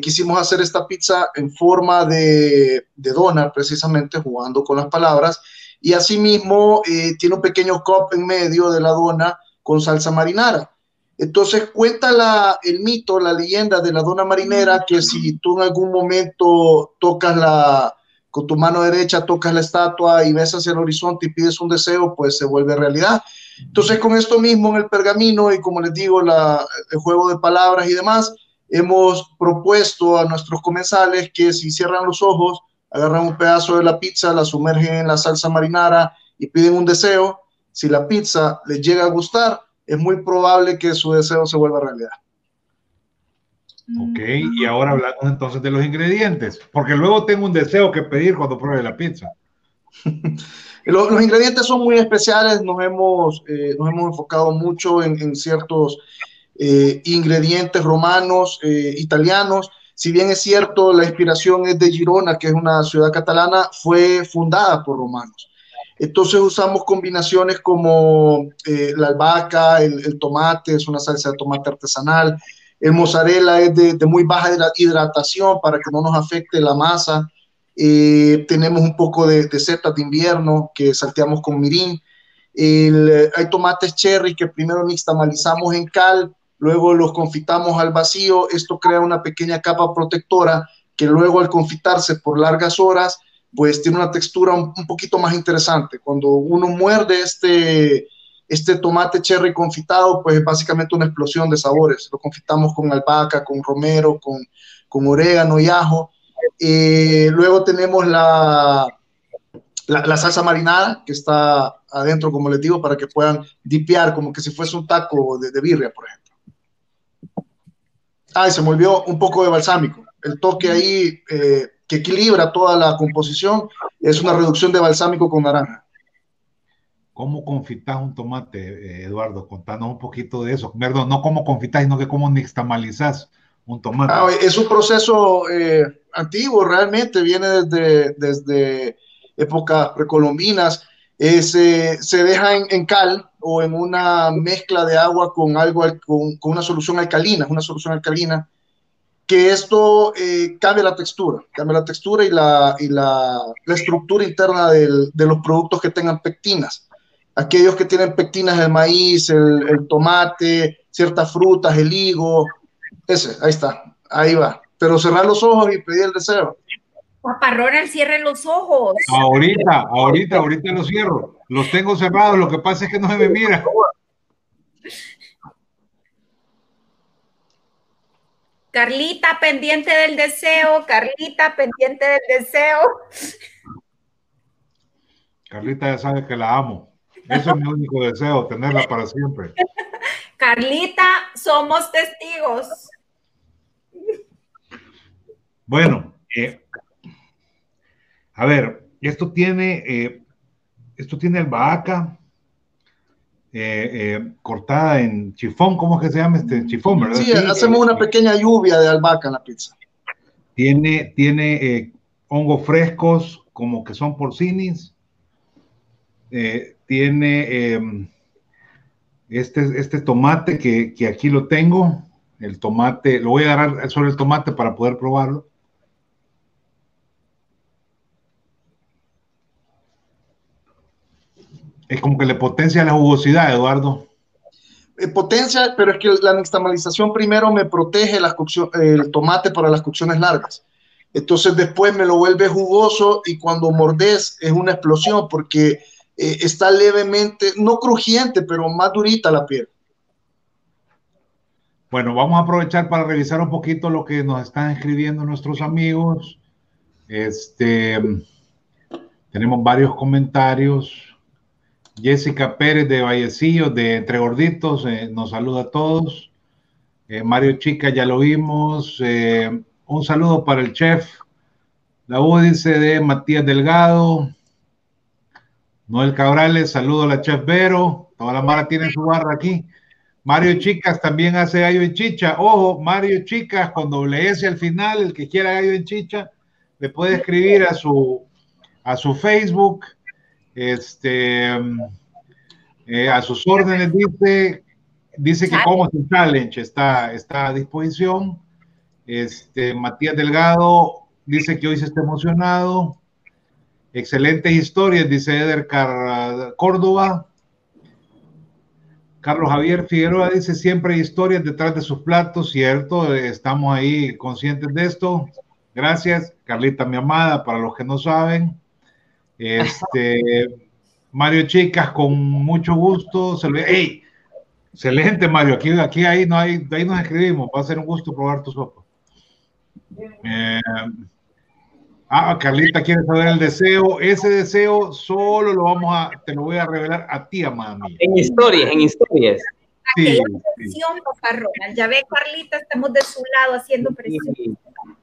quisimos 0.00 0.38
hacer 0.38 0.60
esta 0.60 0.86
pizza 0.86 1.28
en 1.34 1.50
forma 1.52 2.04
de, 2.04 2.86
dona, 2.96 3.52
precisamente 3.52 4.20
jugando 4.20 4.64
con 4.64 4.76
las 4.76 4.86
palabras, 4.86 5.40
y 5.80 5.92
asimismo 5.92 6.82
eh, 6.88 7.16
tiene 7.18 7.36
un 7.36 7.42
pequeño 7.42 7.82
cup 7.84 8.12
en 8.12 8.26
medio 8.26 8.70
de 8.70 8.80
la 8.80 8.90
dona 8.90 9.38
con 9.62 9.80
salsa 9.80 10.10
marinara. 10.10 10.70
Entonces 11.18 11.70
cuenta 11.72 12.12
la, 12.12 12.58
el 12.62 12.80
mito, 12.80 13.18
la 13.18 13.32
leyenda 13.32 13.80
de 13.80 13.92
la 13.92 14.02
dona 14.02 14.24
marinera 14.24 14.84
que 14.86 15.00
si 15.00 15.38
tú 15.38 15.56
en 15.56 15.62
algún 15.62 15.90
momento 15.90 16.94
tocas 17.00 17.36
la, 17.36 17.94
con 18.30 18.46
tu 18.46 18.54
mano 18.54 18.82
derecha 18.82 19.24
tocas 19.24 19.54
la 19.54 19.60
estatua 19.60 20.24
y 20.24 20.34
ves 20.34 20.54
hacia 20.54 20.72
el 20.72 20.78
horizonte 20.78 21.26
y 21.26 21.32
pides 21.32 21.58
un 21.58 21.70
deseo, 21.70 22.14
pues 22.14 22.36
se 22.36 22.44
vuelve 22.44 22.76
realidad. 22.76 23.22
Entonces 23.58 23.98
con 23.98 24.14
esto 24.14 24.38
mismo 24.38 24.68
en 24.70 24.76
el 24.76 24.88
pergamino 24.90 25.50
y 25.52 25.60
como 25.60 25.80
les 25.80 25.94
digo, 25.94 26.20
la, 26.20 26.66
el 26.90 26.98
juego 26.98 27.30
de 27.30 27.38
palabras 27.38 27.88
y 27.88 27.94
demás, 27.94 28.34
hemos 28.68 29.30
propuesto 29.38 30.18
a 30.18 30.26
nuestros 30.26 30.60
comensales 30.60 31.30
que 31.32 31.50
si 31.54 31.70
cierran 31.70 32.04
los 32.04 32.20
ojos, 32.20 32.60
agarran 32.90 33.26
un 33.26 33.38
pedazo 33.38 33.78
de 33.78 33.84
la 33.84 33.98
pizza, 33.98 34.34
la 34.34 34.44
sumergen 34.44 34.96
en 34.96 35.08
la 35.08 35.16
salsa 35.16 35.48
marinara 35.48 36.14
y 36.38 36.48
piden 36.48 36.74
un 36.74 36.84
deseo. 36.84 37.40
Si 37.72 37.88
la 37.88 38.06
pizza 38.06 38.60
les 38.66 38.82
llega 38.82 39.04
a 39.04 39.08
gustar, 39.08 39.62
es 39.86 39.98
muy 39.98 40.22
probable 40.22 40.78
que 40.78 40.94
su 40.94 41.12
deseo 41.12 41.46
se 41.46 41.56
vuelva 41.56 41.80
realidad. 41.80 42.10
Ok, 44.00 44.18
y 44.58 44.64
ahora 44.64 44.92
hablamos 44.92 45.22
entonces 45.22 45.62
de 45.62 45.70
los 45.70 45.84
ingredientes, 45.84 46.60
porque 46.72 46.96
luego 46.96 47.24
tengo 47.24 47.46
un 47.46 47.52
deseo 47.52 47.92
que 47.92 48.02
pedir 48.02 48.34
cuando 48.34 48.58
pruebe 48.58 48.82
la 48.82 48.96
pizza. 48.96 49.30
los, 50.84 51.10
los, 51.10 51.22
ingredientes 51.22 51.66
son 51.66 51.80
muy 51.80 51.96
especiales, 51.96 52.62
nos 52.62 52.82
hemos, 52.82 53.44
eh, 53.46 53.76
nos 53.78 53.88
hemos 53.88 54.10
enfocado 54.10 54.50
mucho 54.50 55.02
en, 55.04 55.20
en 55.20 55.36
ciertos 55.36 55.98
eh, 56.58 57.00
ingredientes 57.04 57.82
romanos, 57.84 58.58
eh, 58.62 58.94
italianos, 58.98 59.70
si 59.94 60.12
bien 60.12 60.30
es 60.30 60.42
cierto, 60.42 60.92
la 60.92 61.04
inspiración 61.04 61.66
es 61.66 61.78
de 61.78 61.90
Girona, 61.90 62.38
que 62.38 62.48
es 62.48 62.52
una 62.52 62.82
ciudad 62.82 63.10
catalana, 63.10 63.70
fue 63.72 64.26
fundada 64.26 64.84
por 64.84 64.98
romanos. 64.98 65.48
Entonces 65.98 66.40
usamos 66.40 66.84
combinaciones 66.84 67.60
como 67.60 68.48
eh, 68.66 68.92
la 68.96 69.08
albahaca, 69.08 69.82
el, 69.82 70.18
tomate, 70.18 70.74
es 70.74 70.88
una 70.88 70.98
salsa 70.98 71.30
de 71.30 71.36
tomate 71.36 71.70
artesanal, 71.70 72.36
el 72.78 72.92
mozzarella 72.92 73.60
es 73.60 73.74
de, 73.74 74.06
muy 74.06 74.24
baja 74.24 74.50
hidratación 74.76 75.58
para 75.62 75.78
que 75.78 75.90
no 75.90 76.02
nos 76.02 76.14
afecte 76.14 76.60
la 76.60 76.74
masa. 76.74 77.30
Eh, 77.74 78.44
tenemos 78.48 78.82
un 78.82 78.96
poco 78.96 79.26
de, 79.26 79.46
de 79.46 79.60
setas 79.60 79.94
de 79.94 80.02
invierno 80.02 80.70
que 80.74 80.94
salteamos 80.94 81.40
con 81.40 81.58
mirín. 81.58 82.00
hay 82.54 83.50
tomates 83.50 83.94
cherry 83.94 84.34
que 84.34 84.46
primero 84.46 84.84
nixtamalizamos 84.84 85.74
en 85.74 85.86
cal 85.86 86.34
luego 86.58 86.94
los 86.94 87.12
confitamos 87.12 87.80
al 87.80 87.92
vacío, 87.92 88.48
esto 88.50 88.78
crea 88.78 89.00
una 89.00 89.22
pequeña 89.22 89.60
capa 89.60 89.92
protectora 89.94 90.68
que 90.96 91.06
luego 91.06 91.40
al 91.40 91.50
confitarse 91.50 92.16
por 92.16 92.38
largas 92.38 92.80
horas, 92.80 93.18
pues 93.56 93.82
tiene 93.82 93.96
una 93.96 94.10
textura 94.10 94.52
un, 94.52 94.86
poquito 94.86 95.18
más 95.18 95.34
interesante. 95.34 95.98
Cuando 95.98 96.28
uno 96.28 96.68
muerde 96.68 97.22
este, 97.22 98.06
este 98.46 98.76
tomate 98.76 99.22
cherry 99.22 99.54
confitado, 99.54 100.22
pues 100.22 100.36
es 100.36 100.44
básicamente 100.44 100.94
una 100.94 101.06
explosión 101.06 101.48
de 101.48 101.56
sabores. 101.56 102.08
Lo 102.12 102.18
confitamos 102.18 102.74
con 102.74 102.92
albahaca, 102.92 103.42
con 103.42 103.62
romero, 103.62 104.20
con, 104.20 104.46
con 104.88 105.06
orégano 105.08 105.58
y 105.58 105.68
ajo. 105.68 106.10
Eh, 106.60 107.30
luego 107.32 107.64
tenemos 107.64 108.06
la, 108.06 108.86
la, 109.86 110.16
salsa 110.18 110.42
marinada 110.42 111.02
que 111.06 111.12
está 111.12 111.80
adentro, 111.90 112.30
como 112.30 112.50
les 112.50 112.60
digo, 112.60 112.82
para 112.82 112.96
que 112.96 113.06
puedan 113.06 113.42
dipear 113.64 114.14
como 114.14 114.32
que 114.32 114.42
si 114.42 114.50
fuese 114.50 114.76
un 114.76 114.86
taco 114.86 115.38
de, 115.38 115.60
birria, 115.62 115.90
por 115.90 116.06
ejemplo. 116.06 116.34
Ah, 118.34 118.50
se 118.50 118.60
volvió 118.60 119.04
un 119.04 119.18
poco 119.18 119.42
de 119.42 119.48
balsámico. 119.48 120.04
El 120.22 120.38
toque 120.38 120.70
ahí 120.70 121.22
eh, 121.30 121.70
que 121.86 121.96
equilibra 121.96 122.52
toda 122.52 122.76
la 122.76 122.96
composición 122.96 123.68
es 124.00 124.20
una 124.20 124.32
reducción 124.32 124.72
de 124.72 124.80
balsámico 124.80 125.28
con 125.28 125.44
naranja. 125.44 125.84
¿Cómo 127.12 127.44
confitas 127.44 127.96
un 127.96 128.14
tomate, 128.14 128.58
eh, 128.58 129.04
Eduardo? 129.04 129.48
Contanos 129.48 129.88
un 129.88 129.98
poquito 129.98 130.44
de 130.44 130.52
eso. 130.52 130.72
Perdón, 130.78 131.08
no 131.08 131.22
cómo 131.22 131.44
confitas, 131.44 131.82
sino 131.82 131.96
que 131.96 132.08
cómo 132.08 132.28
nixtamalizas 132.28 133.30
un 133.64 133.80
tomate. 133.80 134.12
Ah, 134.14 134.28
es 134.42 134.58
un 134.58 134.68
proceso 134.68 135.48
eh, 135.48 136.02
antiguo, 136.12 136.64
realmente, 136.64 137.22
viene 137.22 137.46
desde, 137.62 138.14
desde 138.18 138.96
épocas 139.36 139.90
precolombinas. 139.96 140.86
se 141.18 142.24
deja 142.24 142.56
en, 142.56 142.84
cal 142.84 143.30
o 143.40 143.62
en 143.62 143.72
una 143.72 144.30
mezcla 144.30 144.84
de 144.84 144.98
agua 144.98 145.32
con 145.32 145.56
algo, 145.56 145.84
con, 146.06 146.36
con 146.36 146.52
una 146.52 146.62
solución 146.62 146.98
alcalina, 146.98 147.46
una 147.48 147.62
solución 147.62 147.94
alcalina, 147.94 148.46
que 149.26 149.50
esto 149.50 150.14
eh, 150.14 150.56
cambia 150.60 150.84
la 150.84 150.94
textura, 150.94 151.42
cambia 151.52 151.80
la 151.80 151.84
textura 151.84 152.24
y 152.24 152.30
la, 152.30 152.76
y 152.78 152.88
la, 152.88 153.40
la 153.64 153.74
estructura 153.74 154.24
interna 154.24 154.70
del, 154.70 155.10
de 155.12 155.26
los 155.26 155.38
productos 155.42 155.80
que 155.80 155.90
tengan 155.90 156.20
pectinas. 156.20 156.88
Aquellos 157.34 157.74
que 157.74 157.84
tienen 157.84 158.14
pectinas, 158.14 158.58
el 158.58 158.70
maíz, 158.70 159.28
el, 159.28 159.68
el 159.68 159.88
tomate, 159.88 160.78
ciertas 160.90 161.32
frutas, 161.32 161.76
el 161.76 161.92
higo, 161.92 162.46
ese, 163.06 163.36
ahí 163.42 163.50
está, 163.50 163.96
ahí 164.08 164.34
va. 164.34 164.62
Pero 164.78 164.98
cerrar 164.98 165.26
los 165.26 165.42
ojos 165.42 165.74
y 165.74 165.82
pedir 165.82 166.04
el 166.04 166.12
deseo. 166.12 166.56
Paparrona, 167.20 167.86
cierre 167.88 168.20
los 168.20 168.46
ojos. 168.46 168.94
Ahorita, 169.08 169.86
ahorita, 169.90 170.36
ahorita 170.36 170.72
los 170.72 170.86
cierro. 170.86 171.38
Los 171.48 171.70
tengo 171.70 171.96
cerrados, 171.96 172.38
lo 172.38 172.48
que 172.48 172.58
pasa 172.58 172.84
es 172.84 172.90
que 172.92 173.00
no 173.00 173.08
se 173.08 173.16
me 173.16 173.28
mira. 173.28 173.64
Carlita, 178.76 179.38
pendiente 179.40 179.90
del 179.90 180.16
deseo. 180.16 180.84
Carlita, 180.86 181.56
pendiente 181.56 182.04
del 182.04 182.20
deseo. 182.28 182.78
Carlita 185.48 185.86
ya 185.92 185.96
sabe 185.96 186.26
que 186.26 186.36
la 186.36 186.58
amo. 186.58 186.92
Ese 187.26 187.48
es 187.48 187.56
mi 187.56 187.66
único 187.66 188.04
deseo, 188.04 188.46
tenerla 188.46 188.82
para 188.82 189.06
siempre. 189.06 189.54
Carlita, 190.36 191.04
somos 191.34 191.90
testigos. 191.90 192.90
Bueno, 195.64 196.14
eh, 196.36 196.62
a 198.34 198.44
ver, 198.44 198.86
esto 199.00 199.32
tiene 199.32 199.84
eh, 199.86 200.22
esto 200.98 201.16
tiene 201.16 201.38
albahaca 201.38 202.18
eh, 203.58 203.90
eh, 203.90 204.32
cortada 204.42 205.00
en 205.00 205.34
chifón, 205.34 205.78
¿cómo 205.78 205.98
es 205.98 206.06
que 206.06 206.12
se 206.12 206.18
llama 206.18 206.36
este 206.36 206.66
chifón, 206.66 207.00
verdad? 207.00 207.16
Sí, 207.16 207.32
hacemos 207.32 207.80
una 207.80 207.96
pequeña 207.96 208.34
lluvia 208.34 208.78
de 208.78 208.86
albahaca 208.86 209.28
en 209.28 209.32
la 209.32 209.42
pizza. 209.42 209.74
Tiene, 210.52 211.14
tiene 211.16 211.54
eh, 211.54 211.92
hongos 212.28 212.66
frescos, 212.66 213.42
como 213.54 213.82
que 213.82 213.94
son 213.94 214.14
porcinis. 214.14 214.92
tiene 216.86 217.72
em, 217.72 218.08
este, 219.30 219.80
este 219.80 220.02
tomate 220.02 220.58
que, 220.58 220.92
que 220.92 221.06
aquí 221.06 221.30
lo 221.30 221.48
tengo. 221.48 222.02
El 222.38 222.58
tomate, 222.58 223.20
lo 223.20 223.30
voy 223.30 223.44
a 223.44 223.54
agarrar 223.54 223.90
sobre 223.90 224.10
el 224.10 224.16
tomate 224.16 224.52
para 224.52 224.74
poder 224.74 224.98
probarlo 224.98 225.46
Es 231.88 232.00
como 232.00 232.18
que 232.18 232.26
le 232.26 232.34
potencia 232.34 232.84
la 232.84 232.92
jugosidad, 232.92 233.52
Eduardo. 233.52 234.06
Eh, 234.98 235.08
potencia, 235.08 235.74
pero 235.76 235.92
es 235.92 235.98
que 235.98 236.08
la 236.22 236.34
nixtamalización 236.34 237.12
primero 237.12 237.52
me 237.52 237.64
protege 237.64 238.18
el 238.74 239.10
tomate 239.10 239.50
para 239.50 239.68
las 239.68 239.82
cocciones 239.82 240.18
largas. 240.18 240.64
Entonces 241.12 241.56
después 241.56 241.94
me 241.94 242.04
lo 242.04 242.16
vuelve 242.16 242.48
jugoso 242.48 243.22
y 243.24 243.38
cuando 243.38 243.70
mordes 243.70 244.36
es 244.40 244.52
una 244.52 244.72
explosión 244.72 245.28
porque 245.28 245.80
eh, 246.16 246.38
está 246.40 246.70
levemente, 246.70 247.52
no 247.56 247.78
crujiente, 247.78 248.42
pero 248.42 248.68
más 248.68 248.92
durita 248.92 249.30
la 249.30 249.46
piel. 249.46 249.68
Bueno, 251.90 252.14
vamos 252.14 252.38
a 252.38 252.42
aprovechar 252.42 252.88
para 252.88 253.04
revisar 253.04 253.40
un 253.40 253.48
poquito 253.48 253.88
lo 253.88 254.04
que 254.04 254.24
nos 254.24 254.42
están 254.42 254.72
escribiendo 254.72 255.24
nuestros 255.24 255.60
amigos. 255.60 256.38
Este, 257.08 258.02
tenemos 259.30 259.62
varios 259.62 259.94
comentarios. 259.94 261.15
Jessica 262.00 262.58
Pérez 262.58 262.88
de 262.88 263.00
Vallecillo, 263.00 263.70
de 263.70 263.96
Entre 263.96 264.18
Gorditos, 264.18 264.84
eh, 264.86 265.08
nos 265.10 265.30
saluda 265.30 265.62
a 265.62 265.70
todos. 265.70 266.30
Eh, 267.08 267.22
Mario 267.22 267.58
Chica, 267.58 267.88
ya 267.88 268.04
lo 268.04 268.18
vimos. 268.18 269.00
Eh, 269.02 269.62
un 269.86 270.04
saludo 270.04 270.44
para 270.44 270.60
el 270.60 270.72
chef. 270.72 271.08
La 272.06 272.20
U 272.20 272.38
dice 272.38 272.78
de 272.78 273.00
Matías 273.00 273.46
Delgado. 273.46 274.30
Noel 275.88 276.14
Cabrales, 276.14 276.72
saludo 276.72 277.04
a 277.04 277.06
la 277.06 277.20
chef 277.22 277.44
Vero. 277.46 278.10
Toda 278.18 278.32
la 278.32 278.42
mara 278.42 278.68
tiene 278.68 278.90
su 278.90 279.02
barra 279.02 279.34
aquí. 279.34 279.64
Mario 280.24 280.58
Chicas 280.58 281.00
también 281.00 281.36
hace 281.36 281.60
gallo 281.60 281.80
en 281.80 281.94
chicha. 281.94 282.36
Ojo, 282.38 282.80
Mario 282.80 283.24
Chicas 283.24 283.70
con 283.70 283.88
doble 283.88 284.28
S 284.28 284.46
al 284.46 284.58
final, 284.58 285.00
el 285.00 285.12
que 285.12 285.28
quiera 285.28 285.52
gallo 285.52 285.72
en 285.72 285.84
chicha, 285.84 286.30
le 286.78 286.88
puede 286.90 287.14
escribir 287.14 287.62
a 287.62 287.72
su, 287.72 288.22
a 288.82 288.96
su 288.96 289.14
Facebook. 289.14 289.84
Este, 290.56 291.50
eh, 292.86 293.10
a 293.10 293.20
sus 293.20 293.46
órdenes 293.46 293.92
dice, 293.92 294.64
dice 295.18 295.50
que 295.50 295.56
como 295.62 295.84
su 295.90 296.08
challenge 296.08 296.62
está, 296.62 297.12
está 297.12 297.48
a 297.48 297.52
disposición. 297.52 298.40
Este, 299.06 299.74
Matías 299.74 300.16
Delgado 300.16 301.08
dice 301.26 301.60
que 301.60 301.68
hoy 301.68 301.76
se 301.76 301.84
está 301.84 302.00
emocionado. 302.00 302.96
Excelentes 303.92 304.50
historias, 304.50 305.10
dice 305.10 305.38
Eder 305.38 305.68
Córdoba. 306.56 307.26
Carlos 309.20 309.50
Javier 309.50 309.86
Figueroa 309.86 310.30
dice, 310.30 310.54
siempre 310.54 310.94
hay 310.94 311.00
historias 311.00 311.44
detrás 311.44 311.74
de 311.74 311.82
sus 311.82 312.00
platos, 312.00 312.52
cierto, 312.52 313.14
estamos 313.14 313.76
ahí 313.76 314.16
conscientes 314.16 314.72
de 314.72 314.86
esto. 314.86 315.28
Gracias, 315.74 316.32
Carlita, 316.44 316.86
mi 316.86 316.96
amada, 316.96 317.44
para 317.44 317.58
los 317.58 317.74
que 317.74 317.84
no 317.84 317.98
saben. 317.98 318.58
Este, 319.38 320.46
Mario 321.12 321.46
Chicas, 321.46 321.90
con 321.90 322.14
mucho 322.14 322.74
gusto. 322.74 323.36
Se 323.36 323.48
¡Ey! 323.48 324.02
Excelente, 324.72 325.28
Mario. 325.28 325.54
Aquí, 325.54 325.70
aquí 325.72 326.04
ahí, 326.04 326.26
no 326.26 326.36
hay, 326.36 326.66
ahí 326.70 326.84
nos 326.84 327.00
escribimos. 327.00 327.48
Va 327.54 327.60
a 327.60 327.64
ser 327.64 327.78
un 327.78 327.86
gusto 327.86 328.14
probar 328.14 328.42
tu 328.42 328.52
sopa. 328.52 328.82
Eh, 330.24 330.60
Ah, 332.08 332.38
Carlita 332.38 332.82
quiere 332.82 333.02
saber 333.04 333.26
el 333.28 333.38
deseo. 333.38 334.00
Ese 334.00 334.28
deseo 334.28 334.92
solo 334.92 335.52
lo 335.52 335.64
vamos 335.64 335.90
a, 335.92 336.10
te 336.24 336.34
lo 336.34 336.42
voy 336.42 336.56
a 336.56 336.66
revelar 336.66 337.06
a 337.10 337.28
ti, 337.28 337.42
mami. 337.42 337.96
En 337.98 338.16
historias, 338.16 338.70
en 338.70 338.80
historias. 338.80 339.42
Sí, 339.96 340.18
presión, 340.56 340.98
papá 341.04 341.36
Ronald. 341.36 341.76
Ya 341.76 341.86
ve, 341.88 342.02
Carlita, 342.08 342.58
estamos 342.58 342.92
de 342.92 343.00
su 343.02 343.22
lado 343.38 343.54
haciendo 343.54 343.90
presión. 343.90 344.56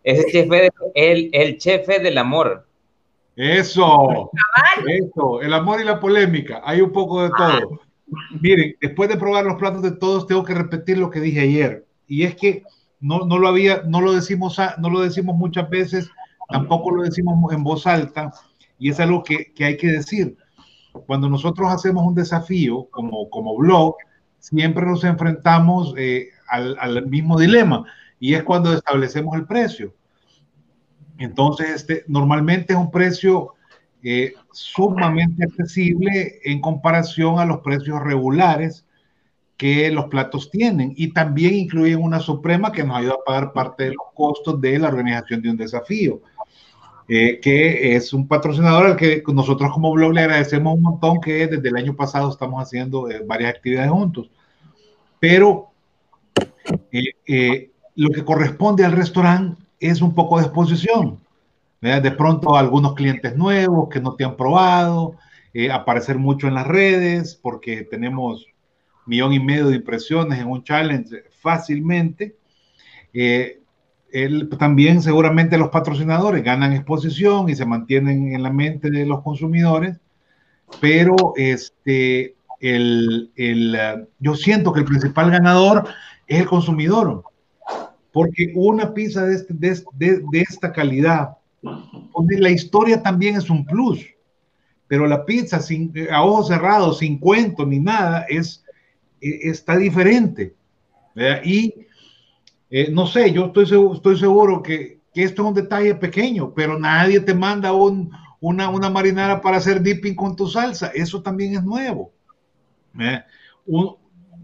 Ese 0.04 0.32
chef 0.32 0.52
es 0.52 0.72
el, 0.96 1.30
el 1.34 1.60
jefe 1.60 2.00
del 2.00 2.18
amor. 2.18 2.66
Eso, 3.36 4.32
eso, 4.88 5.42
el 5.42 5.54
amor 5.54 5.82
y 5.82 5.86
la 5.86 6.00
polémica. 6.00 6.62
Hay 6.64 6.82
un 6.82 6.92
poco 6.92 7.24
de 7.24 7.30
todo. 7.30 7.82
Miren, 8.42 8.76
después 8.80 9.10
de 9.10 9.18
probar 9.18 9.46
los 9.46 9.56
platos 9.56 9.82
de 9.82 9.92
todos, 9.92 10.28
tengo 10.28 10.44
que 10.44 10.54
repetir 10.54 10.98
lo 10.98 11.10
que 11.10 11.20
dije 11.20 11.42
ayer. 11.42 11.86
Y 12.08 12.24
es 12.24 12.36
que 12.36 12.64
no, 13.00 13.26
no 13.26 13.40
lo 13.40 13.48
había, 13.48 13.82
no 13.88 14.02
lo 14.02 14.14
decimos, 14.14 14.58
no 14.78 14.90
lo 14.90 15.02
decimos 15.02 15.36
muchas 15.36 15.70
veces 15.70 16.10
tampoco 16.50 16.92
lo 16.92 17.04
decimos 17.04 17.52
en 17.52 17.64
voz 17.64 17.88
alta 17.88 18.32
y 18.78 18.90
es 18.90 19.00
algo 19.00 19.24
que, 19.24 19.54
que 19.54 19.66
hay 19.66 19.78
que 19.78 19.88
decir. 19.88 20.38
Cuando 21.08 21.28
nosotros 21.28 21.72
hacemos 21.72 22.06
un 22.06 22.14
desafío 22.14 22.88
como, 22.92 23.30
como 23.30 23.58
blog, 23.58 23.96
siempre 24.40 24.86
nos 24.86 25.04
enfrentamos 25.04 25.94
eh, 25.98 26.30
al, 26.48 26.78
al, 26.80 27.08
mismo 27.08 27.40
dilema 27.40 27.86
y 28.20 28.36
es 28.36 28.44
cuando 28.44 28.74
establecemos 28.74 29.36
el 29.36 29.46
precio. 29.46 29.94
Entonces, 31.18 31.70
este, 31.70 32.04
normalmente 32.08 32.74
es 32.74 32.80
un 32.80 32.92
precio 32.92 33.54
eh, 34.04 34.34
sumamente 34.52 35.46
accesible 35.46 36.40
en 36.44 36.60
comparación 36.60 37.40
a 37.40 37.46
los 37.46 37.60
precios 37.60 38.02
regulares 38.02 38.86
que 39.56 39.90
los 39.92 40.06
platos 40.06 40.52
tienen 40.52 40.94
y 40.98 41.14
también 41.14 41.54
incluyen 41.54 42.02
una 42.02 42.20
suprema 42.20 42.72
que 42.72 42.84
nos 42.84 42.98
ayuda 42.98 43.14
a 43.14 43.26
pagar 43.26 43.54
parte 43.54 43.86
de 43.86 43.90
los 43.92 44.08
costos 44.14 44.60
de 44.60 44.80
la 44.80 44.90
organización 44.90 45.42
de 45.42 45.50
un 45.50 45.58
desafío. 45.58 46.22
Eh, 47.08 47.42
que 47.42 47.96
es 47.98 48.14
un 48.14 48.30
patrocinador 48.30 48.86
al 48.86 48.96
que 48.96 49.22
nosotros 49.28 49.72
como 49.74 49.92
blog 49.92 50.14
le 50.14 50.22
agradecemos 50.22 50.74
un 50.74 50.84
montón, 50.84 51.20
que 51.20 51.48
desde 51.48 51.68
el 51.68 51.76
año 51.76 51.96
pasado 51.96 52.30
estamos 52.30 52.64
haciendo 52.64 53.10
eh, 53.10 53.22
varias 53.26 53.56
actividades 53.56 53.92
juntos. 53.92 54.30
Pero 55.20 55.70
lo 57.96 58.10
que 58.10 58.24
corresponde 58.26 58.86
al 58.86 58.94
restaurante 58.94 59.63
es 59.90 60.02
un 60.02 60.14
poco 60.14 60.38
de 60.38 60.46
exposición. 60.46 61.20
De 61.82 62.12
pronto 62.12 62.56
algunos 62.56 62.94
clientes 62.94 63.36
nuevos 63.36 63.90
que 63.90 64.00
no 64.00 64.16
te 64.16 64.24
han 64.24 64.38
probado, 64.38 65.18
aparecer 65.72 66.18
mucho 66.18 66.48
en 66.48 66.54
las 66.54 66.66
redes, 66.66 67.36
porque 67.36 67.84
tenemos 67.84 68.46
millón 69.06 69.34
y 69.34 69.40
medio 69.40 69.68
de 69.68 69.76
impresiones 69.76 70.40
en 70.40 70.48
un 70.48 70.64
challenge 70.64 71.24
fácilmente. 71.42 72.36
Eh, 73.14 73.60
él, 74.12 74.50
también 74.60 75.02
seguramente 75.02 75.58
los 75.58 75.70
patrocinadores 75.70 76.44
ganan 76.44 76.74
exposición 76.74 77.50
y 77.50 77.56
se 77.56 77.66
mantienen 77.66 78.34
en 78.34 78.44
la 78.44 78.52
mente 78.52 78.92
de 78.92 79.06
los 79.06 79.22
consumidores, 79.24 80.00
pero 80.80 81.16
este, 81.36 82.36
el, 82.60 83.32
el, 83.36 84.08
yo 84.20 84.36
siento 84.36 84.72
que 84.72 84.82
el 84.82 84.86
principal 84.86 85.32
ganador 85.32 85.88
es 86.28 86.42
el 86.42 86.46
consumidor, 86.46 87.24
porque 88.14 88.54
una 88.56 88.94
pizza 88.94 89.26
de, 89.26 89.36
este, 89.36 89.54
de, 89.56 89.84
de, 89.96 90.24
de 90.32 90.42
esta 90.42 90.72
calidad, 90.72 91.36
donde 91.62 92.40
la 92.40 92.52
historia 92.52 93.02
también 93.02 93.36
es 93.36 93.50
un 93.50 93.66
plus, 93.66 94.06
pero 94.88 95.08
la 95.08 95.26
pizza 95.26 95.60
sin, 95.60 95.92
a 96.12 96.24
ojos 96.24 96.50
cerrados, 96.50 97.00
sin 97.00 97.18
cuento 97.18 97.66
ni 97.66 97.80
nada, 97.80 98.26
es, 98.30 98.64
e, 99.20 99.50
está 99.50 99.76
diferente. 99.76 100.54
¿verdad? 101.16 101.42
Y 101.44 101.74
eh, 102.70 102.92
no 102.92 103.08
sé, 103.08 103.32
yo 103.32 103.48
estoy 103.48 103.66
seguro, 103.66 103.96
estoy 103.96 104.20
seguro 104.20 104.62
que, 104.62 105.00
que, 105.12 105.24
esto 105.24 105.42
es 105.42 105.48
un 105.48 105.54
detalle 105.56 105.96
pequeño, 105.96 106.54
pero 106.54 106.78
nadie 106.78 107.20
te 107.20 107.34
manda 107.34 107.74
un, 107.74 108.12
una, 108.40 108.70
una, 108.70 108.92
marinara 108.92 109.42
para 109.42 109.58
hacer 109.58 109.82
dipping 109.82 110.14
con 110.14 110.36
tu 110.36 110.48
salsa. 110.48 110.92
Eso 110.94 111.24
también 111.24 111.56
es 111.56 111.64
nuevo. 111.64 112.12
Un, 113.66 113.96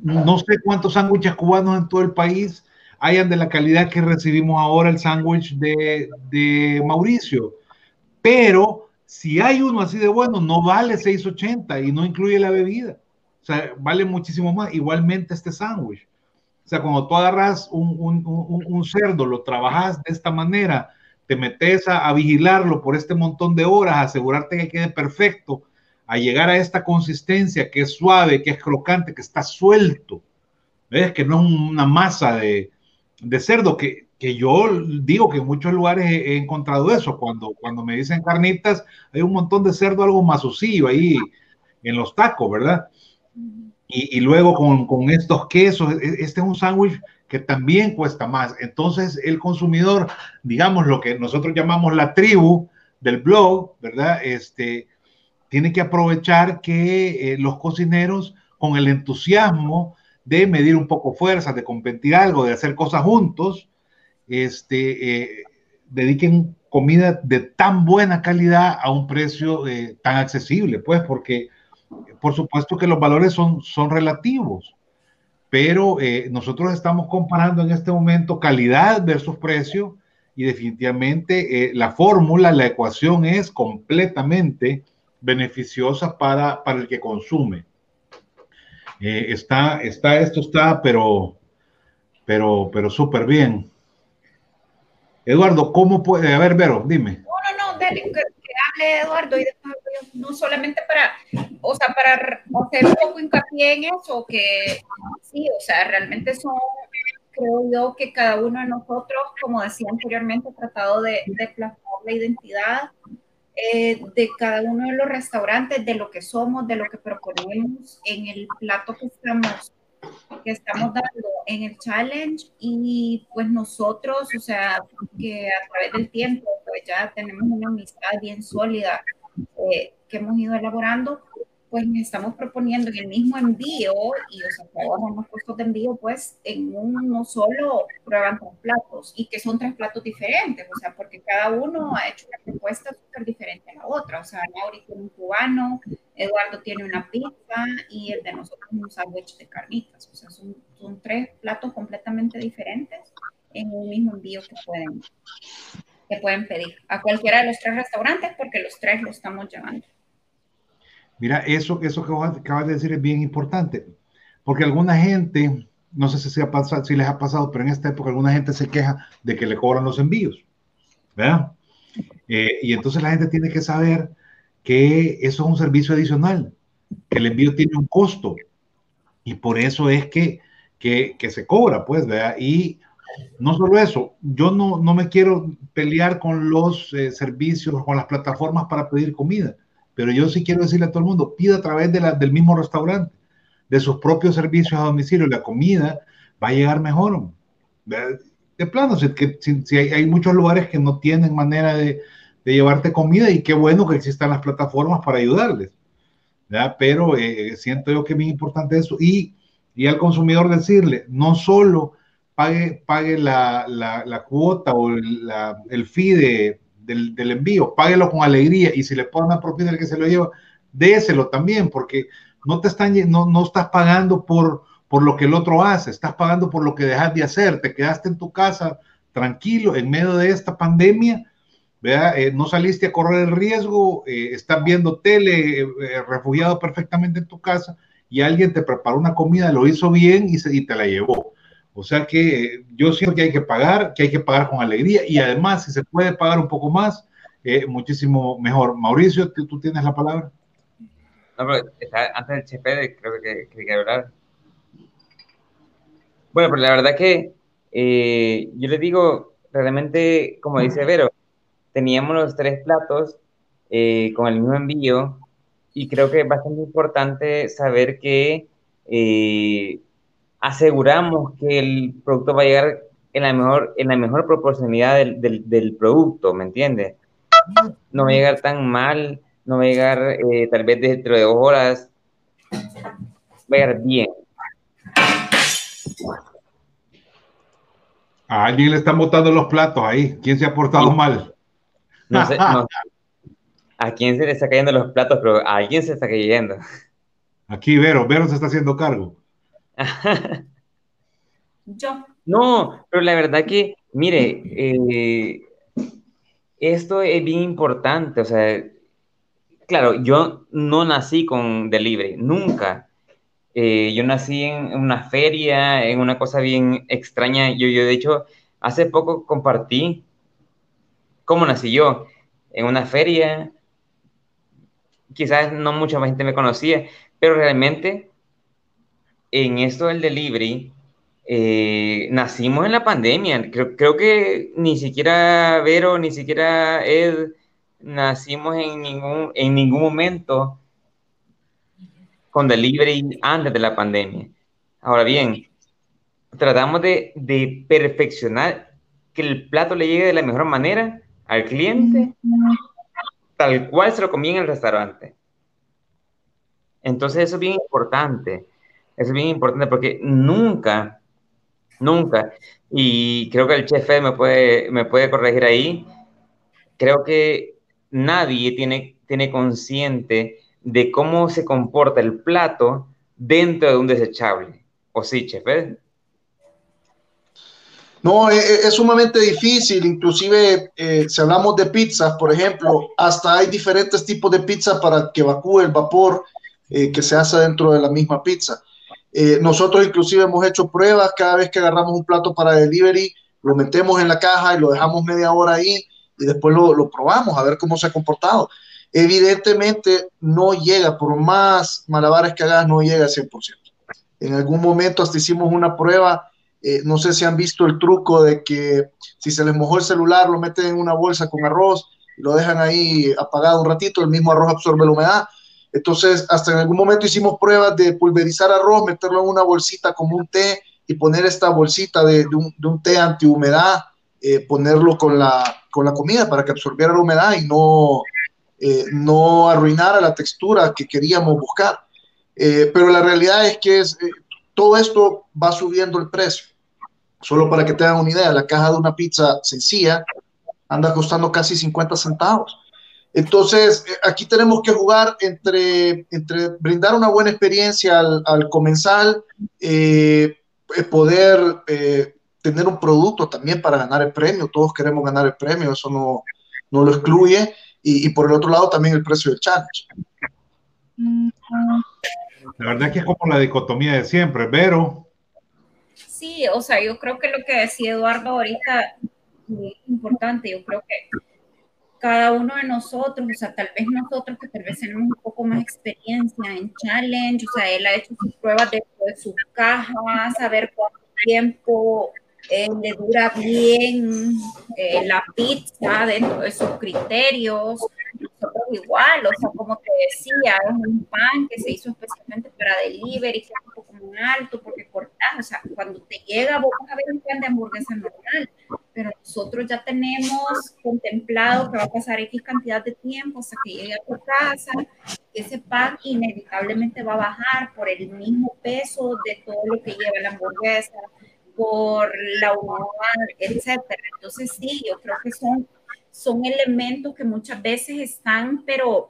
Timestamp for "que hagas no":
402.34-402.82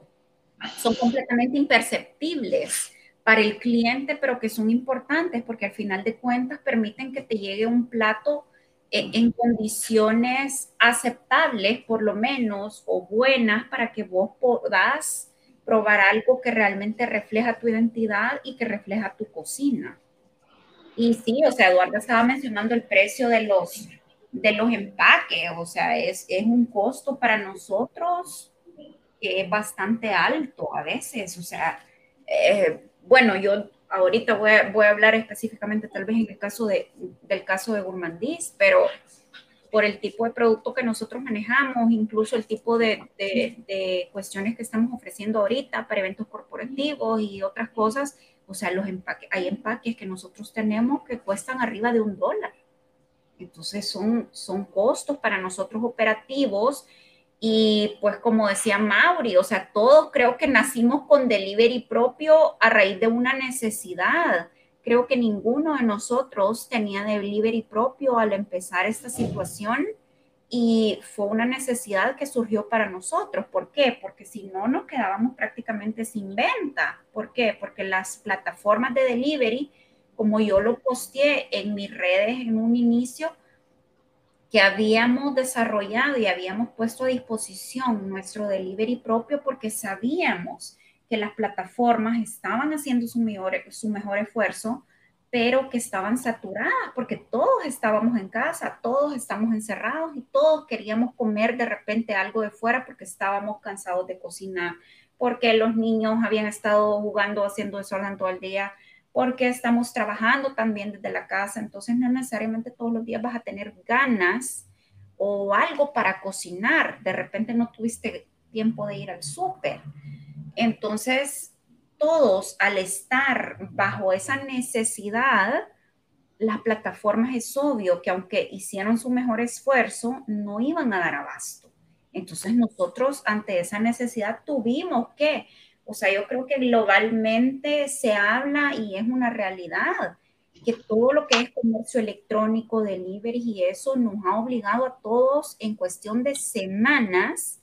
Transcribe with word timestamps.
son 0.76 0.94
completamente 0.94 1.58
imperceptibles 1.58 2.92
para 3.24 3.40
el 3.40 3.58
cliente, 3.58 4.14
pero 4.14 4.38
que 4.38 4.48
son 4.48 4.70
importantes 4.70 5.42
porque 5.42 5.66
al 5.66 5.72
final 5.72 6.04
de 6.04 6.16
cuentas 6.16 6.60
permiten 6.60 7.12
que 7.12 7.22
te 7.22 7.36
llegue 7.36 7.66
un 7.66 7.88
plato 7.88 8.44
en, 8.92 9.12
en 9.12 9.32
condiciones 9.32 10.72
aceptables, 10.78 11.82
por 11.82 12.00
lo 12.00 12.14
menos, 12.14 12.84
o 12.86 13.08
buenas, 13.08 13.68
para 13.68 13.92
que 13.92 14.04
vos 14.04 14.30
puedas 14.40 15.32
probar 15.64 16.00
algo 16.00 16.40
que 16.40 16.52
realmente 16.52 17.06
refleja 17.06 17.58
tu 17.58 17.66
identidad 17.68 18.40
y 18.44 18.56
que 18.56 18.64
refleja 18.64 19.16
tu 19.16 19.26
cocina. 19.32 19.98
Y 20.94 21.14
sí, 21.14 21.40
o 21.44 21.50
sea, 21.50 21.70
Eduardo 21.70 21.96
estaba 21.98 22.22
mencionando 22.22 22.74
el 22.74 22.84
precio 22.84 23.28
de 23.28 23.42
los, 23.42 23.88
de 24.32 24.52
los 24.52 24.72
empaques, 24.72 25.50
o 25.56 25.66
sea, 25.66 25.98
es, 25.98 26.24
es 26.28 26.44
un 26.44 26.66
costo 26.66 27.18
para 27.18 27.36
nosotros 27.38 28.52
que 29.20 29.40
es 29.40 29.50
bastante 29.50 30.10
alto 30.10 30.74
a 30.74 30.82
veces, 30.82 31.36
o 31.36 31.42
sea, 31.42 31.84
eh, 32.26 32.88
bueno, 33.02 33.36
yo 33.36 33.68
ahorita 33.88 34.34
voy 34.34 34.50
a, 34.50 34.70
voy 34.70 34.86
a, 34.86 34.90
hablar 34.90 35.14
específicamente 35.14 35.88
tal 35.88 36.04
vez 36.04 36.16
en 36.16 36.26
el 36.30 36.38
caso 36.38 36.66
de, 36.66 36.90
del 37.22 37.44
caso 37.44 37.74
de 37.74 37.82
Gourmandis, 37.82 38.54
pero 38.56 38.86
por 39.70 39.84
el 39.84 40.00
tipo 40.00 40.24
de 40.24 40.30
producto 40.30 40.74
que 40.74 40.82
nosotros 40.82 41.22
manejamos, 41.22 41.90
incluso 41.90 42.36
el 42.36 42.46
tipo 42.46 42.78
de, 42.78 43.08
de, 43.18 43.56
de 43.66 44.08
cuestiones 44.12 44.56
que 44.56 44.62
estamos 44.62 44.92
ofreciendo 44.92 45.40
ahorita 45.40 45.86
para 45.86 46.00
eventos 46.00 46.26
corporativos 46.26 47.20
y 47.20 47.42
otras 47.42 47.70
cosas, 47.70 48.16
o 48.46 48.54
sea, 48.54 48.72
los 48.72 48.88
empaques, 48.88 49.28
hay 49.30 49.46
empaques 49.46 49.96
que 49.96 50.06
nosotros 50.06 50.52
tenemos 50.52 51.04
que 51.04 51.20
cuestan 51.20 51.60
arriba 51.60 51.92
de 51.92 52.00
un 52.00 52.18
dólar. 52.18 52.52
Entonces 53.44 53.88
son, 53.88 54.28
son 54.32 54.64
costos 54.64 55.18
para 55.18 55.38
nosotros 55.38 55.82
operativos 55.84 56.86
y 57.42 57.96
pues 58.02 58.18
como 58.18 58.48
decía 58.48 58.78
Mauri, 58.78 59.36
o 59.38 59.42
sea, 59.42 59.70
todos 59.72 60.10
creo 60.12 60.36
que 60.36 60.46
nacimos 60.46 61.06
con 61.06 61.26
delivery 61.26 61.80
propio 61.80 62.56
a 62.60 62.68
raíz 62.68 63.00
de 63.00 63.08
una 63.08 63.32
necesidad. 63.32 64.48
Creo 64.82 65.06
que 65.06 65.16
ninguno 65.16 65.76
de 65.76 65.82
nosotros 65.82 66.68
tenía 66.68 67.02
delivery 67.02 67.62
propio 67.62 68.18
al 68.18 68.34
empezar 68.34 68.84
esta 68.84 69.08
situación 69.08 69.86
y 70.50 71.00
fue 71.14 71.26
una 71.26 71.46
necesidad 71.46 72.16
que 72.16 72.26
surgió 72.26 72.68
para 72.68 72.90
nosotros. 72.90 73.46
¿Por 73.46 73.70
qué? 73.70 73.96
Porque 74.02 74.26
si 74.26 74.48
no 74.48 74.68
nos 74.68 74.84
quedábamos 74.84 75.34
prácticamente 75.34 76.04
sin 76.04 76.34
venta. 76.34 77.00
¿Por 77.12 77.32
qué? 77.32 77.56
Porque 77.58 77.84
las 77.84 78.18
plataformas 78.18 78.92
de 78.92 79.02
delivery, 79.04 79.70
como 80.20 80.38
yo 80.38 80.60
lo 80.60 80.78
posteé 80.80 81.48
en 81.50 81.72
mis 81.72 81.90
redes 81.96 82.40
en 82.40 82.58
un 82.58 82.76
inicio, 82.76 83.34
que 84.50 84.60
habíamos 84.60 85.34
desarrollado 85.34 86.18
y 86.18 86.26
habíamos 86.26 86.68
puesto 86.76 87.04
a 87.04 87.08
disposición 87.08 88.06
nuestro 88.06 88.46
delivery 88.46 88.96
propio 88.96 89.42
porque 89.42 89.70
sabíamos 89.70 90.76
que 91.08 91.16
las 91.16 91.32
plataformas 91.32 92.22
estaban 92.22 92.70
haciendo 92.74 93.06
su 93.06 93.18
mejor, 93.18 93.54
su 93.70 93.88
mejor 93.88 94.18
esfuerzo 94.18 94.84
pero 95.30 95.70
que 95.70 95.78
estaban 95.78 96.18
saturadas 96.18 96.92
porque 96.94 97.16
todos 97.16 97.64
estábamos 97.64 98.18
en 98.18 98.28
casa, 98.28 98.78
todos 98.82 99.16
estamos 99.16 99.54
encerrados 99.54 100.14
y 100.14 100.20
todos 100.20 100.66
queríamos 100.66 101.14
comer 101.14 101.56
de 101.56 101.64
repente 101.64 102.14
algo 102.14 102.42
de 102.42 102.50
fuera 102.50 102.84
porque 102.84 103.04
estábamos 103.04 103.60
cansados 103.62 104.06
de 104.06 104.18
cocinar, 104.18 104.74
porque 105.16 105.54
los 105.54 105.76
niños 105.76 106.18
habían 106.22 106.44
estado 106.44 107.00
jugando, 107.00 107.42
haciendo 107.42 107.78
desorden 107.78 108.18
todo 108.18 108.28
el 108.28 108.38
día, 108.38 108.74
porque 109.12 109.48
estamos 109.48 109.92
trabajando 109.92 110.54
también 110.54 110.92
desde 110.92 111.10
la 111.10 111.26
casa, 111.26 111.60
entonces 111.60 111.96
no 111.96 112.08
necesariamente 112.10 112.70
todos 112.70 112.92
los 112.92 113.04
días 113.04 113.22
vas 113.22 113.34
a 113.34 113.40
tener 113.40 113.74
ganas 113.86 114.66
o 115.16 115.52
algo 115.54 115.92
para 115.92 116.20
cocinar, 116.20 117.02
de 117.02 117.12
repente 117.12 117.52
no 117.52 117.70
tuviste 117.70 118.28
tiempo 118.50 118.86
de 118.86 118.96
ir 118.96 119.10
al 119.10 119.22
súper. 119.22 119.80
Entonces, 120.56 121.54
todos 121.98 122.56
al 122.58 122.78
estar 122.78 123.58
bajo 123.70 124.12
esa 124.12 124.36
necesidad, 124.36 125.64
las 126.38 126.60
plataformas 126.62 127.34
es 127.34 127.54
obvio 127.56 128.00
que 128.00 128.10
aunque 128.10 128.48
hicieron 128.50 128.96
su 128.96 129.10
mejor 129.10 129.40
esfuerzo, 129.40 130.24
no 130.26 130.60
iban 130.60 130.92
a 130.94 130.98
dar 130.98 131.14
abasto. 131.14 131.70
Entonces 132.12 132.54
nosotros 132.54 133.22
ante 133.26 133.60
esa 133.60 133.78
necesidad 133.78 134.40
tuvimos 134.44 135.10
que, 135.16 135.46
o 135.90 135.94
sea, 135.94 136.12
yo 136.12 136.26
creo 136.28 136.46
que 136.46 136.58
globalmente 136.58 137.88
se 137.88 138.12
habla 138.12 138.74
y 138.74 138.96
es 138.96 139.02
una 139.02 139.30
realidad 139.30 140.18
que 140.64 140.74
todo 140.74 141.12
lo 141.12 141.26
que 141.26 141.40
es 141.40 141.50
comercio 141.50 142.00
electrónico, 142.00 142.82
delivery 142.82 143.38
y 143.38 143.64
eso 143.64 143.96
nos 143.96 144.14
ha 144.26 144.38
obligado 144.38 144.84
a 144.86 144.98
todos 145.02 145.56
en 145.58 145.74
cuestión 145.74 146.22
de 146.22 146.34
semanas 146.34 147.60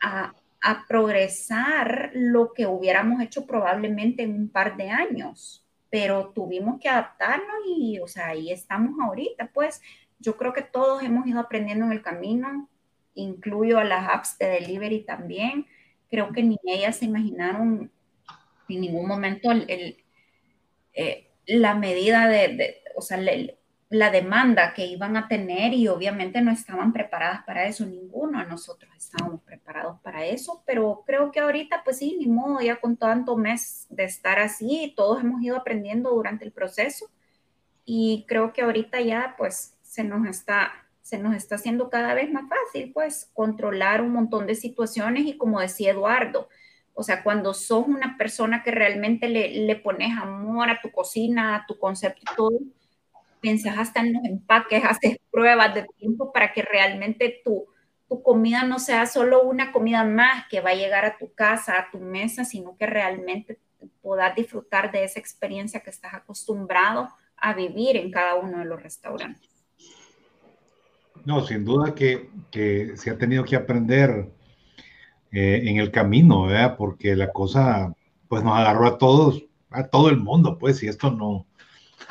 a 0.00 0.32
a 0.62 0.86
progresar 0.86 2.12
lo 2.14 2.52
que 2.52 2.66
hubiéramos 2.66 3.20
hecho 3.20 3.46
probablemente 3.46 4.22
en 4.22 4.34
un 4.34 4.48
par 4.48 4.76
de 4.76 4.90
años, 4.90 5.66
pero 5.90 6.28
tuvimos 6.28 6.80
que 6.80 6.88
adaptarnos 6.88 7.56
y, 7.66 7.98
o 7.98 8.06
sea, 8.06 8.28
ahí 8.28 8.50
estamos 8.50 8.94
ahorita, 9.00 9.50
pues. 9.52 9.82
Yo 10.20 10.36
creo 10.36 10.52
que 10.52 10.62
todos 10.62 11.02
hemos 11.02 11.26
ido 11.26 11.40
aprendiendo 11.40 11.84
en 11.86 11.92
el 11.92 12.00
camino, 12.00 12.68
incluyo 13.14 13.78
a 13.78 13.84
las 13.84 14.08
apps 14.08 14.38
de 14.38 14.46
delivery 14.46 15.00
también, 15.00 15.66
creo 16.12 16.30
que 16.30 16.42
ni 16.42 16.58
ellas 16.64 16.96
se 16.96 17.06
imaginaron 17.06 17.90
en 18.68 18.80
ningún 18.82 19.08
momento 19.08 19.50
el, 19.50 19.64
el, 19.68 20.04
eh, 20.92 21.30
la 21.46 21.74
medida 21.74 22.28
de, 22.28 22.82
o 22.94 23.00
sea, 23.00 23.18
la 23.88 24.10
demanda 24.10 24.74
que 24.74 24.84
iban 24.84 25.16
a 25.16 25.26
tener 25.26 25.72
y 25.72 25.88
obviamente 25.88 26.42
no 26.42 26.50
estaban 26.50 26.92
preparadas 26.92 27.44
para 27.44 27.64
eso, 27.64 27.86
ninguno 27.86 28.40
de 28.40 28.46
nosotros 28.46 28.92
estábamos 28.94 29.40
preparados 29.40 30.00
para 30.00 30.26
eso, 30.26 30.62
pero 30.66 31.02
creo 31.06 31.32
que 31.32 31.40
ahorita 31.40 31.82
pues 31.82 31.96
sí, 31.96 32.14
ni 32.18 32.26
modo, 32.26 32.60
ya 32.60 32.76
con 32.76 32.98
tanto 32.98 33.34
mes 33.38 33.86
de 33.88 34.04
estar 34.04 34.38
así, 34.38 34.92
todos 34.94 35.22
hemos 35.22 35.42
ido 35.42 35.56
aprendiendo 35.56 36.10
durante 36.10 36.44
el 36.44 36.52
proceso 36.52 37.06
y 37.86 38.26
creo 38.28 38.52
que 38.52 38.60
ahorita 38.60 39.00
ya 39.00 39.34
pues 39.38 39.78
se 39.80 40.04
nos 40.04 40.28
está 40.28 40.72
se 41.02 41.18
nos 41.18 41.34
está 41.34 41.56
haciendo 41.56 41.90
cada 41.90 42.14
vez 42.14 42.30
más 42.30 42.44
fácil 42.48 42.92
pues 42.92 43.30
controlar 43.34 44.00
un 44.00 44.12
montón 44.12 44.46
de 44.46 44.54
situaciones 44.54 45.26
y 45.26 45.36
como 45.36 45.60
decía 45.60 45.90
Eduardo, 45.90 46.48
o 46.94 47.02
sea, 47.02 47.22
cuando 47.22 47.54
sos 47.54 47.86
una 47.86 48.16
persona 48.18 48.62
que 48.62 48.70
realmente 48.70 49.28
le, 49.28 49.66
le 49.66 49.76
pones 49.76 50.16
amor 50.16 50.70
a 50.70 50.80
tu 50.80 50.90
cocina, 50.90 51.56
a 51.56 51.66
tu 51.66 51.78
concepto 51.78 52.20
y 52.20 52.36
todo, 52.36 52.58
piensas 53.40 53.78
hasta 53.78 54.00
en 54.00 54.14
los 54.14 54.24
empaques, 54.24 54.82
haces 54.88 55.18
pruebas 55.30 55.74
de 55.74 55.86
tiempo 55.98 56.32
para 56.32 56.52
que 56.52 56.62
realmente 56.62 57.40
tu, 57.44 57.66
tu 58.08 58.22
comida 58.22 58.62
no 58.64 58.78
sea 58.78 59.06
solo 59.06 59.42
una 59.42 59.72
comida 59.72 60.04
más 60.04 60.46
que 60.48 60.60
va 60.60 60.70
a 60.70 60.74
llegar 60.74 61.04
a 61.04 61.18
tu 61.18 61.32
casa, 61.34 61.78
a 61.78 61.90
tu 61.90 61.98
mesa, 61.98 62.44
sino 62.44 62.76
que 62.76 62.86
realmente 62.86 63.58
puedas 64.00 64.34
disfrutar 64.34 64.92
de 64.92 65.04
esa 65.04 65.18
experiencia 65.18 65.80
que 65.80 65.90
estás 65.90 66.14
acostumbrado 66.14 67.08
a 67.36 67.54
vivir 67.54 67.96
en 67.96 68.10
cada 68.10 68.36
uno 68.36 68.58
de 68.58 68.64
los 68.64 68.82
restaurantes. 68.82 69.51
No, 71.24 71.46
sin 71.46 71.64
duda 71.64 71.94
que, 71.94 72.30
que 72.50 72.96
se 72.96 73.10
ha 73.10 73.18
tenido 73.18 73.44
que 73.44 73.56
aprender 73.56 74.30
eh, 75.30 75.62
en 75.64 75.78
el 75.78 75.90
camino, 75.90 76.42
¿verdad? 76.46 76.76
Porque 76.76 77.16
la 77.16 77.32
cosa, 77.32 77.94
pues 78.28 78.42
nos 78.42 78.56
agarró 78.56 78.86
a 78.86 78.98
todos, 78.98 79.44
a 79.70 79.84
todo 79.84 80.10
el 80.10 80.18
mundo, 80.18 80.58
pues, 80.58 80.82
y 80.82 80.88
esto 80.88 81.10
no, 81.10 81.46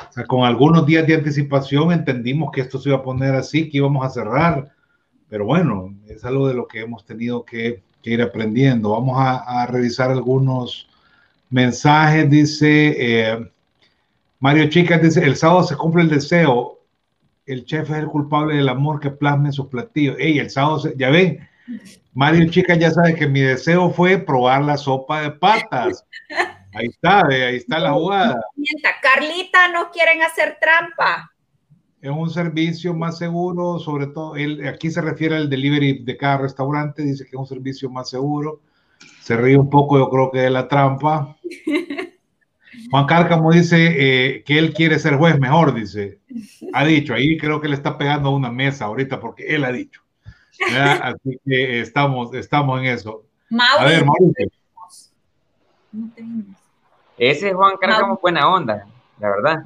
o 0.08 0.12
sea, 0.12 0.24
con 0.26 0.44
algunos 0.44 0.86
días 0.86 1.06
de 1.06 1.14
anticipación 1.14 1.92
entendimos 1.92 2.50
que 2.52 2.60
esto 2.60 2.78
se 2.78 2.88
iba 2.88 2.98
a 2.98 3.02
poner 3.02 3.34
así, 3.34 3.68
que 3.68 3.78
íbamos 3.78 4.04
a 4.04 4.10
cerrar, 4.10 4.70
pero 5.28 5.44
bueno, 5.44 5.94
es 6.06 6.24
algo 6.24 6.48
de 6.48 6.54
lo 6.54 6.66
que 6.66 6.80
hemos 6.80 7.04
tenido 7.04 7.44
que, 7.44 7.82
ir 8.04 8.20
aprendiendo. 8.20 8.90
Vamos 8.90 9.14
a, 9.16 9.64
revisar 9.66 10.10
algunos 10.10 10.88
mensajes, 11.50 12.28
dice 12.28 12.96
eh, 12.98 13.50
Mario 14.40 14.68
Chicas, 14.68 15.00
dice, 15.00 15.24
el 15.24 15.36
sábado 15.36 15.62
se 15.62 15.76
cumple 15.76 16.02
el 16.02 16.08
deseo, 16.08 16.80
el 17.46 17.64
chef 17.64 17.90
es 17.90 17.96
el 17.96 18.06
culpable 18.06 18.56
del 18.56 18.68
amor 18.68 19.00
que 19.00 19.10
plasma 19.10 19.48
en 19.48 19.52
sus 19.52 19.66
platillos. 19.66 20.16
Ey, 20.18 20.38
el 20.38 20.50
sábado, 20.50 20.92
ya 20.96 21.10
ven, 21.10 21.48
Mario 22.14 22.50
Chicas 22.50 22.78
ya 22.78 22.90
sabe 22.90 23.14
que 23.14 23.26
mi 23.26 23.40
deseo 23.40 23.90
fue 23.90 24.18
probar 24.18 24.62
la 24.62 24.76
sopa 24.76 25.22
de 25.22 25.30
patas. 25.30 26.04
Ahí 26.74 26.86
está, 26.86 27.26
ahí 27.26 27.56
está 27.56 27.78
la 27.78 27.92
jugada. 27.92 28.40
Carlita, 29.02 29.68
no 29.68 29.90
quieren 29.90 30.22
hacer 30.22 30.58
trampa. 30.60 31.30
Es 32.00 32.10
un 32.10 32.30
servicio 32.30 32.94
más 32.94 33.18
seguro, 33.18 33.78
sobre 33.78 34.08
todo, 34.08 34.34
él, 34.34 34.66
aquí 34.66 34.90
se 34.90 35.00
refiere 35.00 35.36
al 35.36 35.48
delivery 35.48 36.02
de 36.02 36.16
cada 36.16 36.38
restaurante, 36.38 37.02
dice 37.02 37.24
que 37.24 37.30
es 37.30 37.40
un 37.40 37.46
servicio 37.46 37.88
más 37.90 38.10
seguro. 38.10 38.60
Se 39.20 39.36
ríe 39.36 39.56
un 39.56 39.70
poco, 39.70 39.98
yo 39.98 40.10
creo 40.10 40.30
que 40.30 40.40
de 40.40 40.50
la 40.50 40.66
trampa. 40.66 41.36
Juan 42.92 43.06
Cárcamo 43.06 43.50
dice 43.50 43.76
eh, 43.78 44.44
que 44.44 44.58
él 44.58 44.74
quiere 44.74 44.98
ser 44.98 45.16
juez 45.16 45.40
mejor, 45.40 45.72
dice. 45.72 46.18
Ha 46.74 46.84
dicho, 46.84 47.14
ahí 47.14 47.38
creo 47.38 47.58
que 47.58 47.68
le 47.68 47.74
está 47.74 47.96
pegando 47.96 48.28
a 48.28 48.34
una 48.34 48.52
mesa 48.52 48.84
ahorita 48.84 49.18
porque 49.18 49.46
él 49.46 49.64
ha 49.64 49.72
dicho. 49.72 50.02
Así 51.02 51.40
que 51.42 51.80
estamos, 51.80 52.34
estamos 52.34 52.78
en 52.80 52.88
eso. 52.88 53.24
a 53.78 53.86
ver, 53.86 54.04
Mauricio. 54.04 54.50
Ese 57.16 57.54
Juan 57.54 57.78
Cárcamo 57.80 58.18
buena 58.20 58.46
onda, 58.46 58.86
la 59.18 59.28
verdad. 59.30 59.64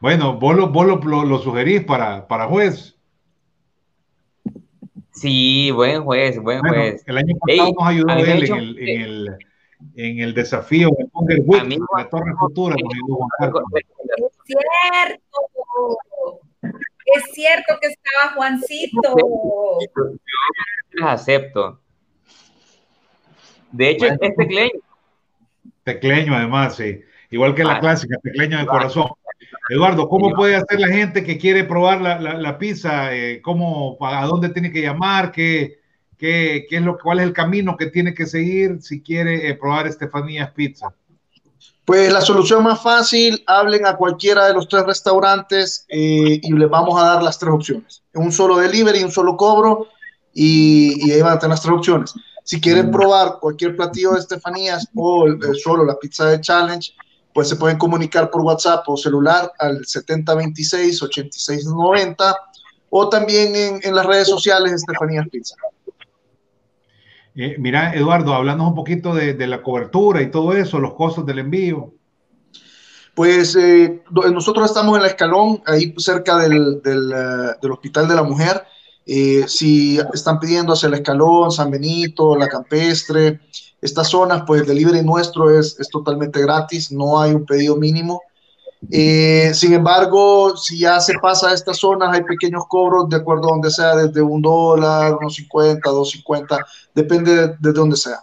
Bueno, 0.00 0.36
vos 0.36 0.56
lo, 0.56 1.38
sugerís 1.38 1.84
para, 1.84 2.26
para 2.26 2.48
juez. 2.48 2.98
Sí, 5.12 5.70
buen 5.70 6.02
juez, 6.02 6.42
buen 6.42 6.58
juez. 6.58 7.04
El 7.06 7.18
año 7.18 7.36
pasado 7.38 7.72
nos 7.78 7.88
ayudó 7.88 8.10
él 8.14 8.44
en 8.44 8.52
el, 8.52 8.78
en, 8.78 9.00
el, 9.02 9.38
en 9.94 10.20
el, 10.20 10.34
desafío 10.34 10.90
de 11.26 11.42
la 11.96 12.08
Torre 12.08 12.32
Futura. 12.38 12.76
Es 12.76 12.86
cierto, 14.46 15.20
es 17.06 17.24
cierto 17.32 17.78
que 17.80 17.88
estaba 17.88 18.34
Juancito. 18.34 19.14
Yo 20.98 21.06
acepto. 21.06 21.80
De 23.72 23.90
hecho, 23.90 24.06
es 24.06 24.36
tecleño. 24.36 24.80
Tecleño, 25.84 26.34
además, 26.34 26.76
sí. 26.76 27.02
Igual 27.30 27.54
que 27.54 27.64
la 27.64 27.74
ah. 27.74 27.80
clásica, 27.80 28.18
tecleño 28.22 28.58
de 28.58 28.66
corazón. 28.66 29.08
Eduardo, 29.68 30.08
¿cómo 30.08 30.34
puede 30.34 30.56
hacer 30.56 30.80
la 30.80 30.88
gente 30.88 31.24
que 31.24 31.38
quiere 31.38 31.64
probar 31.64 32.00
la, 32.00 32.18
la, 32.18 32.58
pizza? 32.58 33.14
Eh, 33.14 33.40
¿cómo, 33.40 33.96
¿A 34.00 34.26
dónde 34.26 34.48
tiene 34.48 34.72
que 34.72 34.82
llamar? 34.82 35.30
¿Qué, 35.30 35.79
qué, 36.20 36.66
qué 36.68 36.76
es 36.76 36.82
lo, 36.82 36.98
¿Cuál 36.98 37.20
es 37.20 37.26
el 37.26 37.32
camino 37.32 37.76
que 37.76 37.86
tiene 37.86 38.14
que 38.14 38.26
seguir 38.26 38.82
si 38.82 39.00
quiere 39.00 39.48
eh, 39.48 39.54
probar 39.54 39.86
Estefanías 39.86 40.50
Pizza? 40.52 40.92
Pues 41.86 42.12
la 42.12 42.20
solución 42.20 42.62
más 42.62 42.82
fácil, 42.82 43.42
hablen 43.46 43.86
a 43.86 43.96
cualquiera 43.96 44.46
de 44.46 44.54
los 44.54 44.68
tres 44.68 44.84
restaurantes 44.84 45.86
eh, 45.88 46.38
y 46.42 46.52
les 46.52 46.68
vamos 46.68 47.00
a 47.00 47.06
dar 47.06 47.22
las 47.22 47.38
tres 47.38 47.52
opciones. 47.52 48.02
Un 48.14 48.30
solo 48.30 48.58
delivery, 48.58 49.02
un 49.02 49.10
solo 49.10 49.36
cobro 49.36 49.88
y, 50.32 51.08
y 51.08 51.12
ahí 51.12 51.22
van 51.22 51.32
a 51.32 51.38
tener 51.38 51.50
las 51.50 51.62
tres 51.62 51.74
opciones. 51.74 52.14
Si 52.44 52.60
quieren 52.60 52.88
mm. 52.88 52.92
probar 52.92 53.38
cualquier 53.40 53.74
platillo 53.74 54.12
de 54.12 54.20
Estefanías 54.20 54.86
o 54.94 55.26
solo 55.62 55.84
la 55.84 55.98
pizza 55.98 56.26
de 56.26 56.40
Challenge, 56.40 56.92
pues 57.32 57.48
se 57.48 57.56
pueden 57.56 57.78
comunicar 57.78 58.30
por 58.30 58.42
WhatsApp 58.42 58.88
o 58.88 58.96
celular 58.96 59.52
al 59.58 59.80
7026-8690 59.80 62.36
o 62.90 63.08
también 63.08 63.80
en, 63.82 63.94
las 63.94 64.04
redes 64.04 64.28
sociales 64.28 64.72
Estefanías 64.72 65.26
Pizza. 65.28 65.54
Eh, 67.36 67.56
mira, 67.58 67.94
Eduardo, 67.94 68.34
hablando 68.34 68.66
un 68.66 68.74
poquito 68.74 69.14
de, 69.14 69.46
la 69.46 69.62
cobertura 69.62 70.20
y 70.22 70.30
todo 70.30 70.52
eso, 70.52 70.78
los 70.78 70.94
costos 70.94 71.24
del 71.26 71.38
envío. 71.38 71.94
Pues 73.14 73.56
eh, 73.56 74.02
nosotros 74.32 74.70
estamos 74.70 74.96
en 74.96 75.02
la 75.02 75.08
escalón, 75.08 75.62
ahí 75.66 75.94
cerca 75.98 76.38
del, 76.38 76.80
del, 76.82 77.12
eh, 77.12 77.56
del 77.60 77.72
Hospital 77.72 78.08
de 78.08 78.14
la 78.14 78.22
Mujer. 78.22 78.64
Eh, 79.12 79.44
si 79.48 79.98
están 80.12 80.38
pidiendo 80.38 80.72
hacia 80.72 80.86
el 80.86 80.94
Escalón, 80.94 81.50
San 81.50 81.70
Benito, 81.70 82.36
La 82.36 82.46
Campestre, 82.46 83.40
estas 83.80 84.08
zonas, 84.08 84.44
pues 84.46 84.60
el 84.60 84.68
delivery 84.68 85.02
nuestro 85.02 85.50
es, 85.50 85.76
es 85.80 85.88
totalmente 85.88 86.40
gratis, 86.40 86.92
no 86.92 87.20
hay 87.20 87.32
un 87.32 87.44
pedido 87.44 87.76
mínimo. 87.76 88.22
Eh, 88.90 89.52
sin 89.52 89.74
embargo, 89.74 90.56
si 90.56 90.78
ya 90.78 91.00
se 91.00 91.18
pasa 91.18 91.50
a 91.50 91.54
estas 91.54 91.78
zonas, 91.78 92.14
hay 92.14 92.22
pequeños 92.22 92.64
cobros 92.66 93.08
de 93.08 93.16
acuerdo 93.16 93.48
a 93.48 93.52
donde 93.52 93.70
sea, 93.70 93.94
desde 93.94 94.22
un 94.22 94.40
dólar, 94.40 95.16
unos 95.20 95.34
50, 95.34 95.88
250, 95.88 96.66
depende 96.94 97.34
de, 97.34 97.54
de 97.58 97.72
donde 97.72 97.96
sea. 97.96 98.20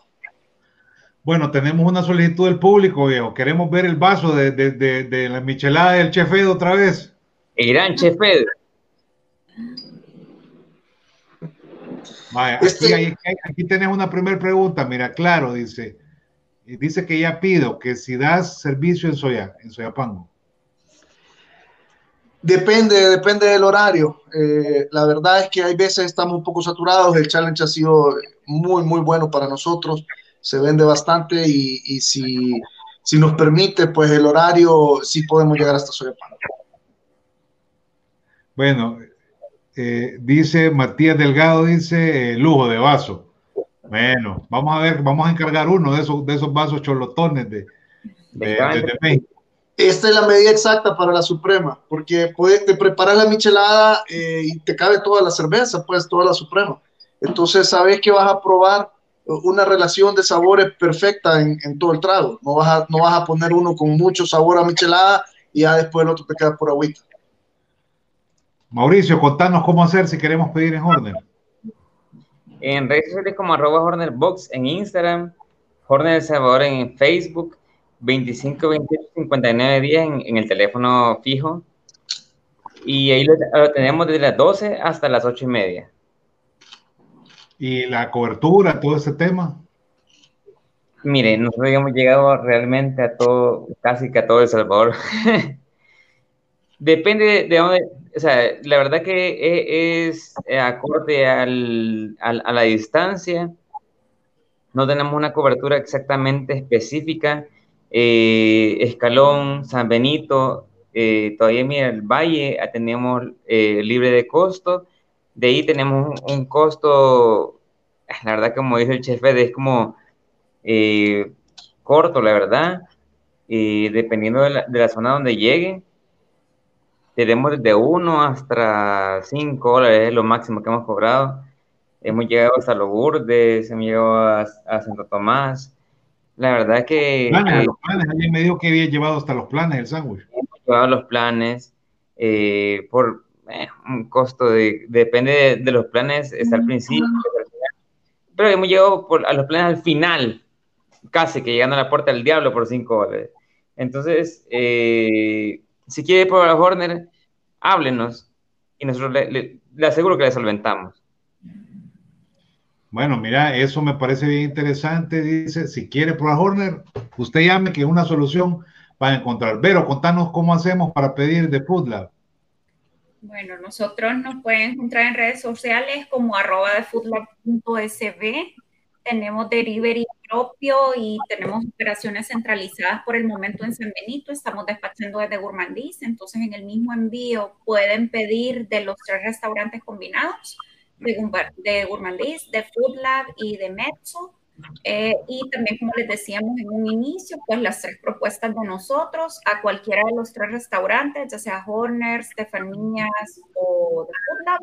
Bueno, 1.27 1.51
tenemos 1.51 1.85
una 1.85 2.01
solicitud 2.03 2.45
del 2.45 2.57
público, 2.57 3.07
viejo. 3.07 3.33
Queremos 3.33 3.69
ver 3.69 3.85
el 3.85 3.97
vaso 3.97 4.33
de, 4.33 4.51
de, 4.51 4.71
de, 4.71 5.27
la 5.27 5.41
michelada 5.41 5.91
del 5.91 6.09
Chef 6.09 6.31
otra 6.47 6.73
vez. 6.73 7.13
El 7.57 7.73
gran 7.73 7.95
Chef 7.95 8.15
Este 12.61 13.15
aquí, 13.43 13.63
tenés 13.65 13.89
una 13.89 14.09
primera 14.09 14.39
pregunta, 14.39 14.85
mira, 14.85 15.11
claro, 15.11 15.53
dice, 15.53 15.97
dice 16.65 17.05
que 17.05 17.19
ya 17.19 17.41
pido 17.41 17.77
que 17.77 17.97
si 17.97 18.15
das 18.15 18.61
servicio 18.61 19.09
en 19.09 19.15
Soya, 19.17 19.53
en 19.61 19.71
Soyapango. 19.71 20.29
Depende, 22.41 23.09
depende 23.09 23.47
del 23.47 23.63
horario. 23.63 24.21
Eh, 24.33 24.87
la 24.91 25.05
verdad 25.05 25.41
es 25.41 25.49
que 25.49 25.63
hay 25.63 25.75
veces 25.75 26.05
estamos 26.05 26.35
un 26.35 26.43
poco 26.43 26.61
saturados. 26.61 27.15
El 27.15 27.27
challenge 27.27 27.63
ha 27.63 27.67
sido 27.67 28.15
muy, 28.45 28.83
muy 28.83 29.01
bueno 29.01 29.29
para 29.29 29.47
nosotros. 29.47 30.05
Se 30.39 30.59
vende 30.59 30.83
bastante 30.83 31.47
y, 31.47 31.99
si, 31.99 32.61
si, 33.03 33.19
nos 33.19 33.33
permite, 33.33 33.87
pues 33.87 34.11
el 34.11 34.25
horario 34.25 34.99
sí 35.03 35.23
podemos 35.23 35.57
llegar 35.57 35.75
hasta 35.75 35.91
Soyapango. 35.91 36.37
Bueno, 38.55 38.99
eh, 39.75 40.17
dice 40.19 40.71
Matías 40.71 41.17
Delgado, 41.17 41.65
dice 41.65 42.31
eh, 42.31 42.37
lujo 42.37 42.67
de 42.67 42.77
vaso. 42.77 43.27
Bueno, 43.83 44.47
vamos 44.49 44.75
a 44.75 44.79
ver, 44.79 45.03
vamos 45.03 45.27
a 45.27 45.31
encargar 45.31 45.67
uno 45.67 45.93
de 45.93 46.01
esos, 46.01 46.25
de 46.25 46.33
esos 46.33 46.51
vasos 46.51 46.81
cholotones 46.81 47.49
de, 47.49 47.65
México. 48.33 49.36
Esta 49.77 50.09
es 50.09 50.15
la 50.15 50.25
medida 50.25 50.49
exacta 50.49 50.97
para 50.97 51.13
la 51.13 51.21
Suprema, 51.21 51.79
porque 51.87 52.33
puede, 52.35 52.59
te 52.61 52.75
preparas 52.75 53.15
la 53.15 53.27
michelada 53.27 54.03
eh, 54.09 54.41
y 54.43 54.59
te 54.59 54.75
cabe 54.75 54.99
toda 55.01 55.21
la 55.21 55.29
cerveza, 55.29 55.85
pues 55.85 56.09
toda 56.09 56.25
la 56.25 56.33
Suprema. 56.33 56.81
Entonces 57.21 57.69
sabes 57.69 58.01
que 58.01 58.09
vas 58.09 58.27
a 58.29 58.41
probar 58.41 58.91
una 59.25 59.65
relación 59.65 60.15
de 60.15 60.23
sabores 60.23 60.71
perfecta 60.79 61.39
en, 61.39 61.59
en, 61.63 61.77
todo 61.77 61.93
el 61.93 61.99
trago. 61.99 62.39
No 62.41 62.55
vas, 62.55 62.67
a, 62.67 62.85
no 62.89 63.03
vas 63.03 63.21
a 63.21 63.23
poner 63.23 63.53
uno 63.53 63.75
con 63.75 63.91
mucho 63.97 64.25
sabor 64.25 64.57
a 64.57 64.63
michelada 64.63 65.23
y 65.53 65.61
ya 65.61 65.75
después 65.75 66.03
el 66.03 66.09
otro 66.09 66.25
te 66.25 66.33
queda 66.33 66.57
por 66.57 66.69
agüita. 66.69 67.01
Mauricio, 68.71 69.19
contanos 69.19 69.63
cómo 69.63 69.83
hacer 69.83 70.07
si 70.07 70.17
queremos 70.17 70.49
pedir 70.49 70.73
en 70.73 70.81
Horner. 70.81 71.15
En 72.61 72.89
redes 72.89 73.05
sociales 73.09 73.35
como 73.35 73.53
arroba 73.53 73.81
Horner 73.81 74.09
Box 74.09 74.49
en 74.51 74.65
Instagram, 74.65 75.33
Horner 75.87 76.15
El 76.15 76.21
Salvador 76.23 76.63
en 76.63 76.97
Facebook 76.97 77.57
25, 77.99 78.69
28, 78.69 79.09
59 79.15 79.81
días 79.81 80.05
en, 80.05 80.21
en 80.25 80.37
el 80.37 80.47
teléfono 80.47 81.19
fijo. 81.23 81.63
Y 82.85 83.11
ahí 83.11 83.25
lo, 83.25 83.33
lo, 83.53 83.71
tenemos 83.71 84.07
desde 84.07 84.19
las 84.19 84.37
12 84.37 84.75
hasta 84.75 85.09
las 85.09 85.25
8 85.25 85.45
y 85.45 85.47
media. 85.47 85.91
¿Y 87.59 87.85
la 87.87 88.11
cobertura, 88.11 88.79
todo 88.79 88.97
ese 88.97 89.13
tema? 89.13 89.59
Mire, 91.03 91.37
nosotros 91.37 91.69
hemos 91.69 91.93
llegado 91.93 92.37
realmente 92.37 93.01
a 93.01 93.17
todo, 93.17 93.67
casi 93.81 94.11
que 94.11 94.19
a 94.19 94.27
todo 94.27 94.41
El 94.41 94.47
Salvador. 94.47 94.93
Depende 96.79 97.47
de, 97.49 97.57
dónde, 97.57 97.87
o 98.15 98.19
sea, 98.19 98.51
la 98.63 98.77
verdad 98.77 99.01
que 99.01 99.29
e, 99.29 100.07
es, 100.07 100.35
es 100.45 100.61
acorde 100.61 101.25
al, 101.25 102.17
al, 102.19 102.43
a 102.45 102.51
la 102.51 102.61
distancia. 102.63 103.51
No 104.73 104.85
tenemos 104.87 105.13
una 105.13 105.33
cobertura 105.33 105.77
exactamente 105.77 106.57
específica. 106.57 107.47
Eh, 107.89 108.77
Escalón, 108.81 109.65
San 109.65 109.87
Benito, 109.89 110.67
eh, 110.99 111.35
todavía 111.37 111.63
mira, 111.63 111.89
el 111.89 112.01
Valle 112.01 112.57
tenemos 112.73 113.21
eh, 113.45 113.83
libre 113.83 114.09
de 114.09 114.25
costo. 114.25 114.87
De 115.35 115.47
ahí 115.47 115.63
tenemos 115.63 116.19
un, 116.27 116.45
costo, 116.45 117.59
la 118.23 118.31
verdad, 118.31 118.55
como 118.55 118.79
dice 118.79 118.93
el 118.93 119.01
chef, 119.01 119.23
es 119.23 119.51
como 119.51 119.95
eh, 120.63 121.31
corto, 121.83 122.19
la 122.19 122.33
verdad. 122.33 122.81
dependiendo 123.47 124.41
de 124.41 124.49
la, 124.79 124.89
zona 124.89 125.11
donde 125.13 125.37
llegue 125.37 125.83
tenemos 127.15 127.51
desde 127.51 127.75
1 127.75 128.21
hasta 128.23 129.21
5 129.23 129.71
dólares, 129.71 130.07
es 130.09 130.13
lo 130.13 130.23
máximo 130.23 130.63
que 130.63 130.69
hemos 130.69 130.85
cobrado. 130.85 131.43
Hemos 132.01 132.25
llegado 132.27 132.57
hasta 132.57 132.73
los 132.73 132.89
hemos 133.69 133.85
llegado 133.85 134.15
a, 134.15 134.41
a 134.41 134.81
Santo 134.81 135.05
Tomás. 135.05 135.76
La 136.37 136.51
verdad 136.51 136.85
que... 136.85 137.27
Planes, 137.31 137.53
eh, 137.53 137.65
los 137.65 137.77
planes, 137.79 138.09
alguien 138.09 138.31
me 138.31 138.41
dijo 138.41 138.57
que 138.57 138.67
había 138.67 138.85
llevado 138.85 139.17
hasta 139.17 139.33
los 139.33 139.47
planes 139.47 139.79
el 139.79 139.87
sándwich. 139.87 140.25
Hemos 140.31 140.65
llevado 140.65 140.87
los 140.87 141.03
planes 141.05 141.73
eh, 142.15 142.87
por 142.89 143.25
eh, 143.49 143.67
un 143.87 144.07
costo 144.07 144.49
de... 144.49 144.85
Depende 144.87 145.31
de, 145.31 145.55
de, 145.57 145.71
los 145.71 145.87
planes, 145.87 146.31
está 146.33 146.57
al 146.57 146.65
principio, 146.65 147.07
pero 148.35 148.49
hemos 148.49 148.67
llegado 148.67 149.07
por, 149.07 149.25
a 149.25 149.33
los 149.33 149.47
planes 149.47 149.77
al 149.77 149.83
final, 149.83 150.43
casi 151.09 151.41
que 151.41 151.53
llegando 151.53 151.75
a 151.75 151.83
la 151.83 151.89
puerta 151.89 152.13
del 152.13 152.23
diablo 152.23 152.53
por 152.53 152.67
5 152.67 152.95
dólares. 152.95 153.31
Entonces, 153.75 154.45
eh, 154.51 155.61
si 155.87 156.03
quiere 156.03 156.27
probar 156.27 156.49
a 156.49 156.55
Horner, 156.55 157.09
háblenos 157.59 158.31
y 158.77 158.85
nosotros 158.85 159.11
le, 159.11 159.31
le, 159.31 159.59
le, 159.75 159.87
aseguro 159.87 160.17
que 160.17 160.25
le 160.25 160.31
solventamos. 160.31 161.01
Bueno, 162.97 163.15
mira, 163.15 163.55
eso 163.55 163.79
me 163.83 163.93
parece 163.93 164.25
bien 164.25 164.41
interesante. 164.41 165.21
Dice, 165.21 165.67
si 165.67 165.87
quiere 165.87 166.15
probar 166.15 166.39
Horner, 166.39 166.83
usted 167.15 167.41
llame 167.41 167.71
que 167.71 167.85
una 167.85 168.05
solución 168.05 168.65
va 168.99 169.09
a 169.09 169.13
encontrar. 169.13 169.59
Pero 169.61 169.85
contanos 169.85 170.31
cómo 170.31 170.51
hacemos 170.51 170.93
para 170.93 171.13
pedir 171.13 171.47
de 171.47 171.61
Food 171.61 171.89
Lab. 171.89 172.09
Bueno, 173.21 173.59
nosotros 173.59 174.17
nos 174.17 174.41
pueden 174.41 174.71
encontrar 174.71 175.05
en 175.05 175.13
redes 175.13 175.41
sociales 175.41 176.07
como 176.09 176.35
arroba 176.35 176.73
de 176.73 176.81
foodlab.sb. 176.85 178.55
Tenemos 179.03 179.47
delivery 179.47 180.03
propio 180.27 180.75
y 180.97 181.19
tenemos 181.29 181.65
operaciones 181.67 182.29
centralizadas 182.29 183.03
por 183.05 183.15
el 183.15 183.27
momento 183.27 183.63
en 183.63 183.75
San 183.75 183.93
Benito. 184.01 184.31
Estamos 184.31 184.65
despachando 184.65 185.19
desde 185.19 185.37
Gourmandis, 185.37 186.01
entonces 186.01 186.41
en 186.41 186.51
el 186.51 186.65
mismo 186.65 186.91
envío 186.93 187.57
pueden 187.63 188.09
pedir 188.09 188.67
de 188.67 188.83
los 188.83 188.95
tres 189.05 189.21
restaurantes 189.23 189.83
combinados, 189.83 190.57
de, 190.99 191.13
de 191.57 191.87
de 192.51 192.63
Food 192.63 192.95
Lab 193.01 193.25
y 193.37 193.57
de 193.57 193.69
Mezzo. 193.69 194.33
Eh, 194.83 195.15
y 195.27 195.47
también, 195.51 195.77
como 195.77 195.93
les 195.95 196.07
decíamos 196.07 196.57
en 196.59 196.69
un 196.71 196.87
inicio, 196.87 197.37
pues 197.45 197.61
las 197.61 197.81
tres 197.81 197.99
propuestas 198.01 198.55
de 198.55 198.65
nosotros 198.65 199.39
a 199.45 199.61
cualquiera 199.61 200.01
de 200.09 200.15
los 200.15 200.33
tres 200.33 200.51
restaurantes, 200.51 201.31
ya 201.31 201.37
sea 201.37 201.63
Horner, 201.67 202.23
Stefanías 202.23 203.41
o 203.53 204.07
de 204.07 204.13
Food 204.13 204.45
Lab, 204.45 204.59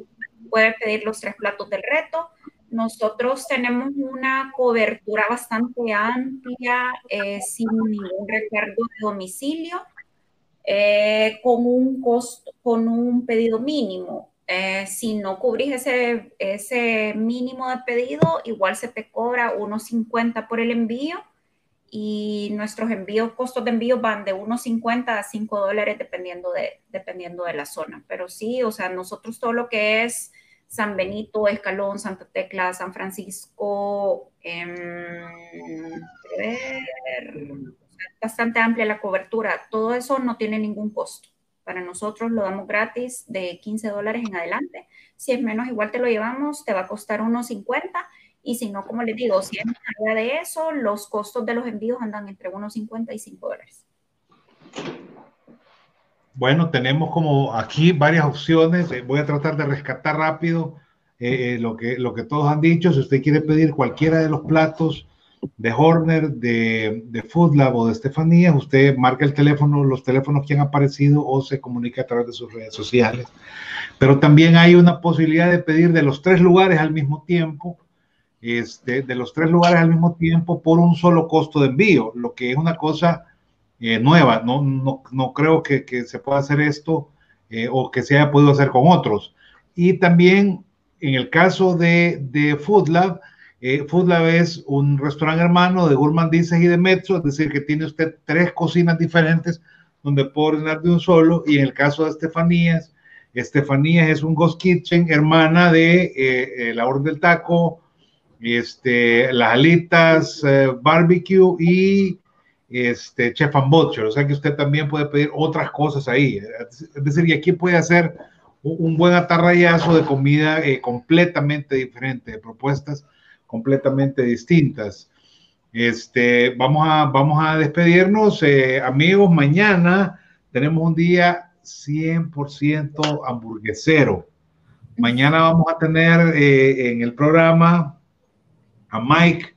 pueden 0.50 0.74
pedir 0.80 1.04
los 1.04 1.20
tres 1.20 1.36
platos 1.36 1.70
del 1.70 1.82
reto 1.82 2.28
nosotros 2.74 3.46
tenemos 3.46 3.90
una 3.94 4.52
cobertura 4.56 5.26
bastante 5.30 5.92
amplia, 5.92 6.92
eh, 7.08 7.40
sin 7.40 7.68
ningún 7.68 8.28
recargo 8.28 8.82
de 8.82 8.96
domicilio, 9.00 9.80
eh, 10.66 11.38
con 11.42 11.64
un 11.66 12.00
costo, 12.00 12.50
con 12.62 12.88
un 12.88 13.24
pedido 13.24 13.60
mínimo. 13.60 14.33
Eh, 14.46 14.86
si 14.86 15.16
no 15.16 15.38
cubrís 15.38 15.72
ese, 15.72 16.34
ese 16.38 17.14
mínimo 17.14 17.70
de 17.70 17.78
pedido, 17.86 18.42
igual 18.44 18.76
se 18.76 18.88
te 18.88 19.10
cobra 19.10 19.56
1.50 19.56 20.48
por 20.48 20.60
el 20.60 20.70
envío 20.70 21.22
y 21.90 22.50
nuestros 22.52 22.90
envíos, 22.90 23.32
costos 23.32 23.64
de 23.64 23.70
envío 23.70 24.00
van 24.00 24.24
de 24.24 24.34
1.50 24.34 25.18
a 25.18 25.22
5 25.22 25.60
dólares 25.60 25.96
dependiendo 25.96 26.52
de, 26.52 26.82
dependiendo 26.88 27.44
de 27.44 27.54
la 27.54 27.66
zona. 27.66 28.04
Pero 28.08 28.28
sí, 28.28 28.62
o 28.62 28.72
sea, 28.72 28.88
nosotros 28.88 29.38
todo 29.38 29.52
lo 29.52 29.68
que 29.68 30.04
es 30.04 30.32
San 30.66 30.96
Benito, 30.96 31.46
Escalón, 31.46 31.98
Santa 31.98 32.26
Tecla, 32.26 32.74
San 32.74 32.92
Francisco, 32.92 34.32
eh, 34.42 34.90
bastante 38.20 38.58
amplia 38.58 38.84
la 38.84 39.00
cobertura. 39.00 39.62
Todo 39.70 39.94
eso 39.94 40.18
no 40.18 40.36
tiene 40.36 40.58
ningún 40.58 40.90
costo. 40.90 41.28
Para 41.64 41.80
nosotros 41.80 42.30
lo 42.30 42.42
damos 42.42 42.68
gratis 42.68 43.24
de 43.26 43.58
15 43.60 43.88
dólares 43.88 44.22
en 44.26 44.36
adelante. 44.36 44.86
Si 45.16 45.32
es 45.32 45.42
menos, 45.42 45.66
igual 45.66 45.90
te 45.90 45.98
lo 45.98 46.06
llevamos, 46.06 46.64
te 46.64 46.74
va 46.74 46.80
a 46.80 46.86
costar 46.86 47.22
unos 47.22 47.46
50. 47.48 47.90
Y 48.42 48.56
si 48.56 48.70
no, 48.70 48.84
como 48.84 49.02
les 49.02 49.16
digo, 49.16 49.40
si 49.40 49.58
es 49.58 49.64
más 49.64 49.76
allá 49.98 50.14
de 50.14 50.36
eso, 50.36 50.70
los 50.72 51.08
costos 51.08 51.46
de 51.46 51.54
los 51.54 51.66
envíos 51.66 51.98
andan 52.02 52.28
entre 52.28 52.50
unos 52.50 52.74
50 52.74 53.14
y 53.14 53.18
5 53.18 53.48
dólares. 53.48 53.86
Bueno, 56.34 56.70
tenemos 56.70 57.10
como 57.12 57.54
aquí 57.54 57.92
varias 57.92 58.26
opciones. 58.26 58.90
Eh, 58.92 59.00
voy 59.00 59.20
a 59.20 59.26
tratar 59.26 59.56
de 59.56 59.64
rescatar 59.64 60.16
rápido 60.16 60.76
eh, 61.18 61.54
eh, 61.54 61.58
lo, 61.58 61.76
que, 61.76 61.96
lo 61.96 62.12
que 62.12 62.24
todos 62.24 62.50
han 62.50 62.60
dicho. 62.60 62.92
Si 62.92 63.00
usted 63.00 63.22
quiere 63.22 63.40
pedir 63.40 63.72
cualquiera 63.72 64.18
de 64.18 64.28
los 64.28 64.42
platos 64.42 65.06
de 65.56 65.72
Horner, 65.72 66.30
de, 66.30 67.02
de 67.06 67.22
Food 67.22 67.56
Lab 67.56 67.76
o 67.76 67.86
de 67.86 67.92
Estefanía, 67.92 68.52
usted 68.52 68.96
marca 68.96 69.24
el 69.24 69.34
teléfono, 69.34 69.84
los 69.84 70.02
teléfonos 70.02 70.46
que 70.46 70.54
han 70.54 70.60
aparecido 70.60 71.26
o 71.26 71.42
se 71.42 71.60
comunica 71.60 72.02
a 72.02 72.06
través 72.06 72.26
de 72.26 72.32
sus 72.32 72.52
redes 72.52 72.74
sociales. 72.74 73.26
Pero 73.98 74.18
también 74.18 74.56
hay 74.56 74.74
una 74.74 75.00
posibilidad 75.00 75.50
de 75.50 75.58
pedir 75.58 75.92
de 75.92 76.02
los 76.02 76.22
tres 76.22 76.40
lugares 76.40 76.78
al 76.78 76.92
mismo 76.92 77.24
tiempo. 77.26 77.78
Este, 78.40 79.00
de 79.00 79.14
los 79.14 79.32
tres 79.32 79.50
lugares 79.50 79.78
al 79.78 79.88
mismo 79.88 80.16
tiempo 80.16 80.60
por 80.60 80.78
un 80.78 80.96
solo 80.96 81.28
costo 81.28 81.60
de 81.60 81.68
envío, 81.68 82.12
lo 82.14 82.34
que 82.34 82.50
es 82.50 82.58
una 82.58 82.76
cosa 82.76 83.24
eh, 83.80 83.98
nueva. 83.98 84.42
No, 84.44 84.60
no, 84.60 85.02
no 85.10 85.32
creo 85.32 85.62
que, 85.62 85.86
que, 85.86 86.04
se 86.04 86.18
pueda 86.18 86.40
hacer 86.40 86.60
esto 86.60 87.08
eh, 87.48 87.68
o 87.72 87.90
que 87.90 88.02
se 88.02 88.16
haya 88.16 88.30
podido 88.30 88.52
hacer 88.52 88.68
con 88.68 88.88
otros. 88.88 89.34
Y 89.74 89.94
también 89.94 90.64
en 91.00 91.14
el 91.14 91.30
caso 91.30 91.76
de, 91.76 92.18
de 92.30 92.56
Food 92.56 92.88
Lab, 92.88 93.20
eh, 93.60 93.86
es 94.38 94.62
un 94.66 94.98
restaurante 94.98 95.42
hermano 95.42 95.88
de 95.88 95.94
Gourmandises 95.94 96.60
y 96.60 96.66
de 96.66 96.76
Metro, 96.76 97.18
es 97.18 97.22
decir, 97.22 97.50
que 97.50 97.60
tiene 97.60 97.86
usted 97.86 98.16
tres 98.24 98.52
cocinas 98.52 98.98
diferentes 98.98 99.60
donde 100.02 100.26
puede 100.26 100.56
ordenar 100.56 100.82
de 100.82 100.90
un 100.90 101.00
solo. 101.00 101.42
Y 101.46 101.58
en 101.58 101.64
el 101.64 101.72
caso 101.72 102.04
de 102.04 102.10
Estefanías, 102.10 102.92
Estefanías 103.32 104.08
es 104.08 104.22
un 104.22 104.34
Ghost 104.34 104.60
Kitchen, 104.60 105.06
hermana 105.10 105.72
de 105.72 106.12
eh, 106.16 106.74
la 106.74 106.86
Orden 106.86 107.04
del 107.04 107.20
Taco, 107.20 107.80
este, 108.40 109.32
las 109.32 109.54
alitas, 109.54 110.42
eh, 110.44 110.68
barbecue 110.80 111.56
y 111.58 112.18
este, 112.68 113.32
Chef 113.32 113.54
and 113.56 113.70
Butcher, 113.70 114.04
o 114.04 114.10
sea 114.10 114.26
que 114.26 114.32
usted 114.32 114.54
también 114.54 114.88
puede 114.88 115.06
pedir 115.06 115.30
otras 115.32 115.70
cosas 115.70 116.08
ahí. 116.08 116.40
Es 116.70 117.04
decir, 117.04 117.28
y 117.28 117.32
aquí 117.32 117.52
puede 117.52 117.76
hacer 117.76 118.16
un 118.62 118.96
buen 118.96 119.14
atarrayazo 119.14 119.94
de 119.94 120.04
comida 120.04 120.64
eh, 120.64 120.80
completamente 120.80 121.76
diferente, 121.76 122.32
de 122.32 122.38
propuestas 122.38 123.04
completamente 123.54 124.22
distintas. 124.22 125.08
Este, 125.72 126.50
vamos, 126.56 126.88
a, 126.90 127.04
vamos 127.04 127.38
a 127.40 127.56
despedirnos, 127.56 128.42
eh, 128.42 128.80
amigos. 128.80 129.30
Mañana 129.30 130.18
tenemos 130.50 130.82
un 130.82 130.96
día 130.96 131.52
100% 131.62 133.20
hamburguesero. 133.24 134.26
Mañana 134.96 135.42
vamos 135.42 135.66
a 135.72 135.78
tener 135.78 136.34
eh, 136.34 136.90
en 136.90 137.02
el 137.02 137.14
programa 137.14 137.96
a 138.88 139.00
Mike 139.00 139.54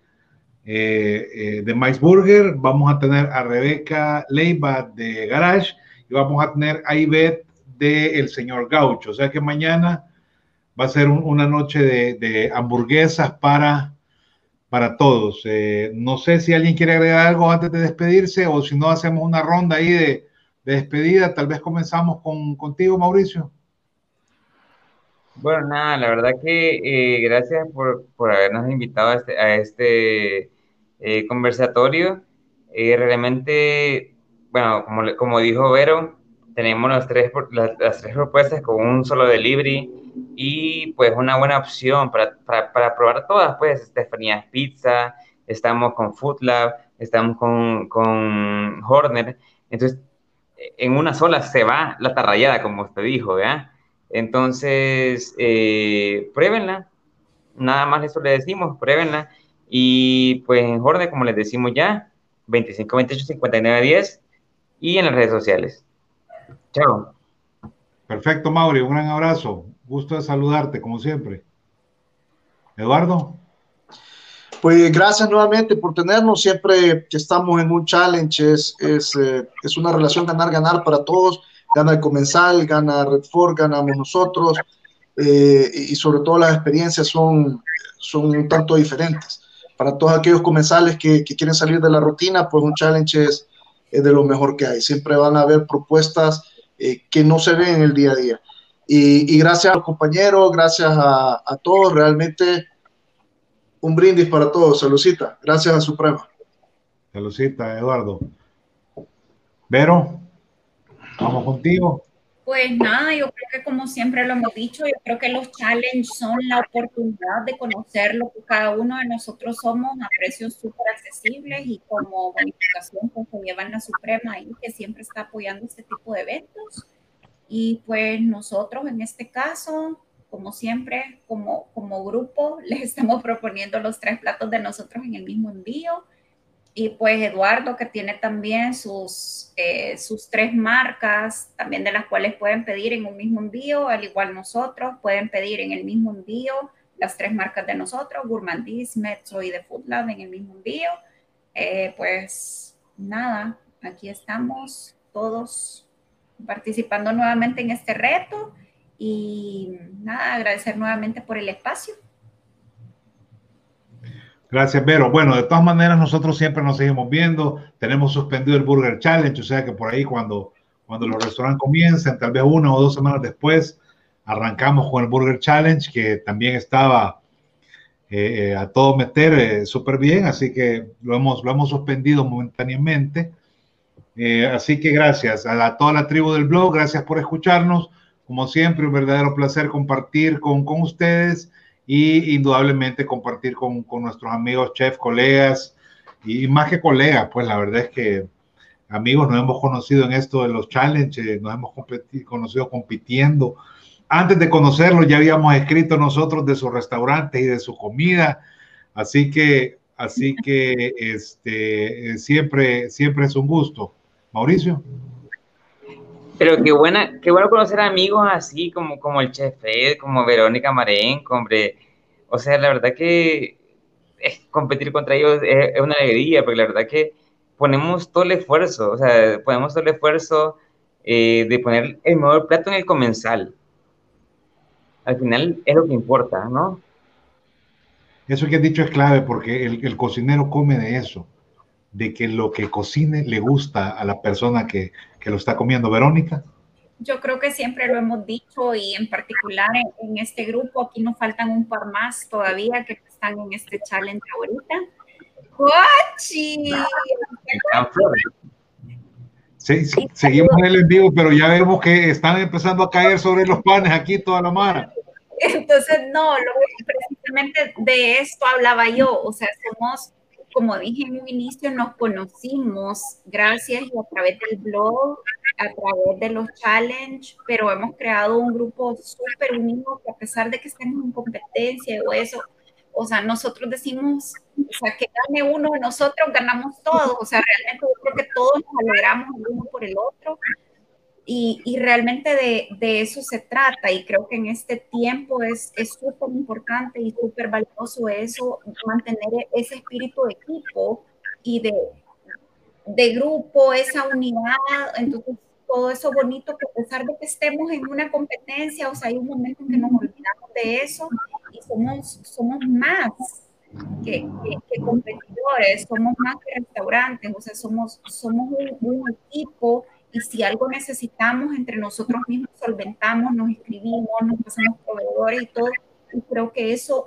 eh, 0.63 1.63
de 1.65 1.73
Mike's 1.73 1.99
Burger, 1.99 2.53
vamos 2.55 2.93
a 2.93 2.99
tener 2.99 3.25
a 3.31 3.41
Rebeca 3.41 4.27
Leiva 4.29 4.91
de 4.93 5.25
Garage 5.25 5.73
y 6.07 6.13
vamos 6.13 6.45
a 6.45 6.53
tener 6.53 6.83
a 6.85 6.95
Ivette 6.95 7.47
de 7.79 8.19
El 8.19 8.29
Señor 8.29 8.69
Gaucho. 8.69 9.09
O 9.09 9.13
sea 9.15 9.31
que 9.31 9.41
mañana 9.41 10.06
va 10.79 10.85
a 10.85 10.89
ser 10.89 11.07
un, 11.07 11.23
una 11.23 11.47
noche 11.47 11.79
de, 11.79 12.51
hamburguesas 12.53 13.31
para, 13.33 13.95
para 14.69 14.97
todos. 14.97 15.41
Eh, 15.45 15.91
no 15.93 16.17
sé 16.17 16.39
si 16.39 16.53
alguien 16.53 16.75
quiere 16.75 16.93
agregar 16.93 17.27
algo 17.27 17.51
antes 17.51 17.71
de 17.71 17.79
despedirse 17.79 18.47
o 18.47 18.61
si 18.61 18.77
no 18.77 18.89
hacemos 18.89 19.23
una 19.23 19.41
ronda 19.41 19.77
ahí 19.77 19.91
de, 19.91 20.27
de 20.63 20.73
despedida. 20.73 21.33
Tal 21.33 21.47
vez 21.47 21.61
comenzamos 21.61 22.21
con, 22.21 22.55
contigo, 22.55 22.97
Mauricio. 22.97 23.51
Bueno, 25.39 25.67
nada, 25.67 25.97
la 25.97 26.09
verdad 26.09 26.31
que 26.43 26.79
eh, 26.83 27.21
gracias 27.21 27.67
por, 27.71 28.05
por, 28.15 28.31
habernos 28.31 28.71
invitado 28.71 29.09
a 29.09 29.15
este, 29.15 29.61
este 29.61 30.49
eh, 30.99 31.27
conversatorio. 31.27 32.23
Eh, 32.73 32.97
realmente, 32.97 34.15
bueno, 34.49 34.83
como, 34.85 35.15
como 35.15 35.39
dijo 35.39 35.71
Vero, 35.71 36.17
tenemos 36.55 36.89
las 36.89 37.07
tres, 37.07 37.31
las, 37.51 38.01
tres 38.01 38.13
propuestas 38.15 38.61
con 38.61 38.83
un 38.83 39.05
solo 39.05 39.27
delivery 39.27 40.06
y 40.35 40.93
pues 40.93 41.13
una 41.15 41.37
buena 41.37 41.57
opción 41.57 42.11
para, 42.11 42.37
para, 42.45 42.71
para 42.71 42.95
probar 42.95 43.27
todas, 43.27 43.55
pues 43.57 43.81
Estefanía 43.81 44.47
Pizza, 44.51 45.15
estamos 45.45 45.93
con 45.93 46.13
Food 46.13 46.37
Lab, 46.41 46.75
estamos 46.99 47.37
con, 47.37 47.87
con 47.89 48.81
Horner, 48.83 49.37
entonces 49.69 49.99
en 50.77 50.97
una 50.97 51.13
sola 51.13 51.41
se 51.41 51.63
va 51.63 51.95
la 51.99 52.13
tarrayada, 52.13 52.61
como 52.61 52.83
usted 52.83 53.03
dijo, 53.03 53.35
¿verdad? 53.35 53.71
Entonces, 54.09 55.35
eh, 55.37 56.31
pruébenla, 56.33 56.89
nada 57.55 57.85
más 57.85 58.03
eso 58.03 58.19
le 58.19 58.31
decimos, 58.31 58.77
pruébenla, 58.79 59.29
y 59.69 60.43
pues 60.45 60.63
en 60.63 60.79
Horner, 60.81 61.09
como 61.09 61.25
les 61.25 61.35
decimos 61.35 61.71
ya, 61.75 62.11
25 62.47 62.95
28 62.95 63.25
59 63.25 63.81
10 63.81 64.21
y 64.79 64.97
en 64.97 65.05
las 65.05 65.15
redes 65.15 65.31
sociales. 65.31 65.85
Chao. 66.71 67.13
Perfecto, 68.07 68.51
Mauri, 68.51 68.79
un 68.79 68.91
gran 68.91 69.07
abrazo. 69.07 69.65
Gusto 69.87 70.15
de 70.15 70.21
saludarte, 70.21 70.81
como 70.81 70.99
siempre. 70.99 71.43
Eduardo. 72.75 73.35
Pues 74.61 74.91
gracias 74.91 75.29
nuevamente 75.29 75.75
por 75.75 75.93
tenernos. 75.93 76.41
Siempre 76.41 77.07
que 77.09 77.17
estamos 77.17 77.61
en 77.61 77.71
un 77.71 77.85
challenge 77.85 78.53
es, 78.53 78.75
es, 78.79 79.15
eh, 79.15 79.47
una 79.77 79.93
relación 79.93 80.25
ganar-ganar 80.25 80.83
para 80.83 81.05
todos. 81.05 81.41
Gana 81.73 81.93
el 81.93 81.99
comensal, 81.99 82.65
gana 82.65 83.05
Redford, 83.05 83.55
ganamos 83.55 83.95
nosotros 83.95 84.57
eh, 85.17 85.69
y 85.73 85.95
sobre 85.95 86.19
todo 86.19 86.37
las 86.37 86.55
experiencias 86.55 87.07
son, 87.07 87.63
son 87.97 88.35
un 88.35 88.47
tanto 88.47 88.75
diferentes. 88.75 89.41
Para 89.77 89.97
todos 89.97 90.13
aquellos 90.13 90.41
comensales 90.41 90.97
que, 90.97 91.23
quieren 91.23 91.53
salir 91.53 91.79
de 91.79 91.89
la 91.89 91.99
rutina, 91.99 92.49
pues 92.49 92.63
un 92.63 92.73
challenge 92.73 93.23
es, 93.23 93.47
es, 93.91 94.03
de 94.03 94.11
lo 94.11 94.23
mejor 94.23 94.55
que 94.57 94.65
hay. 94.65 94.81
Siempre 94.81 95.15
van 95.15 95.37
a 95.37 95.41
haber 95.41 95.67
propuestas 95.67 96.43
eh, 96.79 97.03
que 97.09 97.23
no 97.23 97.37
se 97.39 97.53
ven 97.53 97.75
en 97.75 97.81
el 97.83 97.93
día 97.93 98.11
a 98.11 98.15
día. 98.15 98.41
Y, 98.87 99.35
y 99.35 99.39
gracias 99.39 99.73
a 99.73 99.75
los 99.75 99.83
compañeros, 99.83 100.51
gracias 100.51 100.89
a, 100.89 101.43
a 101.45 101.57
todos, 101.57 101.93
realmente 101.93 102.67
un 103.81 103.95
brindis 103.95 104.27
para 104.27 104.51
todos. 104.51 104.79
Saludcita. 104.79 105.37
Gracias 105.41 105.75
a 105.75 105.81
Suprema. 105.81 106.27
Saludcita, 107.13 107.77
Eduardo. 107.77 108.19
Vero, 109.69 110.19
vamos 111.19 111.43
contigo. 111.43 112.03
Pues 112.45 112.77
nada, 112.77 113.13
yo 113.13 113.29
creo 113.29 113.47
que 113.51 113.63
como 113.63 113.87
siempre 113.87 114.25
lo 114.25 114.31
hemos 114.31 114.53
dicho, 114.53 114.85
yo 114.85 114.93
creo 115.03 115.19
que 115.19 115.27
los 115.27 115.51
challenges 115.51 116.07
son 116.17 116.37
la 116.47 116.59
oportunidad 116.61 117.43
de 117.45 117.57
conocer 117.57 118.15
lo 118.15 118.31
que 118.31 118.41
cada 118.45 118.69
uno 118.69 118.97
de 118.99 119.05
nosotros 119.05 119.57
somos 119.61 119.91
a 120.01 120.07
precios 120.17 120.53
súper 120.53 120.87
accesibles 120.95 121.65
y 121.65 121.81
como 121.89 122.31
bonificación 122.31 123.09
pues, 123.09 123.27
que 123.29 123.37
llevan 123.39 123.71
la 123.71 123.81
Suprema 123.81 124.31
ahí, 124.33 124.49
que 124.61 124.71
siempre 124.71 125.01
está 125.01 125.21
apoyando 125.21 125.65
este 125.65 125.83
tipo 125.83 126.13
de 126.13 126.21
eventos. 126.21 126.85
Y 127.47 127.81
pues 127.85 128.21
nosotros 128.21 128.87
en 128.87 129.01
este 129.01 129.29
caso, 129.29 129.99
como 130.29 130.51
siempre, 130.51 131.21
como, 131.27 131.69
como 131.73 132.03
grupo, 132.03 132.59
les 132.65 132.81
estamos 132.81 133.21
proponiendo 133.21 133.79
los 133.79 133.99
tres 133.99 134.19
platos 134.19 134.49
de 134.49 134.59
nosotros 134.59 135.05
en 135.05 135.15
el 135.15 135.23
mismo 135.23 135.49
envío. 135.49 136.03
Y 136.73 136.89
pues 136.89 137.19
Eduardo, 137.23 137.75
que 137.75 137.87
tiene 137.87 138.13
también 138.13 138.75
sus, 138.75 139.51
eh, 139.55 139.97
sus 139.97 140.29
tres 140.29 140.53
marcas, 140.53 141.51
también 141.55 141.83
de 141.83 141.91
las 141.91 142.05
cuales 142.05 142.35
pueden 142.35 142.65
pedir 142.65 142.93
en 142.93 143.07
un 143.07 143.17
mismo 143.17 143.39
envío, 143.39 143.87
al 143.87 144.03
igual 144.03 144.35
nosotros, 144.35 144.95
pueden 145.01 145.29
pedir 145.29 145.59
en 145.59 145.71
el 145.71 145.83
mismo 145.83 146.11
envío 146.11 146.53
las 146.97 147.17
tres 147.17 147.33
marcas 147.33 147.65
de 147.65 147.75
nosotros, 147.75 148.27
Gourmandis, 148.27 148.97
Metro 148.97 149.41
y 149.41 149.51
The 149.51 149.63
Food 149.63 149.87
Lab 149.87 150.09
en 150.09 150.21
el 150.21 150.29
mismo 150.29 150.55
envío. 150.55 150.89
Eh, 151.53 151.93
pues 151.97 152.77
nada, 152.95 153.57
aquí 153.81 154.09
estamos 154.09 154.95
todos 155.11 155.86
participando 156.45 157.11
nuevamente 157.11 157.61
en 157.61 157.71
este 157.71 157.93
reto 157.93 158.53
y 158.97 159.77
nada, 160.01 160.35
agradecer 160.35 160.77
nuevamente 160.77 161.21
por 161.21 161.37
el 161.37 161.49
espacio. 161.49 161.93
Gracias, 164.49 164.85
Vero. 164.85 165.11
Bueno, 165.11 165.35
de 165.35 165.43
todas 165.43 165.63
maneras, 165.63 165.99
nosotros 165.99 166.37
siempre 166.37 166.63
nos 166.63 166.77
seguimos 166.77 167.09
viendo. 167.09 167.61
Tenemos 167.79 168.13
suspendido 168.13 168.55
el 168.55 168.63
Burger 168.63 168.99
Challenge, 168.99 169.41
o 169.41 169.43
sea 169.43 169.65
que 169.65 169.73
por 169.73 169.93
ahí 169.93 170.05
cuando, 170.05 170.53
cuando 170.85 171.07
los 171.07 171.21
restaurantes 171.21 171.59
comiencen, 171.59 172.17
tal 172.17 172.31
vez 172.31 172.43
una 172.43 172.73
o 172.73 172.81
dos 172.81 172.93
semanas 172.93 173.21
después, 173.21 173.79
arrancamos 174.23 174.89
con 174.89 175.03
el 175.03 175.09
Burger 175.09 175.39
Challenge, 175.39 175.91
que 175.91 176.17
también 176.17 176.55
estaba 176.55 177.19
eh, 178.09 178.55
a 178.55 178.67
todo 178.67 178.95
meter 178.95 179.33
eh, 179.33 179.65
súper 179.65 179.97
bien, 179.97 180.25
así 180.25 180.53
que 180.53 180.87
lo 181.01 181.17
hemos, 181.17 181.43
lo 181.43 181.51
hemos 181.51 181.69
suspendido 181.69 182.23
momentáneamente. 182.23 183.33
Eh, 184.17 184.47
así 184.47 184.79
que 184.79 184.91
gracias 184.91 185.45
a, 185.45 185.65
a 185.65 185.77
toda 185.77 185.93
la 185.93 186.07
tribu 186.07 186.33
del 186.33 186.45
blog, 186.45 186.73
gracias 186.73 187.03
por 187.03 187.19
escucharnos. 187.19 187.89
Como 188.25 188.47
siempre, 188.47 188.85
un 188.85 188.93
verdadero 188.93 189.35
placer 189.35 189.69
compartir 189.69 190.39
con, 190.39 190.65
con 190.65 190.81
ustedes 190.81 191.51
y 191.85 192.35
indudablemente 192.35 193.05
compartir 193.05 193.55
con, 193.55 193.83
con 193.83 194.03
nuestros 194.03 194.31
amigos, 194.33 194.73
chef, 194.73 194.97
colegas 194.97 195.75
y 196.25 196.47
más 196.47 196.69
que 196.69 196.81
colegas, 196.81 197.29
pues 197.31 197.47
la 197.47 197.57
verdad 197.57 197.83
es 197.83 197.89
que 197.89 198.27
amigos 198.89 199.29
nos 199.29 199.41
hemos 199.41 199.61
conocido 199.61 200.05
en 200.05 200.11
esto 200.11 200.43
de 200.43 200.49
los 200.49 200.67
challenges, 200.67 201.41
nos 201.41 201.53
hemos 201.53 201.71
conocido 202.25 202.69
compitiendo. 202.69 203.55
Antes 204.09 204.39
de 204.39 204.49
conocerlo 204.49 205.03
ya 205.03 205.17
habíamos 205.17 205.55
escrito 205.55 205.95
nosotros 205.97 206.45
de 206.45 206.55
sus 206.55 206.71
restaurantes 206.71 207.41
y 207.41 207.45
de 207.45 207.59
su 207.59 207.77
comida, 207.77 208.41
así 208.93 209.29
que, 209.31 209.77
así 209.95 210.35
que 210.35 210.93
este, 210.97 212.17
siempre, 212.17 212.89
siempre 212.89 213.25
es 213.25 213.35
un 213.35 213.47
gusto. 213.47 213.93
Mauricio. 214.31 214.83
Pero 216.37 216.61
qué 216.63 216.71
buena, 216.71 217.19
qué 217.19 217.31
bueno 217.31 217.49
conocer 217.49 217.79
amigos 217.79 218.27
así 218.31 218.71
como, 218.71 218.99
como 218.99 219.21
el 219.21 219.31
Chef 219.31 219.55
Ed, 219.63 219.97
como 219.97 220.25
Verónica 220.25 220.71
Marenco, 220.71 221.35
hombre. 221.35 221.77
O 222.29 222.37
sea, 222.37 222.57
la 222.59 222.67
verdad 222.67 222.93
que 222.95 223.57
es, 224.19 224.41
competir 224.51 224.91
contra 224.91 225.15
ellos 225.15 225.41
es, 225.43 225.79
una 225.81 225.95
alegría, 225.99 226.43
porque 226.43 226.57
la 226.57 226.67
verdad 226.67 226.87
que 226.87 227.13
ponemos 227.57 228.11
todo 228.11 228.23
el 228.23 228.33
esfuerzo, 228.33 228.91
o 228.91 228.97
sea, 228.97 229.41
ponemos 229.43 229.73
todo 229.73 229.83
el 229.83 229.95
esfuerzo 229.95 230.57
eh, 231.03 231.47
de 231.49 231.59
poner 231.59 231.99
el 232.03 232.17
mejor 232.17 232.47
plato 232.47 232.69
en 232.69 232.75
el 232.75 232.85
comensal. 232.85 233.55
Al 235.05 235.17
final 235.17 235.57
es 235.65 235.75
lo 235.75 235.87
que 235.87 235.93
importa, 235.93 236.45
¿no? 236.49 236.79
Eso 238.27 238.45
que 238.47 238.57
has 238.57 238.61
dicho 238.61 238.83
es 238.83 238.91
clave 238.91 239.21
porque 239.21 239.65
el, 239.65 239.83
el 239.83 239.97
cocinero 239.97 240.49
come 240.49 240.77
de 240.77 240.97
eso 240.97 241.25
de 241.97 242.13
que 242.13 242.27
lo 242.27 242.51
que 242.51 242.69
cocine 242.69 243.23
le 243.23 243.39
gusta 243.39 243.89
a 243.89 244.05
la 244.05 244.21
persona 244.21 244.67
que, 244.67 244.91
que 245.19 245.31
lo 245.31 245.37
está 245.37 245.55
comiendo. 245.55 245.89
Verónica. 245.89 246.43
Yo 246.99 247.19
creo 247.19 247.39
que 247.39 247.51
siempre 247.51 247.87
lo 247.87 247.97
hemos 247.97 248.23
dicho 248.25 248.75
y 248.75 248.93
en 248.93 249.09
particular 249.09 249.69
en, 249.99 250.17
este 250.19 250.45
grupo, 250.45 250.83
aquí 250.83 251.01
nos 251.01 251.17
faltan 251.17 251.49
un 251.49 251.67
par 251.67 251.87
más 251.87 252.29
todavía 252.29 252.85
que 252.85 253.01
están 253.07 253.39
en 253.39 253.53
este 253.53 253.79
challenge 253.79 254.21
ahorita. 254.35 254.75
¡Guachi! 255.57 256.71
Sí, 259.57 259.85
sí, 259.85 260.07
seguimos 260.13 260.51
en 260.59 260.65
el 260.65 260.75
en 260.75 260.87
vivo, 260.87 261.11
pero 261.11 261.31
ya 261.31 261.47
vemos 261.47 261.81
que 261.81 262.11
están 262.11 262.39
empezando 262.39 262.83
a 262.83 262.91
caer 262.91 263.17
sobre 263.17 263.45
los 263.45 263.61
panes 263.63 263.91
aquí 263.91 264.19
toda 264.19 264.41
la 264.41 264.51
mano. 264.51 264.91
Entonces, 265.39 265.99
no, 266.13 266.35
lo, 266.37 266.51
precisamente 266.85 267.73
de 267.77 268.19
esto 268.19 268.45
hablaba 268.45 268.87
yo, 268.89 269.21
o 269.21 269.33
sea, 269.33 269.49
somos 269.63 270.13
como 270.57 270.75
dije 270.79 271.03
en 271.03 271.21
un 271.21 271.29
inicio, 271.29 271.69
nos 271.69 271.95
conocimos 271.97 273.19
gracias 273.25 273.83
y 273.83 273.91
a 273.95 274.09
través 274.09 274.39
del 274.39 274.57
blog, 274.57 275.19
a 275.59 275.65
través 275.65 276.19
de 276.19 276.29
los 276.29 276.47
challenges, 276.55 277.37
pero 277.45 277.71
hemos 277.71 277.95
creado 277.95 278.39
un 278.39 278.55
grupo 278.55 278.95
súper 278.95 279.59
unido 279.59 280.01
que 280.03 280.09
a 280.09 280.15
pesar 280.15 280.49
de 280.49 280.59
que 280.59 280.67
estemos 280.67 281.05
en 281.05 281.11
competencia 281.11 282.01
o 282.07 282.11
eso, 282.11 282.41
o 282.91 283.05
sea, 283.05 283.21
nosotros 283.21 283.69
decimos, 283.69 284.33
o 284.57 284.73
sea, 284.83 284.97
que 284.97 285.05
gane 285.27 285.47
uno 285.47 285.69
de 285.73 285.79
nosotros, 285.79 286.27
ganamos 286.33 286.81
todos, 286.81 287.15
o 287.19 287.25
sea, 287.25 287.39
realmente 287.39 287.85
yo 287.85 288.01
creo 288.01 288.15
que 288.15 288.33
todos 288.33 288.55
nos 288.55 288.81
alegramos 288.81 289.27
el 289.37 289.45
uno 289.49 289.65
por 289.65 289.83
el 289.83 289.93
otro, 289.95 290.39
y, 291.29 291.61
y, 291.65 291.77
realmente 291.77 292.29
de, 292.35 292.69
de, 292.79 293.01
eso 293.01 293.21
se 293.21 293.39
trata 293.39 293.91
y 293.91 294.05
creo 294.05 294.29
que 294.29 294.37
en 294.37 294.45
este 294.45 294.77
tiempo 294.77 295.43
es 295.43 295.73
súper 295.99 296.29
importante 296.29 297.01
y 297.01 297.11
súper 297.11 297.49
valioso 297.49 298.07
eso, 298.07 298.59
mantener 298.85 299.47
ese 299.53 299.75
espíritu 299.75 300.23
de 300.23 300.33
equipo 300.33 301.03
y 301.43 301.59
de, 301.59 301.73
de 302.85 303.13
grupo, 303.13 303.73
esa 303.73 304.07
unidad, 304.07 304.55
entonces 304.95 305.35
todo 305.67 305.91
eso 305.91 306.13
bonito 306.13 306.55
que 306.57 306.65
a 306.65 306.73
pesar 306.73 307.05
de 307.05 307.17
que 307.19 307.25
estemos 307.25 307.69
en 307.71 307.85
una 307.85 308.09
competencia, 308.09 308.89
o 308.89 308.95
sea, 308.95 309.09
hay 309.09 309.17
un 309.17 309.27
momento 309.27 309.63
en 309.63 309.69
que 309.69 309.77
nos 309.77 309.91
olvidamos 309.91 310.53
de 310.55 310.77
eso 310.77 311.09
y 311.51 311.61
somos, 311.61 312.21
somos 312.23 312.59
más 312.69 313.11
que, 314.05 314.25
que, 314.69 314.81
competidores, 314.81 315.85
somos 315.89 316.13
más 316.19 316.37
que 316.37 316.61
restaurantes, 316.61 317.33
o 317.35 317.41
sea, 317.41 317.53
somos, 317.53 317.99
somos 318.05 318.49
un, 318.49 318.77
un 318.79 319.17
equipo 319.29 319.85
y 320.11 320.21
si 320.21 320.43
algo 320.43 320.67
necesitamos 320.69 321.55
entre 321.55 321.77
nosotros 321.77 322.21
mismos, 322.27 322.49
solventamos, 322.55 323.33
nos 323.33 323.51
escribimos, 323.51 324.07
nos 324.25 324.41
pasamos 324.41 324.79
proveedores 324.85 325.43
y 325.43 325.45
todo. 325.47 325.69
Y 326.13 326.21
creo 326.21 326.51
que 326.53 326.73
eso 326.73 327.05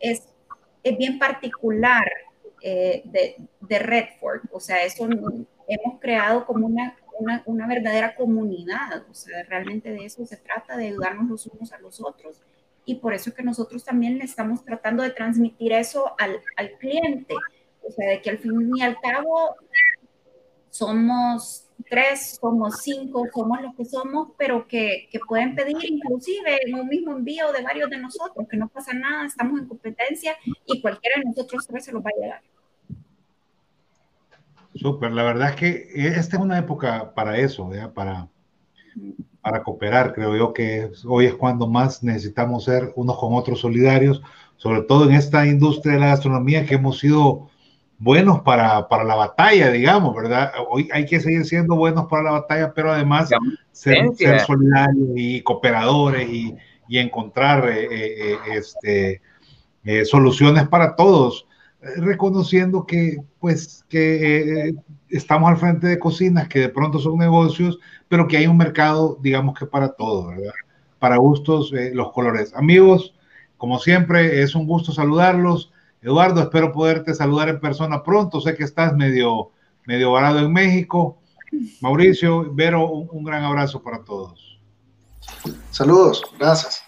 es, 0.00 0.28
es 0.82 0.98
bien 0.98 1.18
particular 1.18 2.04
eh, 2.60 3.02
de, 3.04 3.36
de, 3.60 3.78
Redford. 3.78 4.42
O 4.50 4.60
sea, 4.60 4.84
eso 4.84 5.04
hemos 5.04 6.00
creado 6.00 6.44
como 6.44 6.66
una, 6.66 6.96
una, 7.18 7.42
una, 7.46 7.66
verdadera 7.68 8.14
comunidad. 8.16 9.04
O 9.08 9.14
sea, 9.14 9.44
realmente 9.44 9.90
de 9.90 10.04
eso 10.04 10.26
se 10.26 10.36
trata, 10.36 10.76
de 10.76 10.88
ayudarnos 10.88 11.30
los 11.30 11.46
unos 11.46 11.72
a 11.72 11.78
los 11.78 12.00
otros. 12.00 12.40
Y 12.84 12.96
por 12.96 13.14
eso 13.14 13.30
es 13.30 13.36
que 13.36 13.44
nosotros 13.44 13.84
también 13.84 14.18
le 14.18 14.24
estamos 14.24 14.64
tratando 14.64 15.04
de 15.04 15.10
transmitir 15.10 15.72
eso 15.72 16.16
al, 16.18 16.40
al 16.56 16.72
cliente. 16.78 17.34
O 17.82 17.92
sea, 17.92 18.10
de 18.10 18.20
que 18.20 18.30
al 18.30 18.38
fin 18.38 18.70
y 18.76 18.82
al 18.82 19.00
cabo 19.00 19.54
somos 20.70 21.61
tres, 21.88 22.38
somos 22.40 22.80
cinco, 22.82 23.26
somos 23.34 23.60
los 23.60 23.74
que 23.74 23.84
somos, 23.84 24.28
pero 24.38 24.66
que, 24.66 25.08
que, 25.10 25.18
pueden 25.20 25.54
pedir 25.54 25.76
inclusive 25.82 26.58
en 26.66 26.74
un 26.74 26.88
mismo 26.88 27.12
envío 27.12 27.52
de 27.52 27.62
varios 27.62 27.90
de 27.90 27.98
nosotros, 27.98 28.46
que 28.48 28.56
no 28.56 28.68
pasa 28.68 28.92
nada, 28.92 29.26
estamos 29.26 29.60
en 29.60 29.66
competencia 29.66 30.36
y 30.66 30.80
cualquiera 30.80 31.18
de 31.18 31.24
nosotros 31.24 31.66
tres 31.66 31.84
se 31.84 31.92
los 31.92 32.02
va 32.02 32.10
a 32.10 32.20
llegar. 32.20 32.42
Súper, 34.74 35.12
la 35.12 35.22
verdad 35.22 35.50
es 35.50 35.56
que 35.56 35.88
esta 35.94 36.36
es 36.36 36.42
una 36.42 36.58
época 36.58 37.12
para 37.14 37.36
eso, 37.36 37.70
para, 37.94 38.28
para 39.42 39.62
cooperar. 39.62 40.14
Creo 40.14 40.36
yo 40.36 40.52
que 40.52 40.90
hoy 41.06 41.26
es 41.26 41.34
cuando 41.34 41.66
más 41.66 42.02
necesitamos 42.02 42.64
ser 42.64 42.92
unos 42.96 43.18
con 43.18 43.34
otros 43.34 43.60
solidarios, 43.60 44.22
sobre 44.56 44.82
todo 44.82 45.08
en 45.08 45.14
esta 45.14 45.46
industria 45.46 45.94
de 45.94 46.00
la 46.00 46.06
gastronomía 46.08 46.64
que 46.64 46.76
hemos 46.76 46.98
sido 46.98 47.50
buenos 48.02 48.40
para, 48.40 48.88
para 48.88 49.04
la 49.04 49.14
batalla, 49.14 49.70
digamos, 49.70 50.14
¿verdad? 50.14 50.52
Hoy 50.68 50.88
hay 50.92 51.06
que 51.06 51.20
seguir 51.20 51.44
siendo 51.44 51.76
buenos 51.76 52.06
para 52.06 52.24
la 52.24 52.30
batalla, 52.32 52.72
pero 52.74 52.92
además 52.92 53.30
ser, 53.70 54.10
solidarios 54.46 55.08
y 55.14 55.42
cooperadores 55.42 56.28
y, 56.28 56.54
y 56.88 56.98
encontrar 56.98 57.68
eh, 57.68 57.88
eh, 57.90 58.38
este, 58.54 59.22
eh, 59.84 60.04
soluciones 60.04 60.68
para 60.68 60.96
todos 60.96 61.46
reconociendo 61.96 62.86
que 62.86 63.18
pues 63.40 63.84
que 63.88 64.68
eh, 64.68 64.74
estamos 65.08 65.50
al 65.50 65.56
frente 65.56 65.88
de 65.88 65.98
cocinas 65.98 66.48
que 66.48 66.60
de 66.60 66.68
pronto 66.68 66.98
son 66.98 67.18
negocios, 67.18 67.78
pero 68.08 68.28
que 68.28 68.36
hay 68.36 68.46
un 68.46 68.56
mercado, 68.56 69.18
digamos 69.20 69.58
que 69.58 69.66
para 69.66 69.88
todo, 69.92 70.28
¿verdad? 70.28 70.52
Para 70.98 71.16
gustos, 71.16 71.72
eh, 71.72 71.90
los 71.92 72.12
colores. 72.12 72.54
Amigos, 72.54 73.14
como 73.56 73.78
siempre, 73.78 74.42
es 74.42 74.54
un 74.54 74.66
gusto 74.66 74.92
saludarlos. 74.92 75.71
Eduardo, 76.02 76.42
espero 76.42 76.72
poderte 76.72 77.14
saludar 77.14 77.48
en 77.48 77.60
persona 77.60 78.02
pronto. 78.02 78.40
Sé 78.40 78.56
que 78.56 78.64
estás 78.64 78.94
medio, 78.94 79.50
medio 79.86 80.12
varado 80.12 80.40
en 80.40 80.52
México. 80.52 81.18
Mauricio, 81.80 82.52
Vero, 82.52 82.86
un 82.86 83.24
gran 83.24 83.44
abrazo 83.44 83.82
para 83.82 84.02
todos. 84.02 84.60
Saludos, 85.70 86.22
gracias. 86.38 86.82